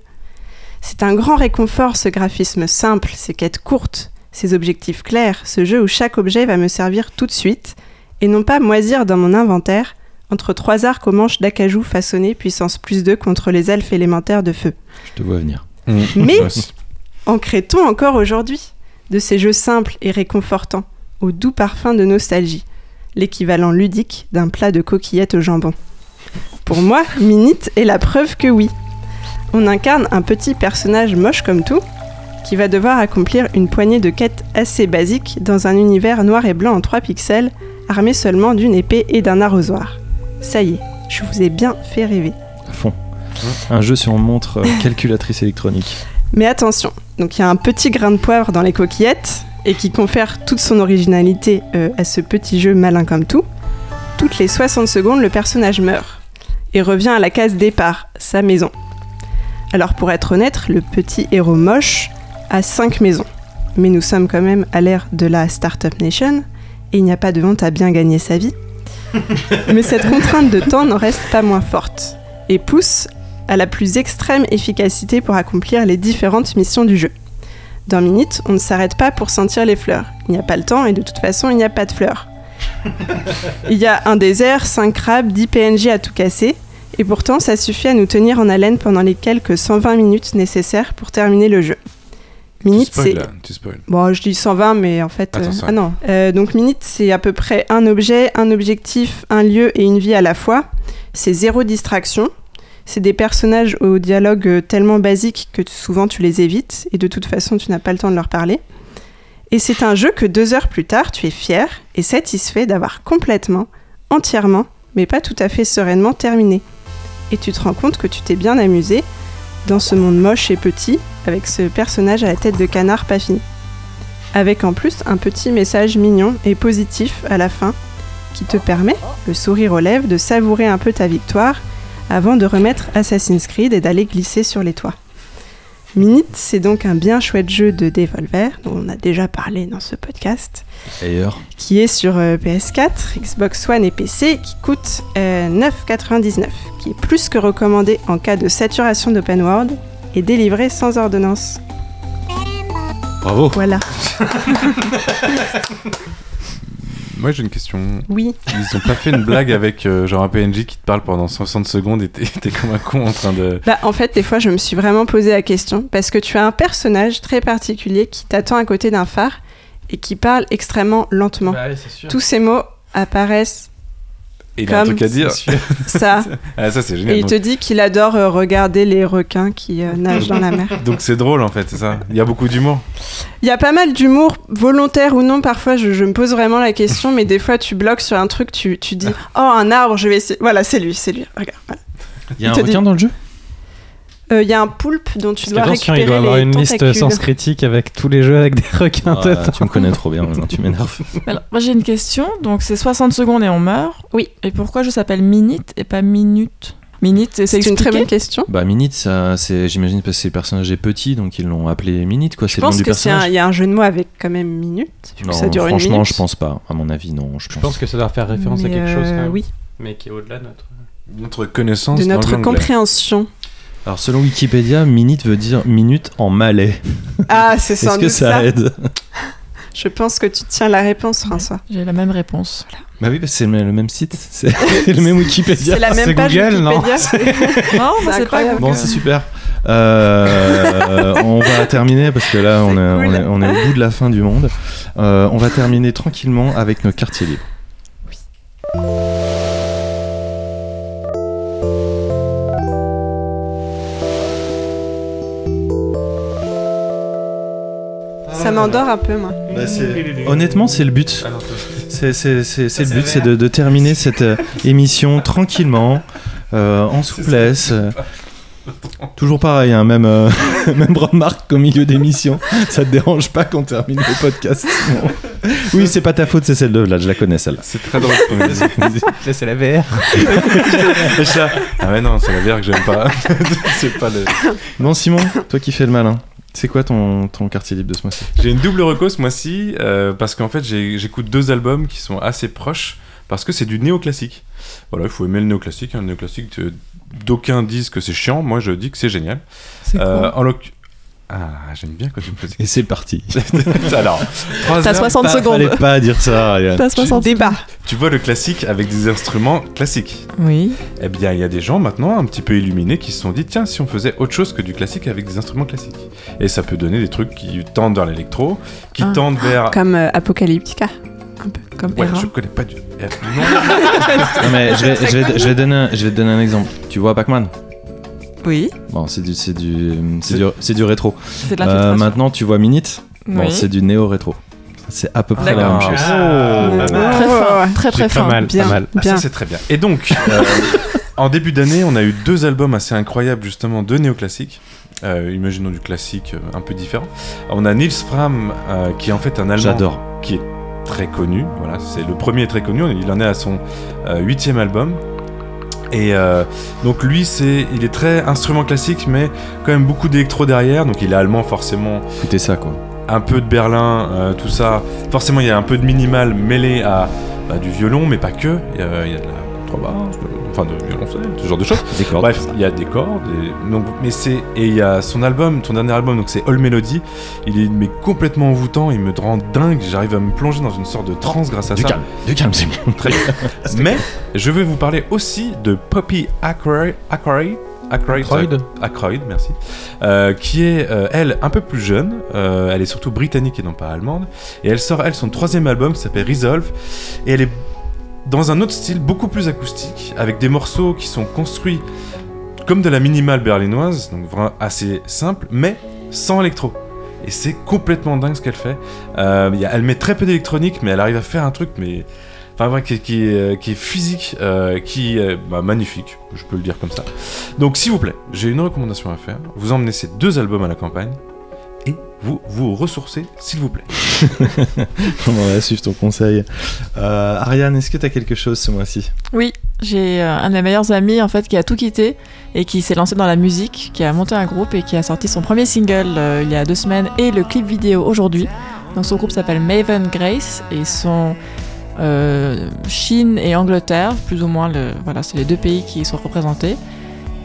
[0.81, 5.81] C'est un grand réconfort ce graphisme simple, ces quêtes courtes, ces objectifs clairs, ce jeu
[5.81, 7.76] où chaque objet va me servir tout de suite,
[8.22, 9.95] et non pas moisir dans mon inventaire
[10.30, 14.53] entre trois arcs aux manches d'acajou façonnés puissance plus 2 contre les elfes élémentaires de
[14.53, 14.73] feu.
[15.06, 15.65] Je te vois venir.
[16.15, 16.40] Mais
[17.26, 18.73] en crée-t-on encore aujourd'hui
[19.10, 20.84] de ces jeux simples et réconfortants,
[21.19, 22.64] au doux parfum de nostalgie,
[23.15, 25.73] l'équivalent ludique d'un plat de coquillettes au jambon
[26.65, 28.69] Pour moi, Minute est la preuve que oui.
[29.53, 31.81] On incarne un petit personnage moche comme tout,
[32.45, 36.53] qui va devoir accomplir une poignée de quêtes assez basiques dans un univers noir et
[36.53, 37.52] blanc en 3 pixels,
[37.88, 39.98] armé seulement d'une épée et d'un arrosoir.
[40.41, 40.80] Ça y est,
[41.10, 42.34] je vous ai bien fait rêver.
[42.68, 42.94] À fond.
[43.69, 46.06] Un jeu sur montre euh, calculatrice électronique.
[46.34, 49.73] Mais attention, donc il y a un petit grain de poivre dans les coquillettes et
[49.73, 53.44] qui confère toute son originalité euh, à ce petit jeu malin comme tout.
[54.18, 56.22] Toutes les 60 secondes, le personnage meurt
[56.73, 58.72] et revient à la case départ, sa maison.
[59.73, 62.10] Alors pour être honnête, le petit héros moche
[62.49, 63.26] a 5 maisons.
[63.77, 66.44] Mais nous sommes quand même à l'ère de la Startup Nation
[66.91, 68.53] et il n'y a pas de honte à bien gagner sa vie.
[69.73, 72.18] Mais cette contrainte de temps n'en reste pas moins forte
[72.49, 73.07] et pousse
[73.48, 77.11] à la plus extrême efficacité pour accomplir les différentes missions du jeu.
[77.90, 80.06] Dans Minute, on ne s'arrête pas pour sentir les fleurs.
[80.28, 81.91] Il n'y a pas le temps et de toute façon, il n'y a pas de
[81.91, 82.28] fleurs.
[83.72, 86.56] Il y a un désert, 5 crabes, 10 PNJ à tout casser,
[86.99, 90.94] et pourtant ça suffit à nous tenir en haleine pendant les quelques 120 minutes nécessaires
[90.94, 91.78] pour terminer le jeu.
[92.64, 93.16] Minute, c'est.
[93.88, 95.36] Bon, je dis 120, mais en fait.
[95.36, 95.94] Attends, euh, ah non.
[96.10, 99.98] Euh, donc, Minute, c'est à peu près un objet, un objectif, un lieu et une
[99.98, 100.66] vie à la fois.
[101.14, 102.30] C'est zéro distraction.
[102.91, 107.06] C'est des personnages au dialogue euh, tellement basique que souvent tu les évites et de
[107.06, 108.61] toute façon tu n'as pas le temps de leur parler.
[109.52, 113.03] Et c'est un jeu que deux heures plus tard tu es fier et satisfait d'avoir
[113.03, 113.68] complètement,
[114.10, 116.61] entièrement, mais pas tout à fait sereinement terminé.
[117.32, 119.03] Et tu te rends compte que tu t'es bien amusé
[119.68, 120.98] dans ce monde moche et petit
[121.28, 123.40] avec ce personnage à la tête de canard pas fini.
[124.34, 127.76] Avec en plus un petit message mignon et positif à la fin
[128.34, 128.95] qui te permet,
[129.28, 131.61] le sourire aux lèvres, de savourer un peu ta victoire
[132.10, 134.95] avant de remettre Assassin's Creed et d'aller glisser sur les toits.
[135.95, 139.80] Minute, c'est donc un bien chouette jeu de Devolver, dont on a déjà parlé dans
[139.80, 140.64] ce podcast,
[141.02, 146.45] D'ailleurs, qui est sur euh, PS4, Xbox One et PC, qui coûte euh, 9,99,
[146.81, 149.72] qui est plus que recommandé en cas de saturation d'open world
[150.14, 151.60] et délivré sans ordonnance.
[153.23, 153.49] bravo.
[153.49, 153.80] Voilà.
[157.20, 158.02] Moi j'ai une question.
[158.10, 158.34] Oui.
[158.48, 161.28] Ils ont pas fait une blague avec euh, genre un PNJ qui te parle pendant
[161.28, 163.62] 60 secondes et t'es t'es comme un con en train de.
[163.66, 166.38] Bah, en fait, des fois, je me suis vraiment posé la question parce que tu
[166.38, 169.41] as un personnage très particulier qui t'attend à côté d'un phare
[169.90, 171.52] et qui parle extrêmement lentement.
[171.52, 171.68] Bah.
[172.10, 172.64] Tous ces mots
[172.94, 173.70] apparaissent
[174.60, 175.31] Et il a un Comme truc à dire.
[175.88, 176.23] ça.
[176.57, 177.18] Ah, ça c'est Et génial.
[177.18, 180.68] il te dit qu'il adore euh, regarder les requins qui euh, nagent dans la mer.
[180.84, 181.99] Donc c'est drôle en fait, c'est ça.
[182.10, 182.81] Il y a beaucoup d'humour.
[183.41, 185.40] Il y a pas mal d'humour, volontaire ou non.
[185.41, 188.27] Parfois, je, je me pose vraiment la question, mais des fois, tu bloques sur un
[188.27, 190.38] truc, tu, tu dis Oh, un arbre, je vais essayer.
[190.41, 191.26] Voilà, c'est lui, c'est lui.
[191.38, 191.57] Regarde.
[191.68, 191.81] voilà.
[192.40, 193.10] Il y a un Il dit- requin dans le jeu?
[194.31, 196.56] Euh, Il y a un poulpe dont tu dois récupérer il doit avoir les une
[196.57, 199.51] liste sens critique avec tous les jeux avec des requins Ah.
[199.51, 200.99] Tu me connais trop bien, maintenant, tu m'énerves.
[201.27, 202.27] Alors, moi j'ai une question.
[202.43, 203.95] Donc c'est 60 secondes et on meurt.
[204.14, 204.30] Oui.
[204.43, 206.76] Et pourquoi je s'appelle Minute et pas Minute?
[207.01, 208.43] Minute, c'est une très bonne question.
[208.49, 212.06] Bah, Minute, ça, c'est, j'imagine parce que le personnage est petit, donc ils l'ont appelé
[212.06, 212.49] Minute, quoi.
[212.49, 213.31] C'est Je le nom pense du que c'est un- personnage.
[213.31, 214.91] il y a un jeu de mots avec quand même minute.
[215.26, 216.07] Non, ça dure une franchement, minute.
[216.07, 216.61] je pense pas.
[216.68, 217.39] À mon avis, non.
[217.39, 217.53] Je pense.
[217.56, 219.31] Je pense que ça doit faire référence à quelque chose quand euh, même.
[219.31, 219.45] Oui,
[219.80, 220.65] Mais qui est au-delà de notre.
[221.18, 223.27] Notre connaissance de notre compréhension.
[223.85, 226.80] Alors, selon Wikipédia, Minute veut dire minute en malais.
[227.27, 228.43] Ah, c'est sans Est-ce que ça, ça.
[228.43, 228.73] aide
[229.73, 231.60] Je pense que tu tiens la réponse, François.
[231.72, 232.68] J'ai la même réponse.
[233.01, 234.51] Bah oui, parce que c'est le même site, c'est
[234.88, 235.73] le même Wikipédia.
[235.76, 237.34] C'est la même page Google, non Wikipédia.
[237.77, 238.60] Non, C'est bah, c'est pas incroyable.
[238.60, 239.22] Bon, c'est super.
[239.68, 243.73] Euh, on va terminer parce que là, on est, on, est, on est au bout
[243.73, 244.49] de la fin du monde.
[244.97, 247.41] Euh, on va terminer tranquillement avec nos quartiers libres.
[258.50, 259.32] Ça m'endort un peu, moi.
[259.56, 259.62] Bah,
[260.26, 261.24] Honnêtement, c'est le but.
[261.88, 264.36] C'est le but, c'est de, de terminer cette euh,
[264.66, 266.02] émission tranquillement,
[266.56, 267.70] euh, en souplesse.
[267.72, 267.92] euh.
[269.16, 270.30] Toujours pareil, hein, même, euh,
[270.76, 272.40] même remarque au milieu d'émission.
[272.70, 275.10] Ça te dérange pas qu'on termine le podcast Bon.
[275.76, 277.62] Oui, c'est pas ta faute, c'est celle de là, je la connais celle-là.
[277.64, 278.14] C'est très drôle.
[279.28, 279.84] Là, c'est la VR.
[281.82, 283.10] Ah ouais, non, c'est la bière que j'aime pas.
[283.78, 284.26] c'est pas le.
[284.80, 286.18] Bon, Simon, toi qui fais le malin,
[286.54, 288.26] c'est quoi ton, ton quartier libre de ce mois-ci?
[288.42, 292.20] J'ai une double reco ce mois-ci euh, parce qu'en fait j'écoute deux albums qui sont
[292.20, 292.98] assez proches
[293.28, 294.44] parce que c'est du néoclassique.
[294.92, 295.96] Voilà, il faut aimer le néoclassique.
[295.96, 296.72] Un néoclassique, euh,
[297.26, 299.40] d'aucuns disent que c'est chiant, moi je dis que c'est génial.
[299.84, 300.44] C'est Euh, en
[301.31, 303.23] Ah, j'aime bien quand tu me poses Et c'est parti.
[303.95, 304.19] Alors,
[304.81, 305.61] T'as heures, 60 Pas- secondes.
[305.61, 306.57] Fallait pas dire ça.
[306.76, 307.51] T'as 60 Débat.
[307.85, 310.26] tu vois le classique avec des instruments classiques.
[310.39, 310.72] Oui.
[311.01, 313.31] Eh bien, il y a des gens maintenant un petit peu illuminés qui se sont
[313.31, 315.95] dit tiens, si on faisait autre chose que du classique avec des instruments classiques.
[316.39, 318.60] Et ça peut donner des trucs qui tendent vers l'électro,
[318.95, 319.11] qui Ah.
[319.14, 319.69] tendent vers.
[319.69, 320.88] Comme euh, Apocalyptica.
[321.45, 321.61] Un peu.
[321.77, 322.19] Comme Ouais, Hera.
[322.19, 322.76] je connais pas du.
[322.99, 323.07] Non,
[324.43, 326.41] Non, mais je vais, je, vais, je, vais donner un, je vais te donner un
[326.41, 326.69] exemple.
[326.89, 327.47] Tu vois Pac-Man?
[328.50, 328.70] Oui.
[328.92, 331.14] Bon, c'est du, c'est du, c'est du, c'est du rétro.
[331.26, 333.52] C'est de Euh, maintenant, tu vois Minute Bon, Oui.
[333.52, 334.34] c'est du néo-rétro.
[334.88, 335.78] C'est à peu près la D'accord.
[335.80, 336.06] même chose.
[336.10, 337.12] Ah, pas mal.
[337.14, 337.68] Très fin.
[337.76, 338.28] Très très Pas fin.
[338.28, 338.64] mal, Bien.
[338.64, 338.88] pas mal.
[338.96, 339.16] Ah, Bien.
[339.16, 339.60] ça c'est très bien.
[339.70, 340.42] Et donc, euh,
[341.16, 344.62] en début d'année, on a eu deux albums assez incroyables justement de néoclassique.
[345.04, 347.06] Euh, imaginons du classique euh, un peu différent.
[347.52, 350.00] On a Nils Fram, euh, qui est en fait un Allemand J'adore.
[350.24, 350.42] qui est
[350.86, 351.46] très connu.
[351.60, 352.82] Voilà, c'est le premier est très connu.
[353.00, 353.60] Il en est à son
[354.08, 354.94] euh, huitième album.
[355.91, 356.44] Et euh,
[356.84, 359.30] donc lui, c'est, il est très instrument classique, mais
[359.66, 360.86] quand même beaucoup d'électro derrière.
[360.86, 362.74] Donc il est allemand forcément, Écoutez ça, quoi.
[363.07, 364.82] un peu de Berlin, euh, tout ça.
[365.11, 367.10] Forcément, il y a un peu de minimal mêlé à
[367.48, 368.60] bah, du violon, mais pas que.
[368.76, 371.58] Il y a, il y a de la contrebasse, de- enfin de violoncelle, ce genre
[371.58, 371.84] de choses.
[371.98, 372.24] Des cordes.
[372.24, 375.24] Bref, il y a des cordes, et, donc, mais c'est et il y a son
[375.24, 377.02] album, son dernier album, donc c'est All Melody.
[377.48, 379.82] Il est mais complètement envoûtant, il me rend dingue.
[379.90, 381.90] J'arrive à me plonger dans une sorte de transe grâce à Du ça.
[381.90, 382.91] calme, du calme, c'est bon.
[382.94, 383.20] Très bien.
[383.78, 383.98] mais
[384.36, 387.58] je vais vous parler aussi de Poppy Ackroyd, Ackroyd.
[388.82, 389.50] Ackroyd, merci.
[390.04, 392.18] Euh, qui est, euh, elle, un peu plus jeune.
[392.36, 394.28] Euh, elle est surtout britannique et non pas allemande.
[394.64, 396.72] Et elle sort, elle, son troisième album qui s'appelle Resolve.
[397.26, 397.50] Et elle est
[398.28, 401.80] dans un autre style, beaucoup plus acoustique, avec des morceaux qui sont construits
[402.68, 405.76] comme de la minimale berlinoise, donc vraiment assez simple, mais
[406.12, 406.72] sans électro.
[407.26, 408.78] Et c'est complètement dingue ce qu'elle fait.
[409.18, 412.06] Euh, elle met très peu d'électronique, mais elle arrive à faire un truc, mais.
[412.54, 416.91] Enfin, euh, qui est physique, euh, qui est bah, magnifique, je peux le dire comme
[416.91, 417.06] ça.
[417.58, 419.38] Donc, s'il vous plaît, j'ai une recommandation à faire.
[419.56, 421.12] Vous emmenez ces deux albums à la campagne
[422.22, 423.84] vous vous ressourcez, s'il vous plaît.
[425.28, 426.44] On va suivre ton conseil.
[426.98, 429.12] Euh, Ariane, est-ce que tu as quelque chose ce mois-ci?
[429.34, 432.18] Oui, j'ai euh, un de mes meilleurs amis en fait qui a tout quitté
[432.56, 435.04] et qui s'est lancé dans la musique, qui a monté un groupe et qui a
[435.04, 438.48] sorti son premier single euh, il y a deux semaines et le clip vidéo aujourd'hui.
[438.96, 441.36] Donc son groupe s'appelle Maven Grace et sont
[442.00, 446.18] euh, Chine et Angleterre, plus ou moins le, voilà, c'est les deux pays qui sont
[446.18, 446.76] représentés.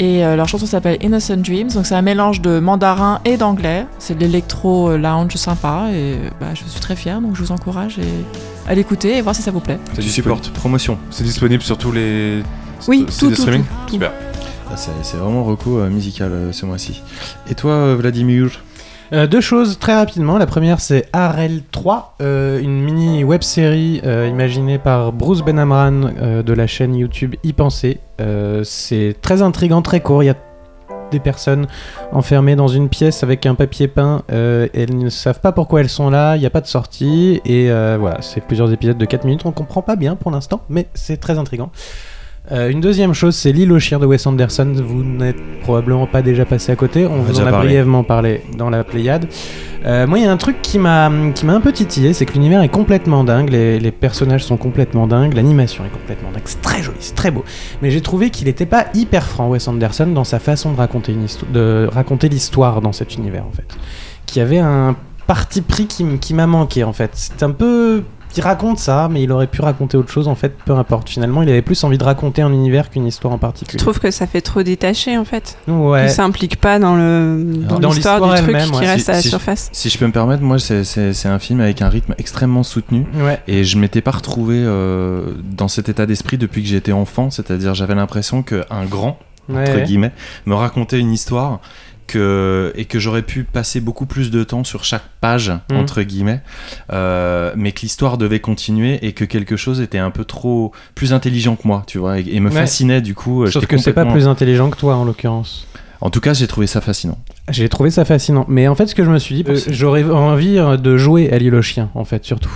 [0.00, 3.86] Et euh, leur chanson s'appelle Innocent Dreams, donc c'est un mélange de mandarin et d'anglais.
[3.98, 7.42] C'est de l'électro euh, lounge sympa et euh, bah, je suis très fière, donc je
[7.42, 8.02] vous encourage et-
[8.68, 9.78] à l'écouter et voir si ça vous plaît.
[9.92, 10.98] C'est disponible- supportes Promotion.
[11.10, 12.42] C'est disponible sur tous les.
[12.88, 13.92] Oui, tout, tout, streaming tout, tout.
[13.92, 14.12] Super.
[14.70, 17.02] Ah, c'est vraiment recours musical ce mois-ci.
[17.48, 18.62] Et toi, Vladimir?
[19.14, 20.38] Euh, deux choses très rapidement.
[20.38, 26.10] La première, c'est Arel 3, euh, une mini web série euh, imaginée par Bruce Benamran
[26.42, 28.00] de la chaîne YouTube Y Penser.
[28.64, 30.24] C'est très intrigant, très court.
[30.24, 30.36] Il y a
[31.12, 31.68] des personnes
[32.10, 34.22] enfermées dans une pièce avec un papier peint.
[34.28, 36.34] elles ne savent pas pourquoi elles sont là.
[36.36, 37.40] Il n'y a pas de sortie.
[37.44, 39.42] Et voilà, c'est plusieurs épisodes de 4 minutes.
[39.44, 41.70] On comprend pas bien pour l'instant, mais c'est très intrigant.
[42.52, 44.70] Euh, une deuxième chose, c'est L'île aux chiens de Wes Anderson.
[44.76, 47.06] Vous n'êtes probablement pas déjà passé à côté.
[47.06, 47.68] On vous en a parlé.
[47.68, 49.26] brièvement parlé dans la Pléiade.
[49.86, 52.24] Euh, moi, il y a un truc qui m'a qui m'a un peu titillé, c'est
[52.26, 56.42] que l'univers est complètement dingue, les, les personnages sont complètement dingues, l'animation est complètement dingue,
[56.46, 57.44] c'est très joli, c'est très beau.
[57.82, 61.12] Mais j'ai trouvé qu'il n'était pas hyper franc, Wes Anderson, dans sa façon de raconter
[61.12, 63.66] une histo- de raconter l'histoire dans cet univers en fait,
[64.24, 64.96] qui avait un
[65.26, 67.10] parti pris qui, qui m'a manqué en fait.
[67.14, 68.04] C'est un peu
[68.36, 71.08] il raconte ça, mais il aurait pu raconter autre chose en fait, peu importe.
[71.08, 73.78] Finalement, il avait plus envie de raconter un univers qu'une histoire en Je particulier.
[73.78, 75.56] trouve que ça fait trop détaché en fait.
[75.68, 76.06] Ouais.
[76.06, 78.86] Que ça implique pas dans le dans, Dans l'histoire du truc qui ouais.
[78.86, 79.68] reste Si- à la si- surface.
[79.72, 83.06] Si je peux me permettre, moi, c'est- un film avec un rythme extrêmement soutenu.
[83.14, 83.40] Ouais.
[83.48, 85.22] Et je m'étais pas retrouvé euh,
[85.56, 89.18] dans cet état d'esprit depuis que j'étais enfant, c'est-à-dire j'avais l'impression qu'un grand,
[89.50, 89.82] entre Ouais.
[89.84, 90.12] guillemets,
[90.46, 91.60] me racontait une histoire
[92.06, 95.78] que, et que j'aurais pu passer beaucoup plus de temps sur chaque page, Mhm.
[95.78, 96.40] entre guillemets,
[96.92, 101.12] euh, mais que l'histoire devait continuer et que quelque chose était un peu trop plus
[101.12, 102.56] intelligent que moi, tu vois, et, et me Ouais.
[102.60, 103.44] fascinait du coup.
[103.44, 105.66] euh, Sauf que c'est pas plus intelligent que toi en l'occurrence.
[106.00, 107.18] En tout cas, j'ai trouvé ça fascinant.
[107.50, 108.44] J'ai trouvé ça fascinant.
[108.48, 111.32] Mais en fait, ce que je me suis dit, euh, j'aurais envie euh, de jouer
[111.32, 112.50] à l'île aux chiens, en fait, surtout.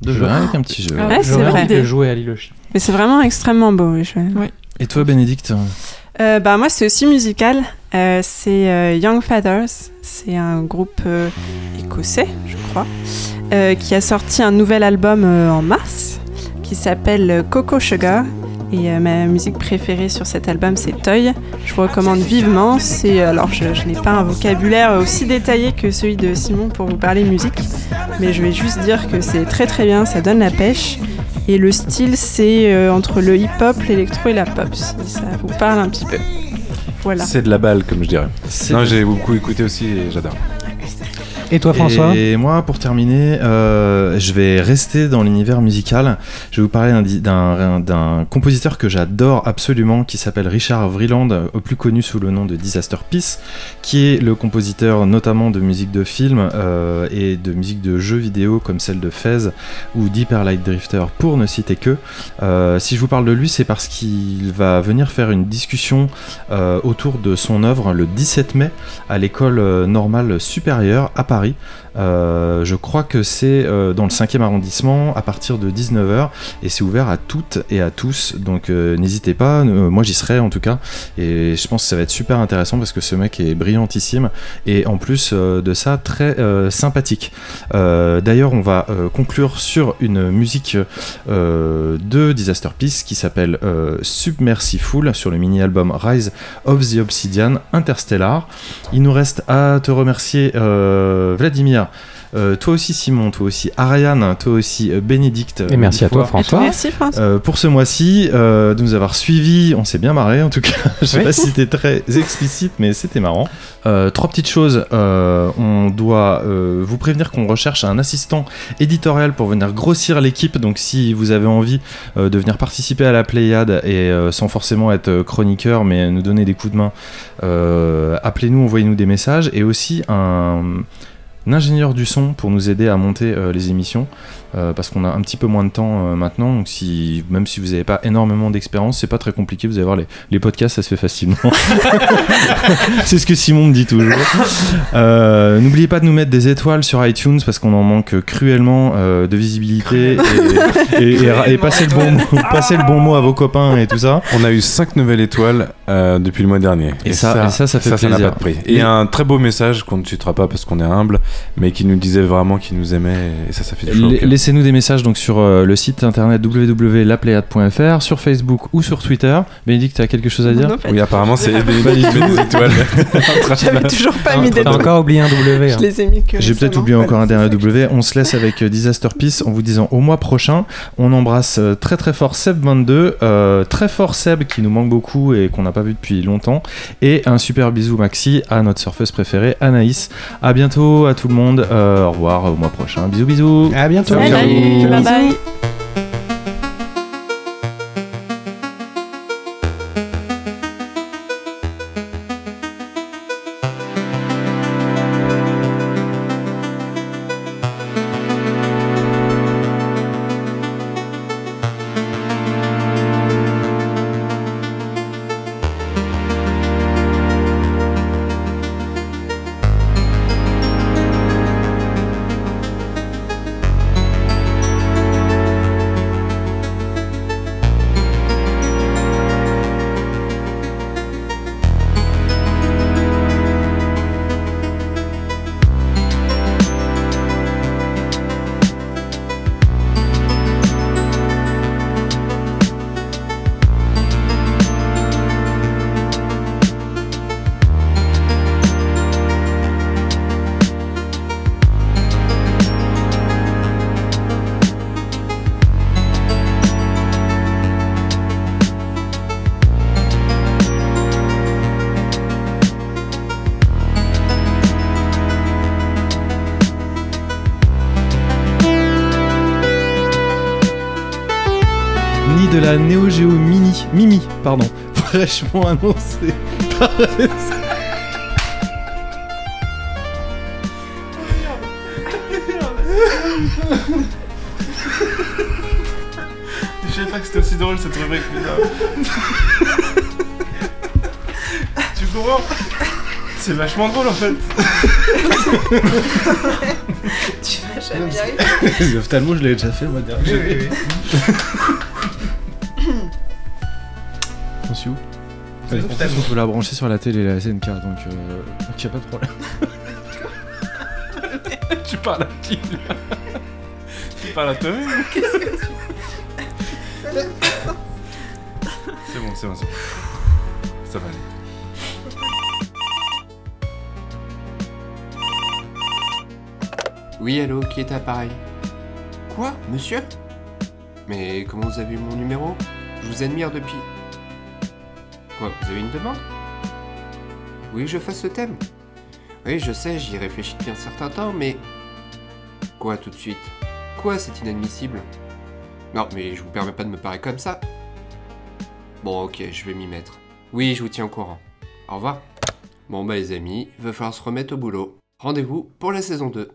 [0.00, 0.96] De jouer avec un petit jeu.
[0.98, 1.62] Ah Ouais, c'est vrai.
[1.62, 2.54] envie de jouer à l'île aux chiens.
[2.72, 3.92] Mais c'est vraiment extrêmement beau.
[3.94, 4.20] oui, je-
[4.80, 5.52] Et toi, Bénédicte?
[6.20, 7.62] Euh, bah, moi, c'est aussi musical.
[7.94, 9.68] Euh, c'est euh, Young Fathers.
[10.02, 11.28] C'est un groupe euh,
[11.78, 12.86] écossais, je crois,
[13.78, 16.18] qui a sorti un nouvel album en mars
[16.62, 18.24] qui s'appelle Coco Sugar.
[18.74, 21.32] Et euh, ma musique préférée sur cet album, c'est Toy.
[21.64, 22.80] Je vous recommande vivement.
[22.80, 26.86] C'est alors, je, je n'ai pas un vocabulaire aussi détaillé que celui de Simon pour
[26.86, 27.60] vous parler musique,
[28.18, 30.04] mais je vais juste dire que c'est très très bien.
[30.06, 30.98] Ça donne la pêche.
[31.46, 34.74] Et le style, c'est euh, entre le hip-hop, l'électro et la pop.
[34.74, 36.18] Si ça vous parle un petit peu.
[37.04, 37.24] Voilà.
[37.24, 38.28] C'est de la balle, comme je dirais.
[38.70, 40.34] Non, j'ai beaucoup écouté aussi et j'adore.
[41.54, 46.18] Et toi, François Et moi, pour terminer, euh, je vais rester dans l'univers musical.
[46.50, 51.76] Je vais vous parler d'un compositeur que j'adore absolument, qui s'appelle Richard Vreeland, au plus
[51.76, 53.38] connu sous le nom de Disaster Peace,
[53.82, 58.16] qui est le compositeur notamment de musique de film euh, et de musique de jeux
[58.16, 59.50] vidéo comme celle de Fez
[59.94, 61.96] ou Deeper Light Drifter, pour ne citer que.
[62.42, 66.08] Euh, si je vous parle de lui, c'est parce qu'il va venir faire une discussion
[66.82, 68.70] autour de son œuvre le 17 mai
[69.08, 71.43] à l'école normale supérieure à Paris.
[71.44, 71.56] Paris.
[71.96, 76.30] Euh, je crois que c'est euh, dans le 5e arrondissement à partir de 19h
[76.62, 78.36] et c'est ouvert à toutes et à tous.
[78.38, 80.78] Donc euh, n'hésitez pas, moi j'y serai en tout cas.
[81.18, 84.30] Et je pense que ça va être super intéressant parce que ce mec est brillantissime
[84.66, 86.36] et en plus de ça très
[86.70, 87.32] sympathique.
[87.72, 90.76] D'ailleurs, on va conclure sur une musique
[91.26, 93.58] de Disaster Peace qui s'appelle
[94.02, 96.32] Submersive sur le mini-album Rise
[96.64, 98.48] of the Obsidian Interstellar.
[98.92, 101.36] Il nous reste à te remercier, euh,
[102.36, 105.62] Euh, toi aussi Simon, toi aussi Ariane, toi aussi euh, Bénédicte.
[105.70, 106.24] Et merci à toi.
[106.24, 106.58] François.
[106.60, 107.22] Merci François.
[107.22, 110.60] Euh, pour ce mois-ci, euh, de nous avoir suivis, on s'est bien marré en tout
[110.60, 110.72] cas.
[111.00, 111.24] Je sais Oui.
[111.24, 113.48] pas si c'était très explicite, mais c'était marrant.
[113.86, 114.84] Euh, trois petites choses.
[114.92, 118.46] Euh, on doit euh, vous prévenir qu'on recherche un assistant
[118.80, 120.58] éditorial pour venir grossir l'équipe.
[120.58, 121.80] Donc, si vous avez envie
[122.16, 126.10] euh, de venir participer à la Pléiade et euh, sans forcément être euh, chroniqueur, mais
[126.10, 126.90] nous donner des coups de main,
[127.44, 130.62] euh, appelez-nous, envoyez-nous des messages et aussi un
[131.52, 134.06] ingénieur du son pour nous aider à monter euh, les émissions
[134.56, 136.54] euh, parce qu'on a un petit peu moins de temps euh, maintenant.
[136.54, 139.68] Donc si même si vous n'avez pas énormément d'expérience c'est pas très compliqué.
[139.68, 141.36] Vous allez voir les, les podcasts ça se fait facilement.
[143.04, 144.12] C'est ce que Simon me dit toujours.
[144.94, 148.92] Euh, n'oubliez pas de nous mettre des étoiles sur iTunes parce qu'on en manque cruellement
[148.96, 150.16] euh, de visibilité
[150.98, 153.76] et, et- et- et passer, le bon, mot- passer le bon mot à vos copains
[153.76, 154.22] et tout ça.
[154.38, 156.94] On a eu 5 nouvelles étoiles euh, depuis le mois dernier.
[157.04, 158.18] Et ça- et ça, ça fait n'a plaisir.
[158.30, 158.56] pas de prix.
[158.66, 161.20] Et Et- un très beau message qu'on ne citera pas parce qu'on est humble,
[161.56, 163.30] mais qui nous disait vraiment qu'il nous aimait.
[163.48, 164.12] Et ça, ça fait du chaud.
[164.22, 169.38] Laissez-nous des messages donc sur euh, le site internet www.lapléade.fr, sur Facebook ou sur Twitter.
[169.66, 170.68] Bénédicte, tu as quelque chose à dire?
[170.68, 171.52] Non, Oui, apparemment, c'est
[171.84, 172.70] Pas des, des étoiles.
[173.60, 174.74] J'avais toujours pas mis T'as d'étoiles.
[174.74, 175.68] encore oublié un W.
[175.68, 175.78] Je hein.
[175.80, 177.88] les ai mis que J'ai peut-être oublié encore un dernier W.
[177.90, 180.64] On se laisse avec euh, Disaster Peace en vous disant au mois prochain.
[180.98, 185.34] On embrasse euh, très très fort Seb22, euh, très fort Seb qui nous manque beaucoup
[185.34, 186.62] et qu'on n'a pas vu depuis longtemps.
[187.02, 190.10] Et un super bisou maxi à notre surfeuse préférée Anaïs.
[190.42, 191.66] À bientôt à tout le monde.
[191.70, 193.08] Euh, au revoir au mois prochain.
[193.08, 193.72] Bisous bisous.
[193.74, 194.14] À bientôt.
[194.14, 194.30] Salut.
[194.30, 195.73] Salut, bye bye.
[274.44, 276.34] Pardon, fraîchement annoncée
[276.78, 276.90] par
[286.86, 288.22] Je savais pas que c'était aussi drôle cette rubrique,
[291.98, 292.42] tu comprends?
[293.40, 294.34] C'est vachement drôle en fait.
[297.42, 298.38] Tu vas jamais y arriver.
[299.38, 300.68] Je l'ai déjà fait moi dernier.
[305.74, 308.82] Allez, en plus, on peut la brancher sur la télé, la SNK, donc euh, donc
[308.82, 309.30] y a pas de problème.
[311.84, 312.94] tu parles à qui là
[314.22, 314.88] Tu parles à toi-même
[319.12, 319.70] C'est bon, c'est bon, c'est bon.
[320.84, 321.18] Ça va aller.
[327.20, 328.30] Oui, allô, qui est à l'appareil
[329.34, 330.02] Quoi, monsieur?
[331.08, 332.54] Mais comment vous avez eu mon numéro?
[333.02, 333.76] Je vous admire depuis.
[335.48, 336.16] Vous avez une demande?
[337.74, 338.56] Oui, je fasse ce thème
[339.44, 341.56] Oui, je sais, j'y réfléchis depuis un certain temps, mais...
[342.78, 343.36] Quoi, tout de suite?
[344.00, 345.00] Quoi, c'est inadmissible?
[345.94, 347.60] Non, mais je vous permets pas de me parler comme ça.
[349.02, 350.18] Bon, ok, je vais m'y mettre.
[350.52, 351.38] Oui, je vous tiens au courant.
[351.88, 352.20] Au revoir.
[352.88, 354.98] Bon bah les amis, va falloir se remettre au boulot.
[355.18, 356.50] Rendez-vous pour la saison 2.